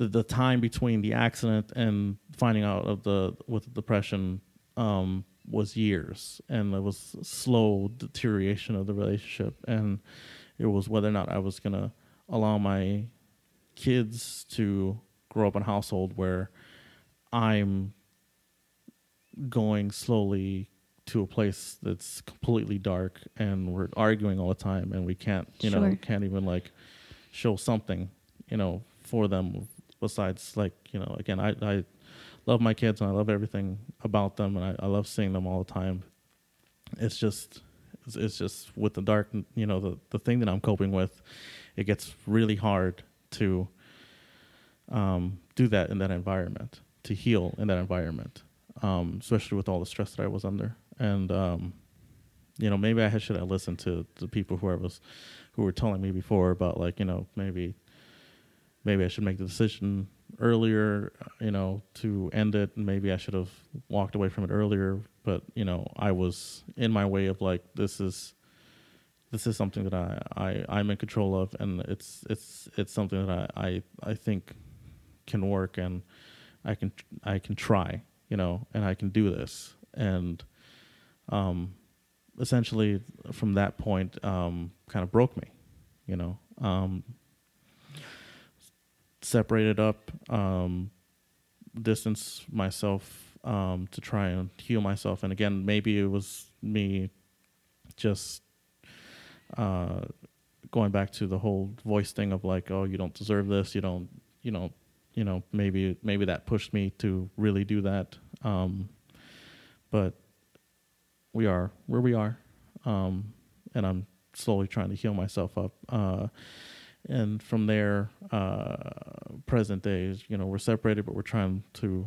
the, 0.00 0.08
the 0.08 0.22
time 0.22 0.60
between 0.60 1.02
the 1.02 1.12
accident 1.12 1.72
and 1.76 2.16
finding 2.36 2.64
out 2.64 2.86
of 2.86 3.02
the 3.02 3.36
with 3.46 3.64
the 3.64 3.70
depression 3.70 4.40
um, 4.76 5.24
was 5.48 5.76
years 5.76 6.40
and 6.48 6.74
it 6.74 6.80
was 6.80 7.16
slow 7.22 7.90
deterioration 7.96 8.74
of 8.76 8.86
the 8.86 8.94
relationship 8.94 9.54
and 9.68 9.98
it 10.58 10.66
was 10.66 10.88
whether 10.88 11.08
or 11.08 11.12
not 11.12 11.28
i 11.28 11.38
was 11.38 11.58
going 11.58 11.72
to 11.72 11.90
allow 12.28 12.56
my 12.56 13.04
kids 13.74 14.44
to 14.44 14.98
grow 15.28 15.48
up 15.48 15.56
in 15.56 15.62
a 15.62 15.66
household 15.66 16.12
where 16.16 16.50
i'm 17.32 17.92
going 19.48 19.90
slowly 19.90 20.70
to 21.10 21.22
a 21.22 21.26
place 21.26 21.76
that's 21.82 22.20
completely 22.20 22.78
dark 22.78 23.20
and 23.36 23.72
we're 23.72 23.88
arguing 23.96 24.38
all 24.38 24.48
the 24.48 24.54
time 24.54 24.92
and 24.92 25.04
we 25.04 25.12
can't 25.12 25.48
you 25.60 25.68
sure. 25.68 25.80
know 25.80 25.96
can't 26.00 26.22
even 26.22 26.44
like 26.44 26.70
show 27.32 27.56
something 27.56 28.08
you 28.48 28.56
know 28.56 28.80
for 29.02 29.26
them 29.26 29.66
besides 29.98 30.56
like 30.56 30.72
you 30.92 31.00
know 31.00 31.16
again 31.18 31.40
i 31.40 31.50
i 31.62 31.84
love 32.46 32.60
my 32.60 32.72
kids 32.72 33.00
and 33.00 33.10
i 33.10 33.12
love 33.12 33.28
everything 33.28 33.76
about 34.04 34.36
them 34.36 34.56
and 34.56 34.64
i, 34.64 34.84
I 34.84 34.86
love 34.86 35.08
seeing 35.08 35.32
them 35.32 35.48
all 35.48 35.64
the 35.64 35.72
time 35.72 36.04
it's 36.98 37.18
just 37.18 37.60
it's, 38.06 38.14
it's 38.14 38.38
just 38.38 38.76
with 38.76 38.94
the 38.94 39.02
dark 39.02 39.30
you 39.56 39.66
know 39.66 39.80
the 39.80 39.98
the 40.10 40.20
thing 40.20 40.38
that 40.38 40.48
i'm 40.48 40.60
coping 40.60 40.92
with 40.92 41.22
it 41.74 41.84
gets 41.84 42.14
really 42.24 42.56
hard 42.56 43.02
to 43.32 43.66
um, 44.92 45.38
do 45.56 45.66
that 45.68 45.90
in 45.90 45.98
that 45.98 46.12
environment 46.12 46.80
to 47.02 47.14
heal 47.14 47.52
in 47.58 47.66
that 47.66 47.78
environment 47.78 48.44
um, 48.80 49.18
especially 49.20 49.56
with 49.56 49.68
all 49.68 49.80
the 49.80 49.86
stress 49.86 50.14
that 50.14 50.22
i 50.22 50.28
was 50.28 50.44
under 50.44 50.76
and 51.00 51.32
um, 51.32 51.72
you 52.58 52.70
know 52.70 52.78
maybe 52.78 53.02
I 53.02 53.18
should 53.18 53.36
have 53.36 53.50
listened 53.50 53.80
to 53.80 54.06
the 54.16 54.28
people 54.28 54.56
who 54.58 54.70
I 54.70 54.76
was 54.76 55.00
who 55.52 55.64
were 55.64 55.72
telling 55.72 56.00
me 56.00 56.12
before 56.12 56.52
about 56.52 56.78
like 56.78 57.00
you 57.00 57.04
know 57.04 57.26
maybe 57.34 57.74
maybe 58.84 59.04
I 59.04 59.08
should 59.08 59.24
make 59.24 59.38
the 59.38 59.44
decision 59.44 60.08
earlier, 60.38 61.12
you 61.40 61.50
know, 61.50 61.82
to 61.94 62.30
end 62.32 62.54
it. 62.54 62.70
And 62.76 62.86
maybe 62.86 63.12
I 63.12 63.16
should 63.16 63.34
have 63.34 63.50
walked 63.88 64.14
away 64.14 64.28
from 64.28 64.44
it 64.44 64.50
earlier. 64.50 65.00
But 65.22 65.42
you 65.54 65.64
know, 65.64 65.90
I 65.96 66.12
was 66.12 66.64
in 66.76 66.92
my 66.92 67.06
way 67.06 67.26
of 67.26 67.40
like 67.40 67.62
this 67.74 68.00
is 68.00 68.34
this 69.30 69.46
is 69.46 69.56
something 69.56 69.84
that 69.84 69.94
I, 69.94 70.22
I 70.36 70.64
I'm 70.68 70.90
in 70.90 70.96
control 70.96 71.40
of, 71.40 71.54
and 71.60 71.80
it's 71.82 72.24
it's 72.28 72.68
it's 72.76 72.92
something 72.92 73.26
that 73.26 73.50
I 73.56 73.66
I, 73.66 73.82
I 74.02 74.14
think 74.14 74.52
can 75.26 75.48
work, 75.48 75.78
and 75.78 76.02
I 76.64 76.74
can 76.74 76.92
I 77.24 77.38
can 77.38 77.54
try, 77.54 78.02
you 78.28 78.36
know, 78.36 78.66
and 78.74 78.84
I 78.84 78.94
can 78.94 79.10
do 79.10 79.30
this, 79.30 79.74
and 79.94 80.42
um, 81.30 81.74
essentially 82.38 83.00
from 83.32 83.54
that 83.54 83.78
point, 83.78 84.22
um, 84.24 84.72
kind 84.88 85.02
of 85.02 85.10
broke 85.10 85.36
me, 85.36 85.48
you 86.06 86.16
know, 86.16 86.38
um, 86.60 87.02
separated 89.22 89.80
up, 89.80 90.10
um, 90.28 90.90
distance 91.80 92.44
myself 92.50 93.36
um, 93.44 93.88
to 93.90 94.00
try 94.00 94.28
and 94.28 94.50
heal 94.58 94.80
myself, 94.80 95.22
and 95.22 95.32
again, 95.32 95.64
maybe 95.64 95.98
it 95.98 96.10
was 96.10 96.50
me 96.62 97.10
just 97.96 98.42
uh, 99.56 100.00
going 100.70 100.90
back 100.90 101.10
to 101.10 101.26
the 101.26 101.38
whole 101.38 101.74
voice 101.84 102.12
thing 102.12 102.32
of 102.32 102.44
like, 102.44 102.70
oh, 102.70 102.84
you 102.84 102.96
don't 102.96 103.14
deserve 103.14 103.48
this, 103.48 103.74
you 103.74 103.80
don't, 103.80 104.08
you 104.42 104.50
know, 104.50 104.72
you 105.14 105.24
know, 105.24 105.42
maybe 105.52 105.96
maybe 106.02 106.24
that 106.24 106.46
pushed 106.46 106.72
me 106.72 106.90
to 106.98 107.28
really 107.36 107.64
do 107.64 107.80
that. 107.82 108.16
Um, 108.42 108.88
but 109.90 110.14
we 111.32 111.46
are 111.46 111.70
where 111.86 112.00
we 112.00 112.14
are, 112.14 112.38
um, 112.84 113.32
and 113.74 113.86
I'm 113.86 114.06
slowly 114.34 114.66
trying 114.68 114.90
to 114.90 114.94
heal 114.94 115.14
myself 115.14 115.56
up. 115.58 115.72
Uh, 115.88 116.28
and 117.08 117.42
from 117.42 117.66
there, 117.66 118.10
uh, 118.30 118.76
present 119.46 119.82
days, 119.82 120.22
you 120.28 120.36
know, 120.36 120.46
we're 120.46 120.58
separated, 120.58 121.06
but 121.06 121.14
we're 121.14 121.22
trying 121.22 121.62
to 121.74 122.06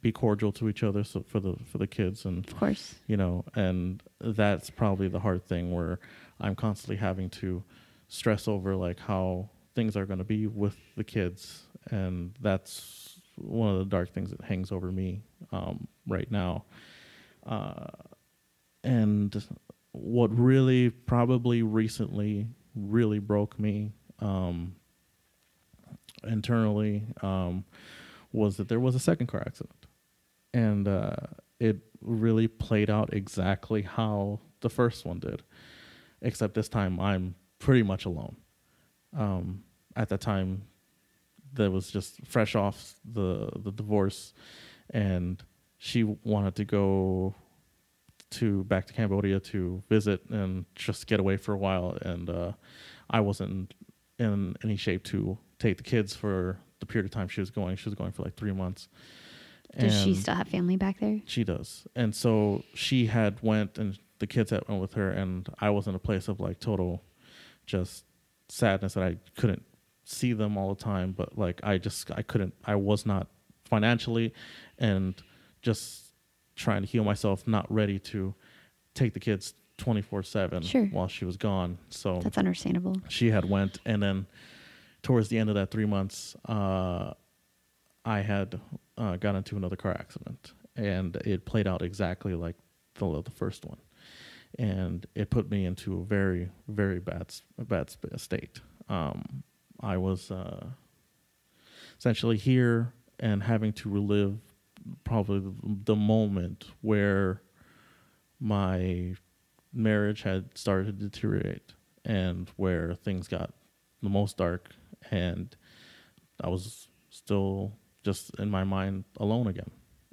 be 0.00 0.10
cordial 0.12 0.50
to 0.50 0.68
each 0.68 0.82
other 0.82 1.04
so 1.04 1.22
for 1.22 1.38
the 1.38 1.54
for 1.64 1.78
the 1.78 1.86
kids 1.86 2.24
and 2.24 2.44
Of 2.48 2.56
course. 2.56 2.96
you 3.06 3.16
know 3.16 3.44
and 3.54 4.02
that's 4.20 4.68
probably 4.68 5.06
the 5.06 5.20
hard 5.20 5.46
thing 5.46 5.70
where 5.72 6.00
i'm 6.40 6.56
constantly 6.56 6.96
having 6.96 7.30
to 7.30 7.62
stress 8.08 8.48
over 8.48 8.74
like 8.74 8.98
how 8.98 9.48
things 9.76 9.96
are 9.96 10.04
going 10.04 10.18
to 10.18 10.24
be 10.24 10.48
with 10.48 10.76
the 10.96 11.04
kids 11.04 11.62
and 11.92 12.34
that's 12.40 13.20
one 13.36 13.70
of 13.72 13.78
the 13.78 13.84
dark 13.84 14.12
things 14.12 14.30
that 14.30 14.40
hangs 14.42 14.72
over 14.72 14.90
me 14.90 15.22
um, 15.52 15.86
right 16.08 16.32
now 16.32 16.64
uh, 17.46 17.86
and 18.84 19.44
what 19.92 20.36
really 20.36 20.90
probably 20.90 21.62
recently 21.62 22.46
really 22.74 23.18
broke 23.18 23.58
me 23.58 23.92
um, 24.20 24.74
internally 26.24 27.04
um, 27.22 27.64
was 28.32 28.56
that 28.56 28.68
there 28.68 28.80
was 28.80 28.94
a 28.94 29.00
second 29.00 29.26
car 29.26 29.42
accident 29.44 29.86
and 30.54 30.88
uh, 30.88 31.16
it 31.60 31.78
really 32.00 32.48
played 32.48 32.90
out 32.90 33.12
exactly 33.12 33.82
how 33.82 34.40
the 34.60 34.68
first 34.68 35.04
one 35.04 35.18
did, 35.18 35.42
except 36.20 36.54
this 36.54 36.68
time 36.68 37.00
I'm 37.00 37.34
pretty 37.58 37.82
much 37.82 38.04
alone. 38.04 38.36
Um, 39.16 39.64
at 39.96 40.08
that 40.08 40.20
time, 40.20 40.62
that 41.54 41.70
was 41.70 41.90
just 41.90 42.24
fresh 42.26 42.54
off 42.54 42.94
the 43.04 43.50
the 43.56 43.70
divorce, 43.70 44.32
and 44.90 45.42
she 45.78 46.02
wanted 46.02 46.54
to 46.56 46.64
go 46.64 47.34
to 48.32 48.64
back 48.64 48.86
to 48.86 48.92
Cambodia 48.92 49.40
to 49.40 49.82
visit 49.88 50.22
and 50.30 50.64
just 50.74 51.06
get 51.06 51.20
away 51.20 51.36
for 51.36 51.52
a 51.52 51.58
while, 51.58 51.96
and 52.02 52.28
uh, 52.28 52.52
I 53.10 53.20
wasn't 53.20 53.74
in 54.18 54.56
any 54.62 54.76
shape 54.76 55.04
to 55.04 55.38
take 55.58 55.76
the 55.76 55.82
kids 55.82 56.14
for 56.14 56.58
the 56.80 56.86
period 56.86 57.06
of 57.06 57.10
time 57.12 57.28
she 57.28 57.40
was 57.40 57.50
going. 57.50 57.76
She 57.76 57.88
was 57.88 57.94
going 57.94 58.12
for 58.12 58.22
like 58.22 58.34
three 58.34 58.52
months. 58.52 58.88
Does 59.78 60.02
she 60.02 60.14
still 60.14 60.34
have 60.34 60.48
family 60.48 60.76
back 60.76 61.00
there? 61.00 61.20
she 61.24 61.44
does, 61.44 61.86
and 61.96 62.14
so 62.14 62.62
she 62.74 63.06
had 63.06 63.42
went, 63.42 63.78
and 63.78 63.98
the 64.18 64.26
kids 64.26 64.50
had 64.50 64.68
went 64.68 64.80
with 64.80 64.94
her, 64.94 65.10
and 65.10 65.48
I 65.60 65.70
was 65.70 65.86
in 65.86 65.94
a 65.94 65.98
place 65.98 66.28
of 66.28 66.40
like 66.40 66.60
total, 66.60 67.02
just 67.66 68.04
sadness 68.48 68.94
that 68.94 69.02
I 69.02 69.16
couldn't 69.36 69.64
see 70.04 70.32
them 70.34 70.58
all 70.58 70.74
the 70.74 70.82
time. 70.82 71.12
But 71.12 71.38
like 71.38 71.60
I 71.62 71.78
just 71.78 72.10
I 72.10 72.22
couldn't, 72.22 72.54
I 72.64 72.74
was 72.74 73.06
not 73.06 73.28
financially, 73.64 74.34
and 74.78 75.14
just 75.62 76.11
trying 76.56 76.82
to 76.82 76.88
heal 76.88 77.04
myself, 77.04 77.46
not 77.46 77.70
ready 77.72 77.98
to 77.98 78.34
take 78.94 79.14
the 79.14 79.20
kids 79.20 79.54
twenty 79.78 80.02
four 80.02 80.22
seven 80.22 80.62
Sure. 80.62 80.86
while 80.86 81.08
she 81.08 81.24
was 81.24 81.36
gone. 81.36 81.78
So 81.88 82.20
That's 82.22 82.38
understandable. 82.38 82.96
she 83.08 83.30
had 83.30 83.44
went 83.48 83.78
and 83.86 84.02
then 84.02 84.26
towards 85.02 85.28
the 85.28 85.38
end 85.38 85.48
of 85.48 85.56
that 85.56 85.70
three 85.72 85.86
months 85.86 86.36
uh, 86.48 87.12
i 88.04 88.20
had 88.20 88.60
uh, 88.98 89.16
got 89.16 89.34
into 89.34 89.56
another 89.56 89.74
car 89.74 89.90
accident 89.92 90.52
and 90.76 91.16
it 91.24 91.44
played 91.44 91.66
out 91.66 91.82
exactly 91.82 92.34
like 92.36 92.54
the, 92.94 93.22
the 93.22 93.30
first 93.32 93.64
one 93.64 93.78
and 94.60 95.06
it 95.16 95.28
put 95.30 95.50
me 95.50 95.64
into 95.64 95.98
a 96.00 96.04
very 96.04 96.48
very 96.68 97.00
bad 97.00 97.34
bad 97.58 97.90
state 98.16 98.60
um, 98.88 99.42
i 99.80 99.96
was 99.96 100.30
uh, 100.30 100.66
essentially 101.98 102.36
here 102.36 102.92
and 103.18 103.42
having 103.42 103.72
to 103.72 103.88
relive 103.88 104.38
probably 105.04 105.52
the, 105.84 105.96
moment 105.96 106.66
where 106.80 107.42
my 108.40 109.14
marriage 109.72 110.22
had 110.22 110.56
started 110.56 110.98
to 110.98 111.08
deteriorate 111.08 111.72
and 112.04 112.50
where 112.56 112.94
things 112.94 113.28
got 113.28 113.52
the 114.02 114.08
most 114.08 114.36
dark 114.36 114.70
and 115.10 115.56
I 116.40 116.48
was 116.48 116.88
still 117.10 117.72
just 118.04 118.34
in 118.38 118.50
my 118.50 118.64
mind 118.64 119.04
alone 119.18 119.46
again 119.46 119.70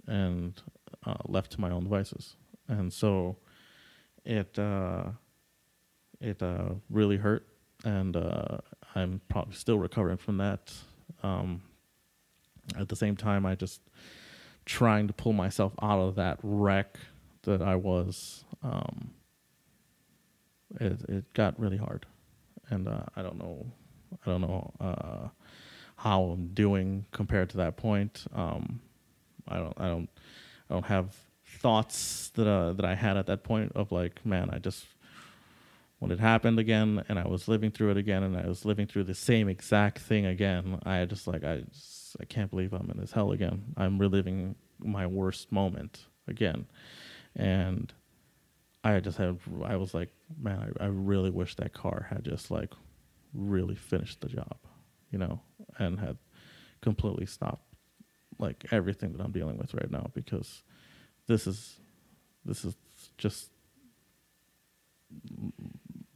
and 0.07 0.61
uh, 1.05 1.15
left 1.27 1.51
to 1.53 1.61
my 1.61 1.71
own 1.71 1.83
devices. 1.83 2.35
And 2.67 2.93
so 2.93 3.37
it 4.25 4.57
uh, 4.59 5.05
it 6.21 6.41
uh, 6.43 6.73
really 6.89 7.17
hurt 7.17 7.47
and 7.83 8.15
uh, 8.15 8.57
I'm 8.95 9.21
probably 9.29 9.55
still 9.55 9.79
recovering 9.79 10.17
from 10.17 10.37
that. 10.37 10.73
Um, 11.23 11.61
at 12.77 12.89
the 12.89 12.95
same 12.95 13.15
time, 13.15 13.45
I 13.45 13.55
just 13.55 13.81
trying 14.69 15.07
to 15.07 15.13
pull 15.13 15.33
myself 15.33 15.73
out 15.81 15.99
of 15.99 16.13
that 16.13 16.37
wreck 16.43 16.99
that 17.41 17.59
I 17.59 17.75
was. 17.75 18.43
Um, 18.61 19.09
it 20.79 21.01
it 21.09 21.33
got 21.33 21.59
really 21.59 21.77
hard, 21.77 22.05
and 22.69 22.87
uh, 22.87 23.01
I 23.15 23.23
don't 23.23 23.39
know, 23.39 23.65
I 24.23 24.29
don't 24.29 24.41
know 24.41 24.71
uh, 24.79 25.29
how 25.95 26.21
I'm 26.25 26.49
doing 26.53 27.05
compared 27.11 27.49
to 27.49 27.57
that 27.57 27.77
point. 27.77 28.25
Um, 28.31 28.79
I 29.47 29.57
don't, 29.57 29.73
I 29.77 29.87
don't, 29.87 30.09
I 30.69 30.73
don't 30.75 30.85
have 30.85 31.15
thoughts 31.43 32.29
that 32.35 32.47
uh, 32.47 32.73
that 32.73 32.85
I 32.85 32.93
had 32.93 33.17
at 33.17 33.25
that 33.25 33.43
point 33.43 33.71
of 33.73 33.91
like, 33.91 34.23
man, 34.23 34.51
I 34.51 34.59
just 34.59 34.85
when 35.97 36.11
it 36.11 36.19
happened 36.19 36.59
again, 36.59 37.03
and 37.09 37.17
I 37.17 37.27
was 37.27 37.47
living 37.47 37.71
through 37.71 37.89
it 37.89 37.97
again, 37.97 38.21
and 38.21 38.37
I 38.37 38.45
was 38.45 38.65
living 38.65 38.85
through 38.85 39.05
the 39.05 39.15
same 39.15 39.49
exact 39.49 39.97
thing 39.97 40.27
again. 40.27 40.79
I 40.85 41.05
just 41.05 41.27
like, 41.27 41.43
I, 41.43 41.63
just, 41.73 41.98
I 42.19 42.25
can't 42.25 42.49
believe 42.49 42.73
I'm 42.73 42.89
in 42.89 42.99
this 42.99 43.11
hell 43.11 43.31
again. 43.31 43.73
I'm 43.77 43.99
reliving 43.99 44.55
my 44.79 45.05
worst 45.05 45.51
moment 45.51 46.05
again, 46.27 46.65
and 47.35 47.93
I 48.83 48.99
just 48.99 49.17
had 49.17 49.39
I 49.65 49.75
was 49.75 49.93
like, 49.93 50.09
man, 50.39 50.73
I, 50.79 50.85
I 50.85 50.87
really 50.87 51.29
wish 51.29 51.55
that 51.55 51.73
car 51.73 52.07
had 52.09 52.23
just 52.23 52.49
like 52.51 52.71
really 53.33 53.75
finished 53.75 54.21
the 54.21 54.29
job, 54.29 54.57
you 55.11 55.19
know, 55.19 55.41
and 55.77 55.99
had 55.99 56.17
completely 56.81 57.25
stopped 57.25 57.65
like 58.37 58.65
everything 58.71 59.11
that 59.13 59.21
I'm 59.21 59.31
dealing 59.31 59.57
with 59.57 59.73
right 59.73 59.91
now 59.91 60.09
because 60.13 60.63
this 61.27 61.45
is 61.45 61.79
this 62.45 62.63
is 62.63 62.75
just 63.17 63.49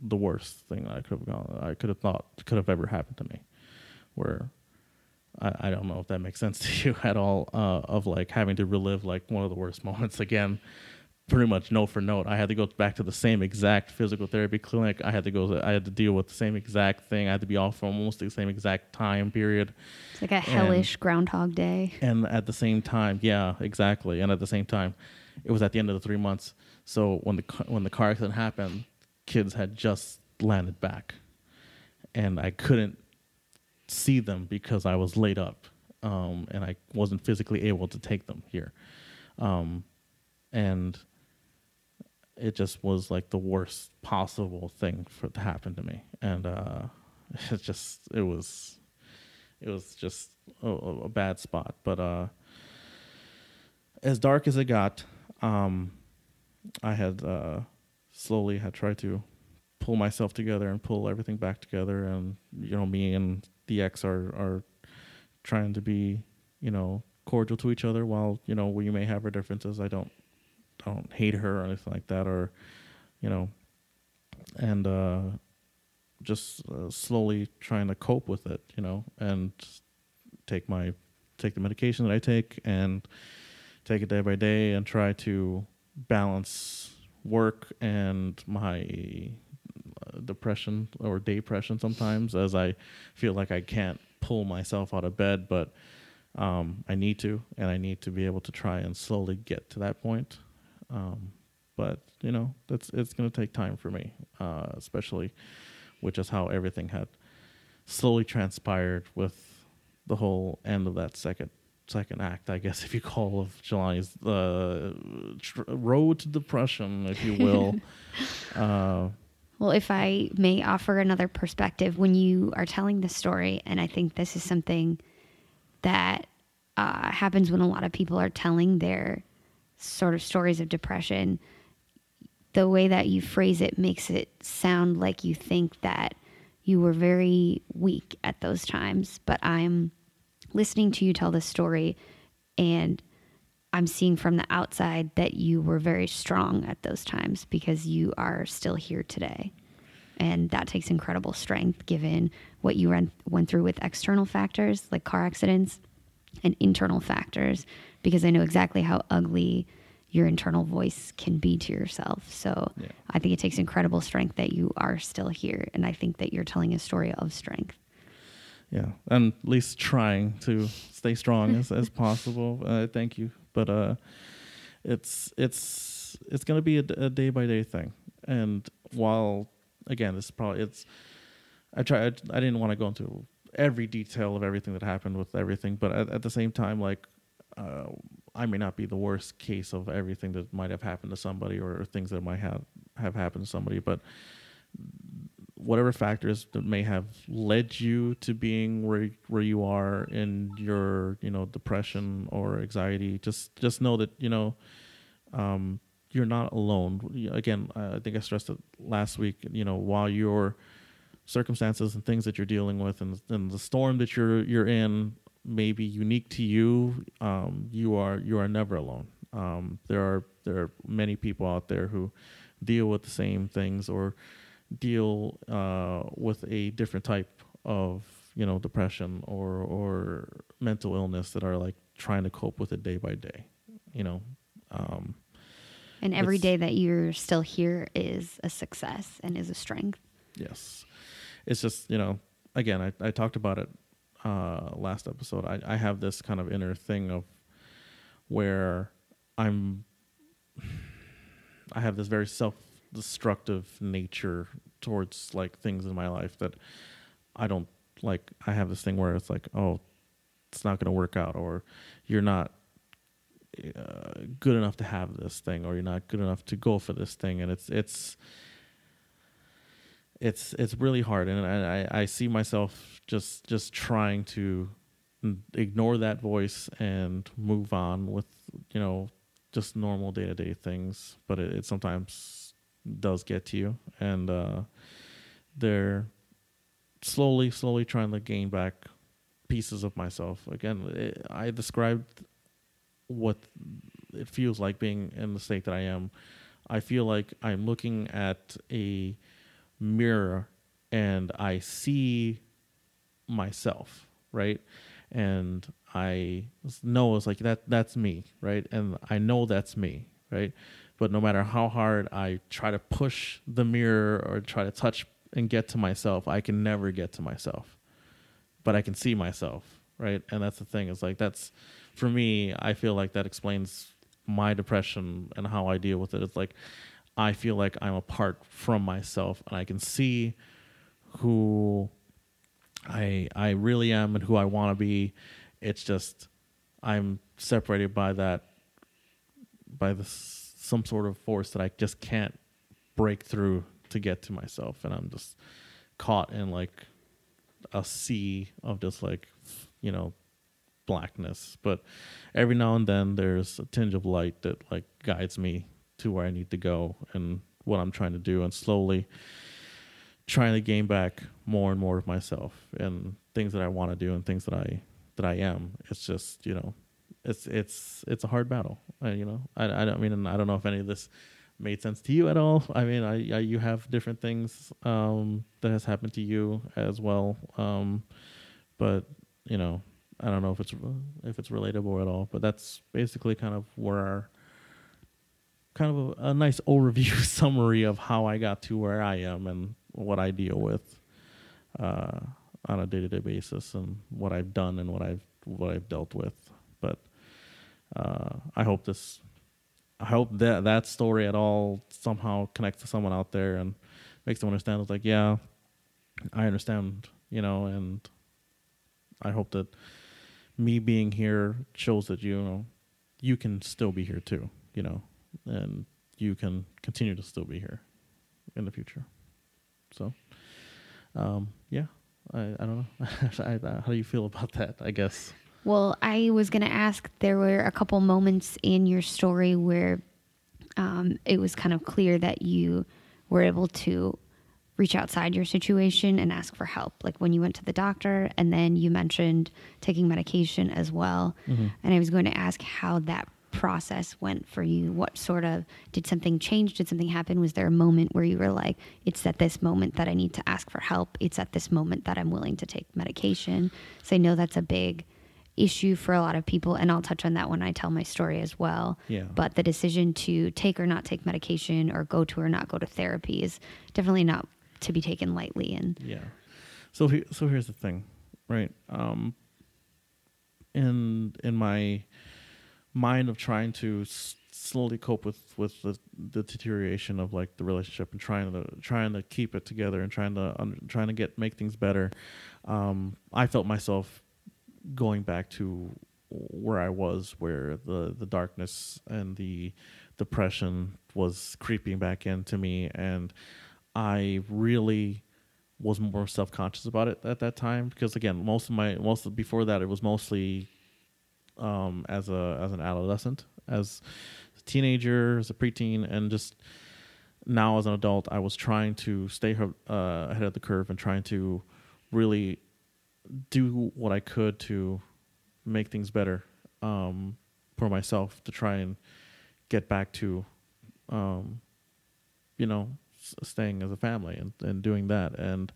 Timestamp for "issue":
455.55-455.95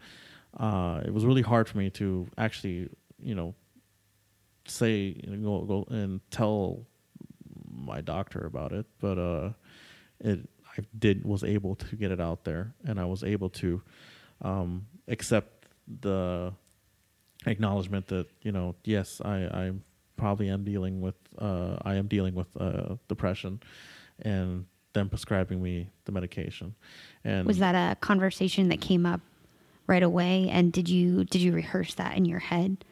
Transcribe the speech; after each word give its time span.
uh, 0.58 1.02
it 1.06 1.14
was 1.14 1.26
really 1.26 1.42
hard 1.42 1.70
for 1.70 1.78
me 1.78 1.90
to 1.92 2.28
actually, 2.38 2.90
you 3.22 3.36
know, 3.36 3.56
say, 4.68 5.16
you 5.24 5.36
know, 5.36 5.62
go, 5.62 5.66
go 5.66 5.96
and 5.96 6.20
tell 6.30 6.86
my 7.70 8.02
doctor 8.02 8.46
about 8.46 8.74
it. 8.74 8.86
But 9.00 9.18
uh, 9.18 9.50
it, 10.20 10.48
I 10.78 10.84
did, 10.98 11.26
was 11.26 11.44
able 11.44 11.76
to 11.76 11.96
get 11.96 12.12
it 12.12 12.20
out 12.20 12.44
there 12.44 12.74
and 12.86 13.00
I 13.00 13.06
was 13.06 13.24
able 13.24 13.50
to 13.52 13.82
um, 14.42 14.88
accept 15.08 15.66
the 16.02 16.54
acknowledgement 17.48 18.08
that, 18.08 18.28
you 18.42 18.52
know, 18.52 18.76
yes, 18.84 19.22
I, 19.24 19.36
I 19.46 19.72
probably 20.16 20.50
am 20.50 20.64
dealing 20.64 21.02
with, 21.02 21.16
uh, 21.38 21.78
I 21.84 21.96
am 21.96 22.08
dealing 22.08 22.36
with 22.36 22.48
uh, 22.60 22.96
depression 23.08 23.62
and 24.22 24.66
them 24.94 25.10
prescribing 25.10 25.62
me 25.62 25.90
the 26.06 26.12
medication. 26.12 26.76
And 27.24 27.46
was 27.46 27.60
that 27.60 27.76
a 27.76 27.96
conversation 27.96 28.70
that 28.70 28.82
came 28.82 29.06
up 29.06 29.22
right 29.86 30.04
away? 30.04 30.50
And 30.50 30.74
did 30.74 30.90
you 30.90 31.24
did 31.24 31.42
you 31.42 31.54
rehearse 31.54 31.94
that 31.96 32.18
in 32.18 32.26
your 32.26 32.40
head? 32.40 32.84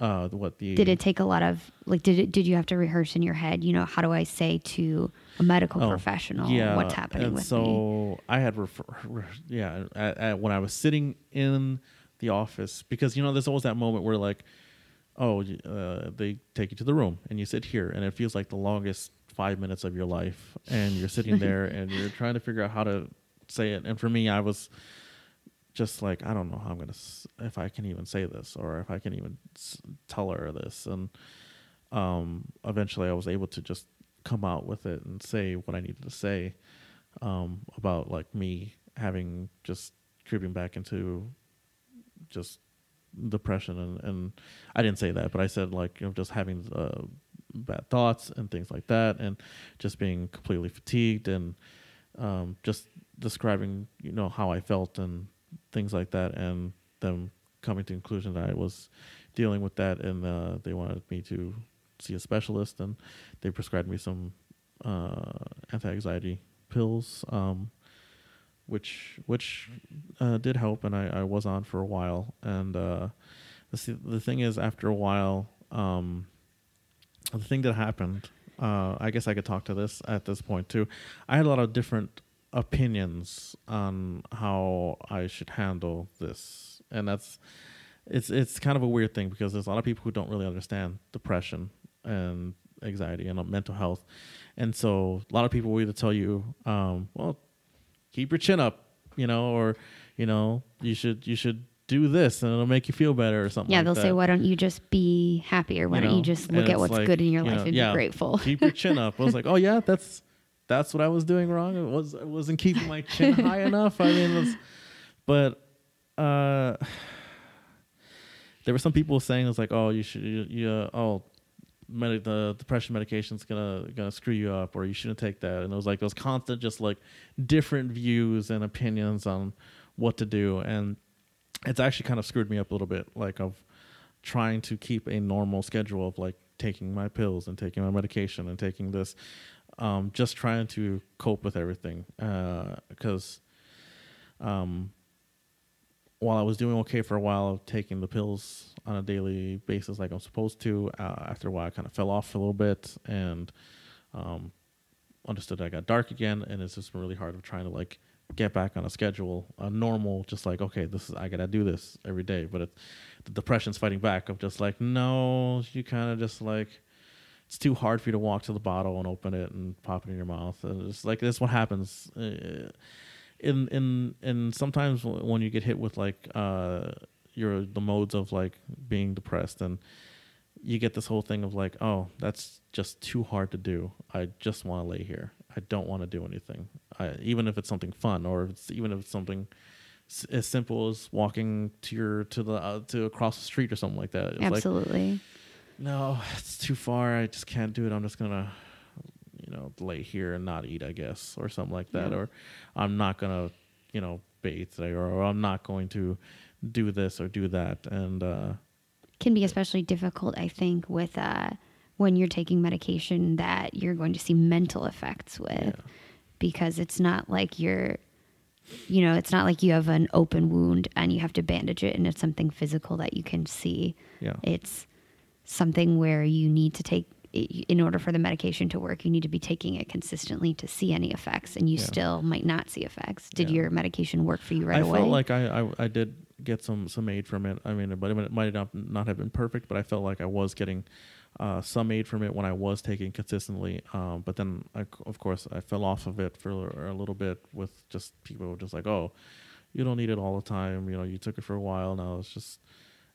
Uh, 0.00 0.28
what 0.28 0.58
the 0.58 0.76
did 0.76 0.88
it 0.88 1.00
take 1.00 1.18
a 1.18 1.24
lot 1.24 1.42
of 1.42 1.72
like 1.84 2.02
did 2.02 2.18
it 2.18 2.30
did 2.30 2.46
you 2.46 2.54
have 2.54 2.66
to 2.66 2.76
rehearse 2.76 3.16
in 3.16 3.22
your 3.22 3.34
head? 3.34 3.64
You 3.64 3.72
know, 3.72 3.84
how 3.84 4.00
do 4.00 4.12
I 4.12 4.22
say 4.22 4.58
to 4.58 5.10
a 5.38 5.42
medical 5.42 5.82
oh, 5.82 5.88
professional 5.88 6.48
yeah, 6.50 6.76
what's 6.76 6.94
happening 6.94 7.26
and 7.26 7.34
with 7.34 7.44
so 7.44 7.58
me? 7.58 7.64
So 7.64 8.20
I 8.28 8.38
had 8.38 8.56
refer, 8.56 8.84
yeah, 9.48 9.84
at, 9.96 10.18
at, 10.18 10.38
when 10.38 10.52
I 10.52 10.60
was 10.60 10.72
sitting 10.72 11.16
in 11.32 11.80
the 12.18 12.28
office 12.30 12.82
because 12.82 13.16
you 13.16 13.22
know 13.22 13.32
there's 13.32 13.48
always 13.48 13.62
that 13.62 13.76
moment 13.76 14.04
where 14.04 14.16
like 14.16 14.44
oh 15.16 15.40
uh, 15.40 16.10
they 16.16 16.36
take 16.54 16.70
you 16.70 16.76
to 16.76 16.84
the 16.84 16.94
room 16.94 17.18
and 17.30 17.38
you 17.38 17.44
sit 17.44 17.64
here 17.64 17.88
and 17.88 18.04
it 18.04 18.12
feels 18.12 18.34
like 18.34 18.48
the 18.48 18.56
longest 18.56 19.12
five 19.38 19.60
minutes 19.60 19.84
of 19.84 19.94
your 19.94 20.04
life 20.04 20.58
and 20.68 20.94
you're 20.94 21.08
sitting 21.08 21.38
there 21.46 21.64
and 21.64 21.90
you're 21.92 22.08
trying 22.08 22.34
to 22.34 22.40
figure 22.40 22.62
out 22.62 22.72
how 22.72 22.82
to 22.82 23.08
say 23.46 23.72
it. 23.72 23.84
And 23.84 23.98
for 23.98 24.08
me, 24.08 24.28
I 24.28 24.40
was 24.40 24.68
just 25.74 26.02
like, 26.02 26.26
I 26.26 26.34
don't 26.34 26.50
know 26.50 26.58
how 26.58 26.70
I'm 26.70 26.80
to, 26.80 27.44
if 27.46 27.56
I 27.56 27.68
can 27.68 27.86
even 27.86 28.04
say 28.04 28.24
this 28.24 28.56
or 28.56 28.80
if 28.80 28.90
I 28.90 28.98
can 28.98 29.14
even 29.14 29.38
tell 30.08 30.30
her 30.30 30.50
this. 30.50 30.86
And 30.86 31.08
um, 31.92 32.46
eventually 32.64 33.08
I 33.08 33.12
was 33.12 33.28
able 33.28 33.46
to 33.48 33.62
just 33.62 33.86
come 34.24 34.44
out 34.44 34.66
with 34.66 34.86
it 34.86 35.04
and 35.04 35.22
say 35.22 35.54
what 35.54 35.76
I 35.76 35.80
needed 35.80 36.02
to 36.02 36.10
say 36.10 36.54
um, 37.22 37.60
about 37.76 38.10
like 38.10 38.34
me 38.34 38.74
having 38.96 39.48
just 39.62 39.92
creeping 40.26 40.52
back 40.52 40.76
into 40.76 41.30
just 42.30 42.60
depression 43.28 43.78
and, 43.78 44.04
and 44.04 44.32
I 44.76 44.82
didn't 44.82 44.98
say 44.98 45.10
that, 45.12 45.32
but 45.32 45.40
I 45.40 45.46
said 45.46 45.72
like, 45.72 46.00
you 46.00 46.06
know, 46.06 46.12
just 46.12 46.30
having 46.30 46.68
uh, 46.74 47.02
bad 47.54 47.88
thoughts 47.90 48.30
and 48.36 48.50
things 48.50 48.70
like 48.70 48.86
that, 48.88 49.18
and 49.18 49.36
just 49.78 49.98
being 49.98 50.28
completely 50.28 50.68
fatigued 50.68 51.28
and 51.28 51.54
um, 52.18 52.56
just 52.62 52.88
describing 53.18 53.88
you 54.02 54.12
know 54.12 54.28
how 54.28 54.50
I 54.50 54.60
felt 54.60 54.98
and 54.98 55.26
things 55.72 55.92
like 55.92 56.10
that, 56.12 56.34
and 56.36 56.72
them 57.00 57.30
coming 57.62 57.84
to 57.84 57.94
the 57.94 58.00
conclusion 58.00 58.34
that 58.34 58.50
I 58.50 58.54
was 58.54 58.88
dealing 59.34 59.60
with 59.60 59.76
that, 59.76 60.00
and 60.00 60.24
uh, 60.24 60.58
they 60.62 60.74
wanted 60.74 61.02
me 61.10 61.22
to 61.22 61.54
see 62.00 62.14
a 62.14 62.18
specialist, 62.18 62.80
and 62.80 62.96
they 63.40 63.50
prescribed 63.50 63.88
me 63.88 63.96
some 63.96 64.32
uh, 64.84 65.32
anti-anxiety 65.72 66.40
pills, 66.68 67.24
um, 67.30 67.70
which 68.68 69.18
which 69.26 69.70
uh, 70.20 70.38
did 70.38 70.56
help, 70.56 70.84
and 70.84 70.94
I, 70.94 71.20
I, 71.20 71.22
was 71.24 71.46
on 71.46 71.64
for 71.64 71.80
a 71.80 71.86
while. 71.86 72.34
And 72.42 72.76
uh, 72.76 73.08
the 73.70 73.98
the 74.04 74.20
thing 74.20 74.40
is, 74.40 74.58
after 74.58 74.88
a 74.88 74.94
while, 74.94 75.48
um, 75.72 76.26
the 77.32 77.38
thing 77.38 77.62
that 77.62 77.72
happened, 77.72 78.28
uh, 78.58 78.96
I 79.00 79.10
guess 79.10 79.26
I 79.26 79.34
could 79.34 79.46
talk 79.46 79.64
to 79.64 79.74
this 79.74 80.02
at 80.06 80.26
this 80.26 80.42
point 80.42 80.68
too. 80.68 80.86
I 81.28 81.36
had 81.36 81.46
a 81.46 81.48
lot 81.48 81.58
of 81.58 81.72
different 81.72 82.20
opinions 82.52 83.56
on 83.66 84.22
how 84.32 84.98
I 85.10 85.26
should 85.26 85.50
handle 85.50 86.08
this, 86.20 86.82
and 86.90 87.08
that's 87.08 87.38
it's 88.06 88.28
it's 88.28 88.58
kind 88.58 88.76
of 88.76 88.82
a 88.82 88.88
weird 88.88 89.14
thing 89.14 89.30
because 89.30 89.54
there's 89.54 89.66
a 89.66 89.70
lot 89.70 89.78
of 89.78 89.84
people 89.84 90.04
who 90.04 90.10
don't 90.10 90.28
really 90.28 90.46
understand 90.46 90.98
depression 91.12 91.70
and 92.04 92.52
anxiety 92.82 93.28
and 93.28 93.50
mental 93.50 93.74
health, 93.74 94.04
and 94.58 94.76
so 94.76 95.22
a 95.30 95.34
lot 95.34 95.46
of 95.46 95.50
people 95.50 95.70
will 95.70 95.80
either 95.80 95.92
tell 95.94 96.12
you, 96.12 96.54
um, 96.66 97.08
well, 97.14 97.38
keep 98.18 98.32
your 98.32 98.38
chin 98.38 98.58
up, 98.58 98.84
you 99.16 99.26
know, 99.26 99.50
or 99.52 99.76
you 100.16 100.26
know, 100.26 100.62
you 100.80 100.94
should 100.94 101.26
you 101.26 101.36
should 101.36 101.64
do 101.86 102.08
this 102.08 102.42
and 102.42 102.52
it'll 102.52 102.66
make 102.66 102.88
you 102.88 102.92
feel 102.92 103.14
better 103.14 103.44
or 103.44 103.48
something. 103.48 103.72
Yeah, 103.72 103.78
like 103.78 103.84
they'll 103.86 103.94
that. 103.94 104.02
say, 104.02 104.12
"Why 104.12 104.26
don't 104.26 104.42
you 104.44 104.56
just 104.56 104.90
be 104.90 105.44
happier? 105.46 105.88
Why 105.88 105.98
You 105.98 106.02
don't 106.02 106.10
know? 106.10 106.16
you 106.18 106.22
just 106.22 106.50
look 106.50 106.68
at 106.68 106.78
what's 106.78 106.92
like, 106.92 107.06
good 107.06 107.20
in 107.20 107.28
your 107.28 107.44
you 107.44 107.50
life 107.50 107.60
know, 107.60 107.66
and 107.66 107.74
yeah, 107.74 107.92
be 107.92 107.94
grateful?" 107.94 108.38
Keep 108.38 108.60
your 108.60 108.72
chin 108.72 108.98
up. 108.98 109.20
I 109.20 109.24
was 109.24 109.34
like, 109.34 109.46
oh 109.52 109.54
yeah, 109.54 109.80
that's 109.80 110.22
that's 110.66 110.92
what 110.92 111.00
I 111.00 111.08
was 111.08 111.24
doing 111.24 111.48
wrong. 111.48 111.76
It 111.76 111.90
was 111.90 112.14
I 112.14 112.24
wasn't 112.24 112.58
keeping 112.58 112.88
my 112.88 113.02
chin 113.02 113.32
high 113.46 113.62
enough. 113.62 114.00
I 114.00 114.12
mean, 114.12 114.34
was, 114.34 114.56
but 115.26 115.62
uh, 116.18 116.76
there 118.64 118.74
were 118.74 118.78
some 118.78 118.92
people 118.92 119.20
saying 119.20 119.46
it's 119.46 119.58
like, 119.58 119.72
oh, 119.72 119.90
you 119.90 120.02
should, 120.02 120.22
you, 120.22 120.46
you 120.48 120.68
uh, 120.68 120.90
oh, 120.92 121.22
med- 121.88 122.24
the 122.24 122.54
depression 122.58 122.92
medication's 122.94 123.44
gonna 123.44 123.88
gonna 123.94 124.10
screw 124.10 124.34
you 124.34 124.52
up, 124.52 124.76
or 124.76 124.84
you 124.84 124.92
shouldn't 124.92 125.18
take 125.18 125.40
that. 125.40 125.62
And 125.62 125.72
it 125.72 125.76
was 125.76 125.86
like 125.86 126.00
those 126.00 126.14
constant, 126.14 126.60
just 126.60 126.80
like 126.80 126.98
different 127.44 127.90
views 127.92 128.50
and 128.50 128.64
opinions 128.64 129.26
on 129.26 129.52
what 129.96 130.16
to 130.18 130.26
do, 130.26 130.58
and 130.60 130.96
it's 131.66 131.80
actually 131.80 132.06
kind 132.06 132.18
of 132.18 132.26
screwed 132.26 132.50
me 132.50 132.58
up 132.58 132.70
a 132.70 132.74
little 132.74 132.86
bit, 132.86 133.08
like 133.14 133.40
of 133.40 133.62
trying 134.22 134.60
to 134.60 134.76
keep 134.76 135.06
a 135.06 135.20
normal 135.20 135.62
schedule 135.62 136.06
of 136.08 136.18
like 136.18 136.36
taking 136.58 136.92
my 136.92 137.08
pills 137.08 137.46
and 137.46 137.56
taking 137.56 137.84
my 137.84 137.90
medication 137.90 138.48
and 138.48 138.58
taking 138.58 138.90
this 138.90 139.14
um, 139.78 140.10
just 140.12 140.36
trying 140.36 140.66
to 140.66 141.00
cope 141.18 141.44
with 141.44 141.56
everything 141.56 142.04
because 142.88 143.40
um, 144.40 144.90
while 146.20 146.36
I 146.36 146.42
was 146.42 146.56
doing 146.56 146.76
okay 146.78 147.02
for 147.02 147.16
a 147.16 147.20
while 147.20 147.60
taking 147.64 148.00
the 148.00 148.08
pills 148.08 148.74
on 148.86 148.96
a 148.96 149.02
daily 149.02 149.60
basis 149.66 149.98
like 149.98 150.10
I'm 150.10 150.20
supposed 150.20 150.60
to, 150.62 150.90
uh, 150.98 151.14
after 151.26 151.48
a 151.48 151.50
while 151.50 151.66
I 151.66 151.70
kind 151.70 151.86
of 151.86 151.92
fell 151.92 152.10
off 152.10 152.34
a 152.34 152.38
little 152.38 152.52
bit 152.54 152.96
and 153.06 153.52
um, 154.14 154.52
understood 155.28 155.60
I 155.60 155.68
got 155.68 155.86
dark 155.86 156.10
again, 156.10 156.44
and 156.48 156.62
it's 156.62 156.74
just 156.74 156.92
been 156.92 157.00
really 157.00 157.14
hard 157.14 157.34
of 157.34 157.42
trying 157.42 157.64
to 157.64 157.70
like 157.70 157.98
get 158.34 158.52
back 158.52 158.76
on 158.76 158.84
a 158.84 158.90
schedule, 158.90 159.46
a 159.58 159.70
normal, 159.70 160.24
just 160.24 160.46
like 160.46 160.60
okay, 160.60 160.86
this 160.86 161.08
is 161.08 161.14
I 161.14 161.28
gotta 161.28 161.46
do 161.46 161.64
this 161.64 161.98
every 162.04 162.22
day, 162.22 162.46
but 162.50 162.62
it, 162.62 162.78
the 163.24 163.30
depression's 163.30 163.78
fighting 163.78 164.00
back 164.00 164.28
of 164.28 164.38
just 164.38 164.60
like 164.60 164.80
no, 164.80 165.62
you 165.72 165.84
kind 165.84 166.10
of 166.10 166.18
just 166.18 166.42
like 166.42 166.68
it's 167.46 167.58
too 167.58 167.74
hard 167.74 168.00
for 168.00 168.08
you 168.08 168.12
to 168.12 168.18
walk 168.18 168.42
to 168.42 168.52
the 168.52 168.60
bottle 168.60 168.98
and 168.98 169.06
open 169.06 169.34
it 169.34 169.50
and 169.52 169.80
pop 169.82 170.06
it 170.06 170.10
in 170.10 170.16
your 170.16 170.26
mouth. 170.26 170.62
And 170.64 170.88
it's 170.88 171.04
like 171.04 171.20
that's 171.20 171.40
what 171.40 171.50
happens. 171.50 172.10
Uh, 172.16 172.70
in 173.40 173.68
in 173.68 174.14
and 174.22 174.54
sometimes 174.54 175.04
when 175.04 175.40
you 175.42 175.50
get 175.50 175.62
hit 175.62 175.78
with 175.78 175.96
like 175.96 176.28
uh 176.34 176.90
your 177.34 177.64
the 177.64 177.80
modes 177.80 178.14
of 178.14 178.32
like 178.32 178.58
being 178.88 179.14
depressed 179.14 179.60
and 179.60 179.78
you 180.60 180.78
get 180.78 180.94
this 180.94 181.06
whole 181.06 181.22
thing 181.22 181.44
of 181.44 181.54
like 181.54 181.76
oh 181.80 182.08
that's 182.18 182.60
just 182.72 183.00
too 183.00 183.22
hard 183.22 183.50
to 183.52 183.56
do 183.56 183.92
i 184.12 184.28
just 184.40 184.64
want 184.64 184.84
to 184.84 184.88
lay 184.88 185.04
here 185.04 185.32
i 185.56 185.60
don't 185.68 185.86
want 185.86 186.02
to 186.02 186.06
do 186.06 186.24
anything 186.24 186.68
I, 186.98 187.14
even 187.22 187.46
if 187.46 187.56
it's 187.58 187.68
something 187.68 187.92
fun 187.92 188.26
or 188.26 188.44
if 188.44 188.50
it's 188.50 188.70
even 188.72 188.90
if 188.92 188.98
it's 189.00 189.10
something 189.10 189.46
s- 190.10 190.26
as 190.32 190.46
simple 190.48 190.88
as 190.88 191.08
walking 191.12 191.70
to 191.82 191.94
your 191.94 192.24
to 192.24 192.42
the 192.42 192.54
uh, 192.54 192.80
to 192.88 193.04
across 193.04 193.38
the 193.38 193.44
street 193.44 193.70
or 193.70 193.76
something 193.76 193.98
like 194.00 194.10
that 194.12 194.32
it's 194.32 194.40
like 194.40 194.52
Absolutely. 194.54 195.20
no, 195.78 196.18
it's 196.36 196.58
too 196.58 196.74
far. 196.74 197.16
I 197.16 197.28
just 197.28 197.46
can't 197.46 197.72
do 197.72 197.86
it. 197.86 197.92
I'm 197.92 198.02
just 198.02 198.18
gonna, 198.18 198.50
you 199.38 199.52
know, 199.54 199.72
lay 199.80 200.02
here 200.02 200.34
and 200.34 200.44
not 200.44 200.64
eat, 200.66 200.82
I 200.82 200.92
guess, 200.92 201.34
or 201.38 201.48
something 201.48 201.74
like 201.74 201.90
that. 201.92 202.10
Yeah. 202.10 202.18
Or 202.18 202.30
I'm 202.76 202.96
not 202.96 203.18
gonna, 203.18 203.50
you 203.92 204.00
know, 204.00 204.20
bathe 204.42 204.70
today, 204.70 204.90
or, 204.92 205.22
I'm 205.22 205.40
not 205.40 205.64
going 205.64 205.88
to 205.88 206.16
do 206.72 206.90
this 206.92 207.20
or 207.20 207.28
do 207.28 207.48
that. 207.48 207.86
And 207.90 208.22
uh, 208.22 208.52
Can 209.20 209.34
be 209.34 209.44
especially 209.44 209.82
difficult, 209.82 210.38
I 210.38 210.48
think, 210.48 210.88
with 210.88 211.18
uh, 211.18 211.50
when 211.96 212.14
you're 212.16 212.28
taking 212.28 212.62
medication 212.62 213.36
that 213.36 213.74
you're 213.74 213.94
going 213.94 214.12
to 214.12 214.20
see 214.20 214.34
mental 214.34 214.84
effects 214.86 215.40
with, 215.40 215.50
yeah, 215.50 215.72
because 216.38 216.78
it's 216.78 217.00
not 217.00 217.28
like 217.28 217.58
you're, 217.58 217.96
you 218.86 219.02
know, 219.02 219.14
it's 219.14 219.32
not 219.32 219.44
like 219.44 219.62
you 219.62 219.72
have 219.72 219.88
an 219.88 220.06
open 220.14 220.50
wound 220.50 220.86
and 220.94 221.12
you 221.12 221.18
have 221.18 221.32
to 221.32 221.42
bandage 221.42 221.82
it, 221.82 221.96
and 221.96 222.06
it's 222.06 222.20
something 222.20 222.50
physical 222.50 222.96
that 222.98 223.14
you 223.14 223.24
can 223.24 223.44
see. 223.46 223.96
yeah, 224.20 224.36
It's 224.44 224.86
something 225.44 225.98
where 225.98 226.22
you 226.22 226.48
need 226.48 226.74
to 226.74 226.82
take 226.82 227.06
in 227.44 227.80
order 227.80 227.98
for 227.98 228.12
the 228.12 228.18
medication 228.18 228.68
to 228.68 228.78
work 228.80 229.04
you 229.04 229.10
need 229.10 229.22
to 229.22 229.28
be 229.28 229.38
taking 229.38 229.74
it 229.74 229.88
consistently 229.88 230.54
to 230.54 230.66
see 230.68 230.92
any 230.92 231.12
effects 231.12 231.56
and 231.56 231.68
you 231.68 231.76
Yeah. 231.78 231.84
still 231.84 232.22
might 232.22 232.44
not 232.44 232.70
see 232.70 232.82
effects 232.82 233.28
did 233.30 233.48
Yeah. 233.50 233.56
your 233.62 233.70
medication 233.70 234.24
work 234.24 234.40
for 234.40 234.54
you 234.54 234.64
right 234.66 234.78
I 234.78 234.80
away 234.80 234.98
I 234.98 235.02
felt 235.02 235.10
like 235.10 235.30
I, 235.30 235.60
I 235.60 235.70
I 235.78 235.88
did 235.88 236.14
get 236.44 236.62
some 236.62 236.86
some 236.88 237.08
aid 237.08 237.26
from 237.26 237.46
it. 237.46 237.58
I 237.64 237.72
mean, 237.74 237.92
but 237.96 238.12
it 238.12 238.32
might 238.32 238.54
not 238.54 238.72
not 238.74 239.08
have 239.08 239.16
been 239.16 239.30
perfect, 239.30 239.66
but 239.66 239.76
I 239.76 239.82
felt 239.82 240.04
like 240.04 240.20
I 240.20 240.24
was 240.26 240.54
getting 240.54 240.84
uh, 241.40 241.60
some 241.60 241.90
aid 241.90 242.06
from 242.06 242.22
it 242.22 242.32
when 242.32 242.46
I 242.46 242.52
was 242.52 242.80
taking 242.80 243.10
consistently. 243.10 243.80
Um, 243.92 244.22
but 244.24 244.36
then, 244.36 244.64
I, 244.72 244.86
of 245.04 245.18
course, 245.18 245.48
I 245.50 245.60
fell 245.60 245.84
off 245.84 246.06
of 246.06 246.20
it 246.20 246.36
for 246.36 246.86
a 246.86 246.94
little 246.94 247.16
bit 247.16 247.44
with 247.52 247.88
just 247.88 248.12
people 248.22 248.54
just 248.54 248.72
like, 248.72 248.86
oh, 248.86 249.12
you 249.72 249.82
don't 249.82 249.96
need 249.96 250.10
it 250.10 250.18
all 250.18 250.36
the 250.40 250.48
time. 250.48 250.88
You 250.88 250.96
know, 250.96 251.02
you 251.02 251.18
took 251.18 251.38
it 251.38 251.44
for 251.44 251.56
a 251.56 251.60
while. 251.60 251.96
Now 251.96 252.18
it's 252.18 252.28
just 252.32 252.60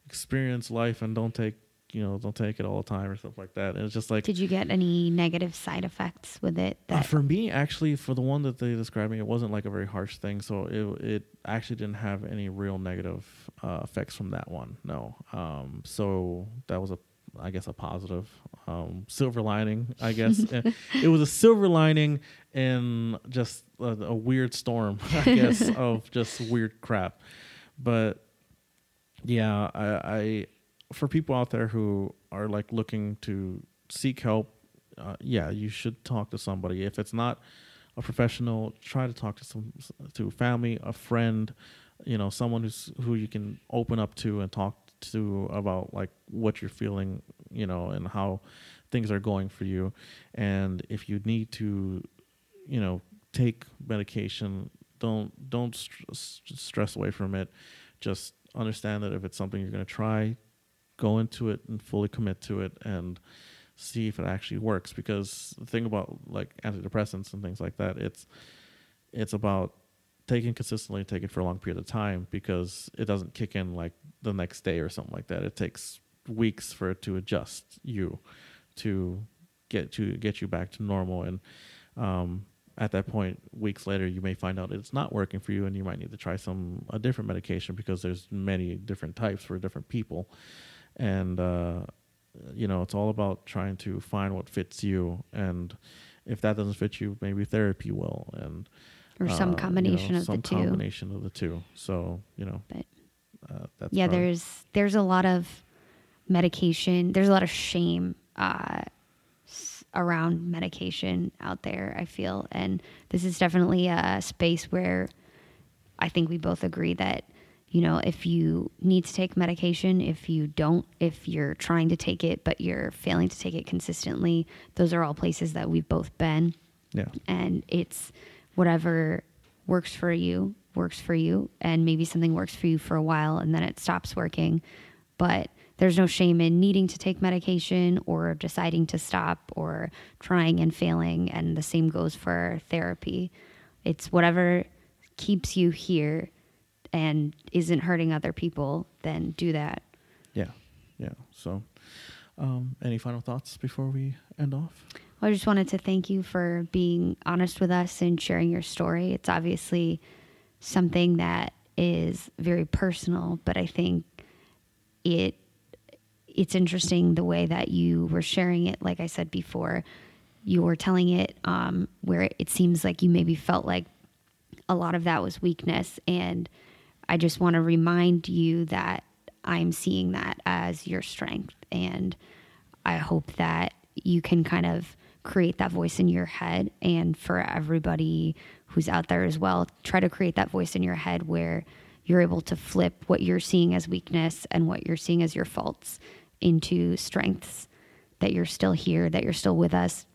experience 0.06 0.70
life 0.70 1.02
and 1.02 1.16
don't 1.16 1.34
take 1.34 1.56
you 1.94 2.04
know 2.04 2.18
don't 2.18 2.36
take 2.36 2.60
it 2.60 2.66
all 2.66 2.82
the 2.82 2.90
time 2.90 3.10
or 3.10 3.16
stuff 3.16 3.38
like 3.38 3.54
that. 3.56 3.76
It's 3.76 3.94
just 3.94 4.12
like 4.12 4.24
did 4.24 4.38
you 4.38 4.48
get 4.48 4.70
any 4.70 5.10
negative 5.10 5.56
side 5.56 5.86
effects 5.86 6.40
with 6.42 6.58
it 6.58 6.78
uh, 6.90 7.02
for 7.02 7.22
me, 7.22 7.50
actually, 7.52 7.96
for 7.96 8.14
the 8.14 8.22
one 8.22 8.42
that 8.44 8.58
they 8.58 8.76
described 8.76 9.12
me, 9.12 9.20
it 9.20 9.28
wasn't 9.28 9.52
like 9.52 9.66
a 9.66 9.70
very 9.70 9.86
harsh 9.88 10.18
thing. 10.18 10.42
So 10.42 10.66
it 10.66 11.04
it 11.06 11.24
actually 11.46 11.78
didn't 11.78 11.96
have 11.96 12.24
any 12.24 12.50
real 12.50 12.78
negative 12.78 13.26
uh, 13.62 13.82
effects 13.84 14.16
from 14.16 14.32
that 14.32 14.50
one. 14.50 14.78
No. 14.84 15.16
Um, 15.32 15.82
so 15.86 16.48
that 16.68 16.80
was 16.82 16.92
a, 16.92 16.98
I 17.40 17.52
guess, 17.52 17.68
a 17.68 17.74
positive 17.74 18.30
um, 18.68 19.06
silver 19.08 19.42
lining. 19.42 19.94
I 20.02 20.14
guess 20.14 20.40
Uh, 20.54 20.72
it 21.02 21.08
was 21.08 21.22
a 21.22 21.26
silver 21.26 21.68
lining 21.68 22.20
in 22.54 23.18
just 23.30 23.64
a, 23.80 23.86
a 23.86 24.14
weird 24.14 24.54
storm. 24.54 25.00
I 25.14 25.24
guess 25.36 25.70
of 25.76 26.10
just 26.12 26.42
weird 26.42 26.80
crap. 26.82 27.22
But 27.78 28.24
yeah, 29.24 29.70
I, 29.74 29.86
I 29.86 30.46
for 30.94 31.08
people 31.08 31.36
out 31.36 31.50
there 31.50 31.68
who 31.68 32.14
are 32.32 32.48
like 32.48 32.72
looking 32.72 33.18
to 33.22 33.62
seek 33.90 34.22
help 34.22 34.54
uh, 34.98 35.16
yeah, 35.22 35.50
you 35.50 35.70
should 35.70 36.04
talk 36.04 36.30
to 36.32 36.38
somebody. 36.38 36.84
If 36.84 37.00
it's 37.00 37.14
not 37.14 37.40
a 37.98 38.02
professional, 38.02 38.74
try 38.82 39.08
to 39.08 39.14
talk 39.14 39.38
to 39.38 39.46
some 39.46 39.74
to 40.14 40.32
family, 40.32 40.80
a 40.84 40.94
friend, 40.94 41.54
you 42.06 42.18
know, 42.18 42.30
someone 42.30 42.64
who's 42.64 42.92
who 43.02 43.16
you 43.16 43.28
can 43.28 43.60
open 43.72 44.00
up 44.00 44.16
to 44.16 44.42
and 44.42 44.52
talk 44.52 44.78
to 45.02 45.50
about 45.52 45.94
like 45.94 46.10
what 46.30 46.62
you're 46.62 46.70
feeling, 46.70 47.22
you 47.52 47.68
know, 47.68 47.90
and 47.90 48.08
how 48.08 48.42
things 48.92 49.12
are 49.12 49.20
going 49.20 49.50
for 49.50 49.66
you. 49.66 49.94
And 50.36 50.86
if 50.90 51.10
you 51.10 51.20
need 51.26 51.52
to, 51.54 52.04
you 52.68 52.80
know, 52.80 53.02
take 53.32 53.66
medication, 53.86 54.70
don't 55.00 55.50
don't 55.50 55.76
st- 55.76 56.16
st- 56.16 56.60
stress 56.60 56.96
away 56.96 57.12
from 57.12 57.36
it. 57.36 57.50
Just 58.00 58.34
understand 58.56 59.04
that 59.04 59.14
if 59.14 59.24
it's 59.24 59.38
something 59.38 59.60
you're 59.60 59.72
going 59.72 59.86
to 59.86 59.92
try, 59.92 60.36
go 60.98 61.20
into 61.20 61.50
it 61.50 61.62
and 61.68 61.82
fully 61.82 62.08
commit 62.08 62.42
to 62.42 62.62
it 62.62 62.74
and 62.84 63.20
see 63.76 64.08
if 64.08 64.20
it 64.20 64.26
actually 64.26 64.60
works. 64.60 64.94
Because 64.94 65.54
the 65.58 65.66
thing 65.66 65.86
about 65.86 66.20
like 66.28 66.56
antidepressants 66.64 67.34
and 67.34 67.42
things 67.42 67.60
like 67.60 67.78
that 67.78 67.98
it's 67.98 68.28
it's 69.12 69.34
about 69.34 69.74
taking 70.26 70.54
consistently 70.54 71.04
take 71.04 71.24
it 71.24 71.32
for 71.32 71.42
a 71.42 71.44
long 71.44 71.60
period 71.60 71.78
of 71.78 71.86
time 71.86 72.28
because 72.32 72.90
it 72.98 73.06
doesn't 73.06 73.34
kick 73.34 73.56
in 73.56 73.74
like 73.74 73.92
the 74.22 74.34
next 74.34 74.62
day 74.62 74.80
or 74.80 74.90
something 74.90 75.14
like 75.14 75.28
that. 75.28 75.44
It 75.44 75.56
takes 75.56 76.00
weeks 76.28 76.72
for 76.72 76.92
it 76.92 77.02
to 77.02 77.18
adjust 77.18 77.80
you 77.84 78.20
to 78.78 79.22
get 79.70 79.92
to 79.94 80.16
get 80.18 80.42
you 80.42 80.48
back 80.48 80.72
to 80.72 80.84
normal. 80.84 81.24
And 81.24 81.40
um 81.98 82.46
at 82.78 82.92
that 82.92 83.06
point 83.06 83.40
weeks 83.52 83.86
later 83.86 84.08
you 84.08 84.22
may 84.22 84.34
find 84.34 84.60
out 84.60 84.72
it's 84.72 84.94
not 84.94 85.14
working 85.14 85.40
for 85.40 85.52
you 85.52 85.66
and 85.66 85.76
you 85.76 85.84
might 85.84 86.00
need 86.00 86.10
to 86.12 86.18
try 86.18 86.36
some 86.36 86.84
a 86.90 86.98
different 86.98 87.28
medication 87.28 87.76
because 87.76 88.02
there's 88.02 88.28
many 88.32 88.76
different 88.76 89.16
types 89.16 89.44
for 89.44 89.58
different 89.60 89.88
people 89.90 90.28
and 90.98 91.40
uh 91.40 91.82
you 92.54 92.68
know 92.68 92.82
it's 92.82 92.96
all 92.96 93.10
about 93.10 93.46
trying 93.46 93.78
to 93.78 94.00
find 94.00 94.34
what 94.36 94.50
fits 94.50 94.84
you. 94.84 95.24
And 95.34 95.76
if 96.26 96.42
that 96.42 96.58
doesn't 96.58 96.74
fit 96.76 97.00
you 97.02 97.18
maybe 97.22 97.46
therapy 97.46 97.92
will. 97.92 98.30
And 98.34 98.68
or 99.20 99.28
uh, 99.28 99.30
some 99.38 99.50
you 99.50 99.56
know, 99.56 99.62
combination 99.62 100.16
of 100.16 100.24
some 100.24 100.38
the 100.38 100.42
two. 100.42 100.56
combination 100.56 101.12
of 101.16 101.24
the 101.24 101.30
two. 101.30 101.64
So 101.76 102.22
you 102.36 102.46
know 102.46 102.62
But- 102.70 102.86
uh, 103.50 103.66
that's 103.78 103.94
yeah 103.94 104.08
there's 104.08 104.66
there's 104.74 104.96
a 104.96 105.02
lot 105.02 105.26
of 105.26 105.48
medication. 106.30 107.12
There's 107.12 107.28
a 107.28 107.32
lot 107.32 107.44
of 107.44 107.50
shame 107.50 108.16
uh, 108.38 108.82
s- 109.48 109.84
around 109.94 110.50
medication 110.50 111.32
out 111.42 111.62
there 111.64 111.96
i 112.00 112.06
feel. 112.06 112.48
And 112.52 112.82
this 113.10 113.24
is 113.26 113.38
definitely 113.38 113.88
a 113.90 114.22
space 114.22 114.72
where 114.72 115.08
i 116.00 116.10
think 116.10 116.30
we 116.30 116.38
both 116.38 116.64
agree 116.64 116.94
that 116.96 117.26
you 117.74 117.82
know 117.82 118.00
if 118.04 118.26
you 118.26 118.72
need 118.82 119.04
to 119.04 119.14
take 119.14 119.36
medication 119.36 120.00
if 120.00 120.30
you 120.30 120.48
don't 120.48 120.86
if 121.02 121.28
you're 121.28 121.54
trying 121.56 121.90
to 121.90 121.98
take 121.98 122.24
it 122.24 122.46
but 122.46 122.62
you're 122.62 122.92
failing 122.92 123.28
to 123.28 123.38
take 123.38 123.54
it 123.54 123.66
consistently 123.66 124.48
those 124.76 124.94
are 124.94 125.04
all 125.04 125.14
places 125.14 125.54
that 125.54 125.70
we've 125.70 125.88
both 125.88 126.18
been. 126.18 126.54
Yeah. 126.92 127.06
And 127.28 127.64
it's 127.68 128.12
whatever 128.56 129.24
works 129.68 129.96
for 129.96 130.12
you 130.12 130.56
works 130.76 131.00
for 131.00 131.14
you. 131.14 131.50
And 131.62 131.86
maybe 131.86 132.04
something 132.06 132.34
works 132.34 132.56
for 132.56 132.68
you 132.68 132.78
for 132.78 132.96
a 132.96 133.02
while 133.02 133.38
and 133.38 133.54
then 133.54 133.64
it 133.64 133.80
stops 133.80 134.16
working. 134.16 134.62
But 135.18 135.50
there's 135.78 135.98
no 135.98 136.08
shame 136.08 136.42
in 136.42 136.60
needing 136.60 136.88
to 136.88 136.98
take 136.98 137.22
medication 137.22 138.00
or 138.06 138.34
deciding 138.34 138.88
to 138.88 138.98
stop 138.98 139.52
or 139.56 139.92
trying 140.20 140.60
and 140.60 140.74
failing. 140.74 141.32
And 141.32 141.56
the 141.56 141.62
same 141.62 141.90
goes 141.90 142.16
for 142.16 142.60
therapy. 142.70 143.32
It's 143.84 144.12
whatever 144.12 144.66
keeps 145.18 145.56
you 145.56 145.70
here 145.70 146.30
and 146.94 147.36
isn't 147.52 147.80
hurting 147.80 148.14
other 148.14 148.32
people 148.32 148.86
then 149.02 149.32
do 149.32 149.52
that 149.52 149.82
Yeah, 150.34 150.52
yeah. 150.98 151.10
So, 151.32 151.62
um, 152.38 152.76
any 152.84 152.98
final 152.98 153.22
thoughts 153.22 153.58
before 153.58 153.88
we 153.90 154.16
end 154.40 154.54
off? 154.54 154.86
I 155.22 155.32
just 155.32 155.48
wanted 155.48 155.70
to 155.70 155.78
thank 155.78 156.10
you 156.10 156.24
for 156.24 156.68
being 156.72 157.16
honest 157.26 157.62
with 157.62 157.72
us 157.72 158.02
and 158.02 158.20
sharing 158.20 158.50
your 158.50 158.62
story. 158.62 159.14
It's 159.14 159.30
obviously 159.30 160.02
something 160.60 161.18
that 161.18 161.54
is 161.78 162.30
very 162.40 162.66
personal, 162.66 163.40
but 163.46 163.58
I 163.58 163.66
think 163.66 164.06
it 165.04 165.36
it's 166.28 166.56
interesting 166.56 167.14
the 167.14 167.24
way 167.24 167.46
that 167.46 167.68
you 167.68 168.08
were 168.08 168.22
sharing 168.24 168.66
it. 168.66 168.82
Like 168.82 169.00
I 169.00 169.06
said 169.06 169.30
before, 169.30 169.84
you 170.44 170.64
were 170.64 170.76
telling 170.76 171.10
it 171.10 171.38
um, 171.44 171.88
where 172.02 172.30
it 172.40 172.50
seems 172.50 172.84
like 172.84 173.02
you 173.04 173.10
maybe 173.10 173.36
felt 173.36 173.66
like 173.66 173.86
a 174.68 174.76
lot 174.76 174.96
of 174.96 175.04
that 175.04 175.22
was 175.22 175.42
weakness, 175.42 176.00
and 176.08 176.50
I 177.10 177.18
just 177.18 177.40
want 177.40 177.56
to 177.56 177.62
remind 177.62 178.28
you 178.28 178.66
that 178.66 179.04
I'm 179.44 179.72
seeing 179.72 180.14
that 180.14 180.40
as 180.46 180.88
your 180.88 181.02
strength, 181.02 181.56
and 181.72 182.16
I 182.86 182.98
hope 182.98 183.34
that 183.34 183.74
you 183.96 184.22
can 184.22 184.44
kind 184.44 184.66
of 184.66 184.96
create 185.24 185.58
that 185.58 185.72
voice 185.72 186.00
in 186.00 186.08
your 186.08 186.26
head 186.26 186.70
and 186.82 187.18
for 187.18 187.40
everybody 187.40 188.36
who's 188.68 188.90
out 188.90 189.08
there 189.08 189.24
as 189.24 189.40
well 189.40 189.68
try 189.84 190.00
to 190.00 190.10
create 190.10 190.36
that 190.36 190.50
voice 190.50 190.76
in 190.76 190.84
your 190.84 190.96
head 190.96 191.28
where 191.28 191.64
you're 192.06 192.22
able 192.22 192.42
to 192.42 192.56
flip 192.56 193.06
what 193.08 193.22
you're 193.22 193.40
seeing 193.40 193.74
as 193.74 193.88
weakness 193.88 194.46
and 194.52 194.68
what 194.68 194.86
you're 194.86 194.98
seeing 194.98 195.24
as 195.24 195.34
your 195.34 195.46
faults 195.46 196.00
into 196.42 196.98
strengths 196.98 197.70
that 198.20 198.34
you're 198.34 198.46
still 198.46 198.74
here 198.74 199.10
that 199.10 199.24
you're 199.24 199.32
still 199.32 199.56
with 199.56 199.74
us 199.74 200.06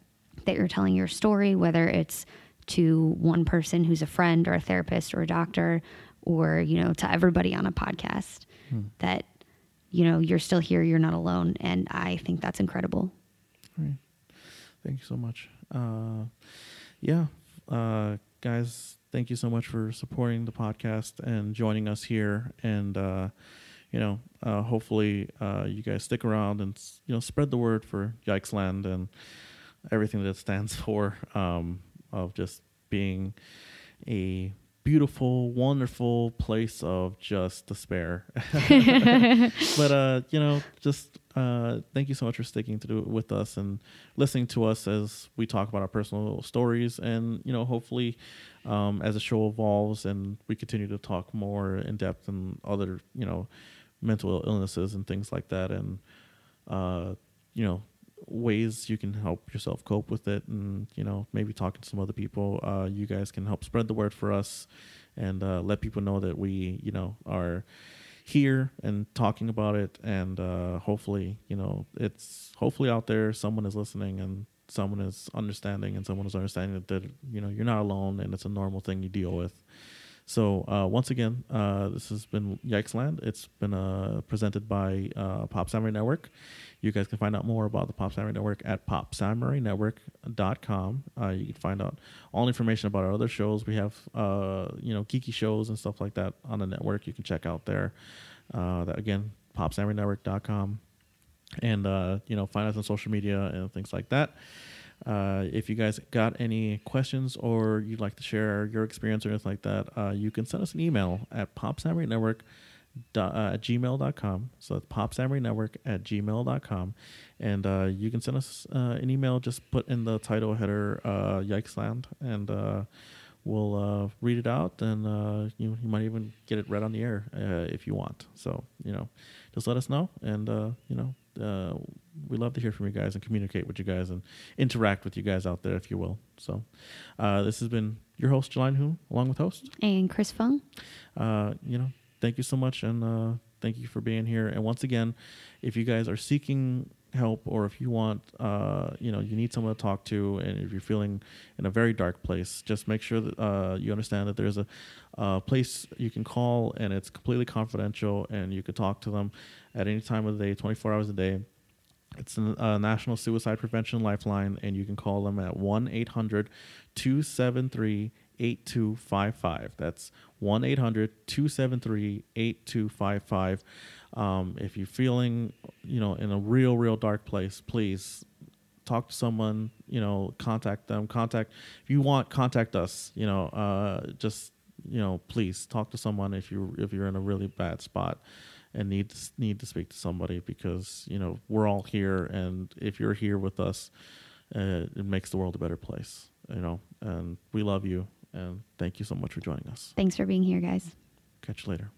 that 0.45 0.57
you're 0.57 0.69
telling 0.69 0.95
your 0.95 1.09
story 1.09 1.55
whether 1.55 1.89
it's 1.89 2.27
to 2.67 3.17
one 3.19 3.47
person 3.47 3.85
who's 3.85 4.03
a 4.03 4.07
friend 4.07 4.47
or 4.47 4.53
a 4.53 4.61
therapist 4.61 5.15
or 5.15 5.23
a 5.23 5.27
doctor 5.27 5.81
or 6.23 6.59
you 6.61 6.83
know 6.83 6.93
to 6.93 7.11
everybody 7.11 7.55
on 7.55 7.67
a 7.67 7.73
podcast 7.73 8.47
that 8.99 9.25
you 9.91 10.05
know 10.05 10.19
you're 10.19 10.39
still 10.39 10.59
here 10.59 10.83
you're 10.83 10.99
not 10.99 11.15
alone 11.15 11.55
and 11.61 11.89
i 11.91 12.17
think 12.19 12.41
that's 12.41 12.61
incredible 12.61 13.11
All 13.79 13.85
right. 13.85 13.97
Thank 14.85 15.01
you 15.01 15.05
so 15.07 15.17
much. 15.17 15.49
Uh, 15.75 16.25
yeah, 17.01 17.27
uh, 17.69 18.17
guys, 18.41 18.97
thank 19.13 19.29
you 19.31 19.37
so 19.37 19.51
much 19.51 19.67
for 19.67 19.91
supporting 19.93 20.45
the 20.45 20.53
podcast 20.53 21.19
and 21.21 21.55
joining 21.55 21.89
us 21.89 22.05
here. 22.05 22.53
And 22.63 22.97
uh, 22.97 23.29
you 23.91 23.99
know, 24.01 24.21
uh, 24.43 24.63
hopefully, 24.63 25.29
uh, 25.41 25.65
you 25.67 25.83
guys 25.83 26.05
stick 26.05 26.25
around 26.25 26.61
and 26.61 26.79
you 27.07 27.15
know 27.15 27.21
spread 27.21 27.51
the 27.51 27.57
word 27.59 27.85
for 27.85 28.15
Yikes 28.27 28.53
Land 28.53 28.87
and 28.87 29.09
everything 29.91 30.23
that 30.23 30.31
it 30.31 30.37
stands 30.37 30.75
for. 30.85 31.17
Um, 31.35 31.81
of 32.13 32.33
just 32.35 32.63
being 32.89 33.35
a 34.07 34.53
beautiful, 34.89 35.53
wonderful 35.53 36.31
place 36.39 36.83
of 36.83 37.19
just 37.19 37.67
despair. 37.67 38.25
but 39.77 39.91
uh, 39.91 40.23
you 40.31 40.41
know, 40.41 40.63
just 40.81 41.19
uh, 41.37 41.81
thank 41.93 42.09
you 42.09 42.15
so 42.15 42.25
much 42.25 42.37
for 42.37 42.43
sticking 42.43 42.79
to 42.79 42.89
do 42.89 42.99
it 42.99 43.07
with 43.07 43.31
us 43.31 43.59
and 43.59 43.81
listening 44.17 44.47
to 44.47 44.65
us 44.65 44.89
as 44.89 45.29
we 45.37 45.47
talk 45.47 45.69
about 45.69 45.83
our 45.83 45.89
personal 45.89 46.41
stories, 46.41 46.99
and 46.99 47.43
you 47.45 47.53
know, 47.53 47.67
hopefully, 47.67 48.17
um, 48.65 49.03
as 49.03 49.13
the 49.13 49.21
show 49.21 49.47
evolves 49.47 50.07
and 50.07 50.39
we 50.49 50.57
continue 50.57 50.87
to 50.87 50.97
talk 50.97 51.35
more 51.35 51.77
in 51.77 51.99
depth 51.99 52.27
and 52.27 52.59
other, 52.65 52.99
you 53.15 53.27
know, 53.27 53.47
mental 54.01 54.43
illnesses 54.47 54.95
and 54.95 55.07
things 55.07 55.31
like 55.31 55.49
that, 55.49 55.71
and 55.71 55.99
uh, 56.67 57.15
you 57.53 57.63
know, 57.63 57.83
ways 58.27 58.89
you 58.89 58.99
can 58.99 59.15
help 59.15 59.53
yourself 59.53 59.85
cope 59.85 60.11
with 60.11 60.29
it, 60.29 60.47
and 60.49 60.89
you 60.95 61.05
know, 61.05 61.27
maybe 61.33 61.53
talking 61.53 61.81
to 61.81 61.89
some 61.89 62.01
other 62.01 62.13
people, 62.13 62.61
uh, 62.63 62.89
you 62.91 63.07
guys 63.07 63.31
can 63.31 63.47
help 63.47 63.65
spread 63.65 63.89
the 63.89 63.95
word 63.95 64.15
for 64.15 64.33
us 64.33 64.67
and 65.17 65.43
uh, 65.43 65.61
let 65.61 65.81
people 65.81 66.03
know 66.03 66.21
that 66.21 66.39
we, 66.39 66.81
you 66.83 66.93
know, 66.93 67.17
are 67.27 67.65
here 68.25 68.73
and 68.83 69.07
talking 69.15 69.49
about 69.49 69.75
it 69.75 69.99
and 70.05 70.39
uh, 70.39 70.79
hopefully 70.81 71.39
you 71.49 71.57
know 71.57 71.87
it's 71.99 72.53
hopefully 72.59 72.91
out 72.91 73.07
there 73.07 73.33
someone 73.33 73.65
is 73.65 73.75
listening 73.75 74.21
and 74.21 74.45
someone 74.69 75.01
is 75.01 75.29
understanding 75.35 75.97
and 75.97 76.07
someone 76.07 76.27
is 76.27 76.35
understanding 76.35 76.75
that, 76.75 76.89
that 76.89 77.11
you 77.31 77.41
know 77.41 77.49
you're 77.49 77.65
not 77.65 77.81
alone 77.81 78.21
and 78.21 78.33
it's 78.33 78.45
a 78.45 78.49
normal 78.49 78.81
thing 78.81 79.03
you 79.03 79.09
deal 79.09 79.33
with. 79.33 79.65
So 80.27 80.67
uh, 80.69 80.87
once 80.87 81.11
again 81.11 81.45
uh, 81.51 81.89
this 81.89 82.11
has 82.11 82.27
been 82.27 82.59
yikes 82.67 82.95
land. 82.95 83.21
It's 83.23 83.47
been 83.47 83.73
uh, 83.73 84.21
presented 84.29 84.69
by 84.69 85.11
uh, 85.17 85.47
pop 85.47 85.71
samurai 85.71 85.91
network 85.91 86.31
you 86.81 86.93
guys 86.93 87.09
can 87.09 87.19
find 87.19 87.35
out 87.35 87.45
more 87.45 87.65
about 87.65 87.89
the 87.89 87.93
pop 87.93 88.13
samurai 88.13 88.31
network 88.33 88.63
at 88.65 88.87
popsamurainetwork.com 88.87 91.05
uh, 91.21 91.29
you 91.29 91.47
can 91.47 91.55
find 91.55 91.83
out 91.83 91.99
all 92.33 92.49
information 92.49 92.87
about 92.87 93.05
our 93.05 93.13
other 93.13 93.29
shows. 93.29 93.67
We 93.67 93.77
have 93.77 93.95
uh, 94.15 94.69
you 94.81 94.95
know 94.95 95.05
geeky 95.05 95.33
shows 95.33 95.69
and 95.69 95.79
stuff 95.79 96.01
like 96.01 96.15
that 96.15 96.35
on 96.45 96.59
the 96.59 96.67
network. 96.67 97.07
You 97.07 97.13
can 97.13 97.25
check 97.25 97.47
out 97.47 97.67
there. 97.67 97.93
Uh, 98.53 98.85
that 98.85 98.99
again 98.99 99.33
popsamurainetwork.com 99.57 100.81
and 101.63 101.87
uh, 101.87 102.19
you 102.27 102.37
know 102.37 102.47
find 102.47 102.69
us 102.69 102.77
on 102.77 102.83
social 102.83 103.11
media 103.11 103.47
and 103.47 103.73
things 103.73 103.93
like 103.93 104.09
that. 104.11 104.35
Uh, 105.07 105.45
if 105.53 105.71
you 105.71 105.77
guys 105.77 106.01
got 106.11 106.41
any 106.41 106.79
questions 106.79 107.37
or 107.37 107.85
you'd 107.87 108.01
like 108.01 108.17
to 108.17 108.23
share 108.23 108.67
your 108.67 108.83
experience 108.83 109.25
or 109.25 109.29
anything 109.29 109.53
like 109.53 109.63
that 109.63 109.87
uh, 109.97 110.11
you 110.11 110.29
can 110.29 110.45
send 110.45 110.61
us 110.61 110.75
an 110.75 110.81
email 110.81 111.21
at 111.31 111.55
popsamurainetwork 111.55 112.35
dot, 112.35 112.43
uh, 113.17 113.53
at 113.55 113.63
gmail.com 113.63 114.51
so 114.59 114.77
it's 114.77 114.87
popsamurainetwork 114.87 115.77
at 115.85 116.03
gmail.com 116.03 116.95
and 117.41 117.67
uh, 117.67 117.85
you 117.85 118.11
can 118.11 118.21
send 118.21 118.37
us 118.37 118.67
uh, 118.75 118.99
an 119.01 119.11
email. 119.11 119.41
Just 119.41 119.71
put 119.71 119.89
in 119.89 120.05
the 120.05 120.19
title 120.19 120.55
header 120.55 121.01
uh, 121.05 121.41
yikesland 121.41 122.07
and 122.21 122.51
uh, 122.51 122.83
we'll 123.45 123.75
uh, 123.77 124.09
read 124.21 124.39
it 124.39 124.47
out. 124.47 124.81
And 124.83 125.07
uh, 125.07 125.51
you, 125.57 125.77
you 125.83 125.89
might 125.89 126.03
even 126.03 126.33
get 126.47 126.59
it 126.59 126.69
read 126.69 126.83
on 126.83 126.93
the 126.93 127.03
air 127.03 127.25
uh, 127.35 127.73
if 127.73 127.87
you 127.87 127.95
want. 127.95 128.27
So 128.35 128.65
you 128.85 128.93
know 128.93 129.09
just 129.55 129.67
let 129.67 129.77
us 129.77 129.89
know. 129.89 130.09
And 130.23 130.49
uh, 130.49 130.71
you 130.89 130.97
know 130.97 131.15
uh, 131.41 131.75
we 132.29 132.37
love 132.37 132.55
to 132.55 132.61
hear 132.61 132.73
from 132.73 132.87
you 132.87 132.93
guys 132.93 133.15
and 133.15 133.23
communicate 133.23 133.67
with 133.67 133.79
you 133.79 133.85
guys 133.85 134.11
and 134.11 134.23
interact 134.57 135.05
with 135.05 135.17
you 135.17 135.23
guys 135.23 135.47
out 135.47 135.63
there 135.63 135.77
if 135.77 135.91
you 135.91 135.99
will. 135.99 136.19
So 136.37 136.65
uh, 137.19 137.43
this 137.43 137.61
has 137.61 137.69
been 137.69 137.99
your 138.17 138.31
host 138.31 138.53
Jelani 138.53 138.77
Hoon, 138.77 138.99
along 139.11 139.29
with 139.29 139.39
host. 139.39 139.71
And 139.81 140.11
chris 140.11 140.33
fung. 140.33 140.61
Uh, 141.17 141.55
you 141.65 141.79
know, 141.79 141.91
thank 142.21 142.37
you 142.37 142.43
so 142.43 142.57
much, 142.57 142.83
and 142.83 143.05
uh, 143.05 143.39
thank 143.61 143.79
you 143.79 143.87
for 143.87 144.01
being 144.01 144.27
here. 144.27 144.49
And 144.49 144.65
once 144.65 144.83
again, 144.85 145.15
if 145.63 145.77
you 145.77 145.85
guys 145.85 146.09
are 146.09 146.17
seeking 146.17 146.91
help, 147.15 147.43
or 147.47 147.65
if 147.65 147.81
you 147.81 147.91
want, 147.91 148.23
uh, 148.39 148.91
you 148.99 149.11
know, 149.11 149.21
you 149.21 149.37
need 149.37 149.53
someone 149.53 149.75
to 149.75 149.81
talk 149.81 150.05
to, 150.07 150.39
and 150.39 150.61
if 150.61 150.73
you're 150.73 150.81
feeling 150.81 151.23
in 151.59 151.67
a 151.67 151.71
very 151.71 151.93
dark 151.93 152.23
place, 152.23 152.63
just 152.63 152.87
make 152.87 153.01
sure 153.03 153.21
that 153.21 153.39
uh, 153.39 153.77
you 153.79 153.93
understand 153.93 154.29
that 154.29 154.37
there's 154.37 154.59
a, 154.59 154.67
place 155.47 155.87
you 155.97 156.11
can 156.11 156.23
call, 156.23 156.73
and 156.77 156.93
it's 156.93 157.11
completely 157.11 157.45
confidential, 157.45 158.27
and 158.31 158.53
you 158.55 158.63
can 158.63 158.75
talk 158.75 159.01
to 159.01 159.11
them 159.11 159.33
at 159.75 159.89
any 159.89 160.01
time 160.01 160.27
of 160.27 160.39
the 160.39 160.45
day, 160.45 160.55
24 160.55 160.93
hours 160.93 161.09
a 161.09 161.13
day. 161.13 161.41
It's 162.17 162.39
a 162.39 162.55
uh, 162.63 162.79
National 162.79 163.17
Suicide 163.17 163.59
Prevention 163.59 164.01
Lifeline, 164.01 164.59
and 164.63 164.77
you 164.77 164.85
can 164.85 164.97
call 164.97 165.25
them 165.25 165.39
at 165.39 165.57
1 165.57 165.89
800 165.89 166.51
273 166.95 168.13
8255. 168.39 169.73
That's 169.77 170.13
1 170.41 170.65
800 170.65 171.27
273 171.27 172.25
8255. 172.37 173.65
Um, 174.15 174.57
If 174.59 174.77
you're 174.77 174.87
feeling, 174.87 175.53
you 175.83 176.01
know, 176.01 176.15
in 176.15 176.31
a 176.31 176.39
real, 176.39 176.77
real 176.77 176.97
dark 176.97 177.25
place, 177.25 177.61
please 177.61 178.25
talk 178.85 179.09
to 179.09 179.15
someone, 179.15 179.71
you 179.87 180.01
know, 180.01 180.35
contact 180.39 180.89
them. 180.89 181.07
Contact, 181.07 181.53
if 181.85 181.91
you 181.91 182.01
want, 182.01 182.31
contact 182.31 182.75
us, 182.75 183.13
you 183.15 183.27
know, 183.27 183.47
uh, 183.49 184.13
just, 184.19 184.53
you 184.89 184.99
know, 184.99 185.21
please 185.29 185.67
talk 185.67 185.91
to 185.91 185.99
someone 185.99 186.33
if 186.33 186.51
you 186.51 186.75
if 186.79 186.93
you're 186.93 187.07
in 187.07 187.17
a 187.17 187.21
really 187.21 187.49
bad 187.49 187.83
spot 187.83 188.19
and 188.75 188.89
need 188.89 189.11
to, 189.11 189.31
need 189.39 189.59
to 189.61 189.67
speak 189.67 189.89
to 189.91 189.97
somebody 189.97 190.41
because 190.41 191.05
you 191.11 191.19
know 191.19 191.39
we're 191.49 191.67
all 191.67 191.83
here 191.83 192.25
and 192.27 192.75
if 192.77 193.01
you're 193.01 193.15
here 193.15 193.39
with 193.39 193.59
us 193.61 193.91
uh, 194.55 194.87
it 194.97 195.05
makes 195.05 195.31
the 195.31 195.37
world 195.37 195.55
a 195.55 195.59
better 195.59 195.77
place 195.77 196.29
you 196.49 196.61
know 196.61 196.81
and 197.01 197.37
we 197.53 197.63
love 197.63 197.85
you 197.87 198.07
and 198.33 198.63
thank 198.79 198.99
you 198.99 199.05
so 199.05 199.15
much 199.15 199.33
for 199.33 199.41
joining 199.41 199.69
us. 199.69 199.93
Thanks 199.97 200.17
for 200.17 200.27
being 200.27 200.43
here 200.43 200.61
guys. 200.61 200.95
Catch 201.43 201.67
you 201.67 201.73
later 201.73 201.91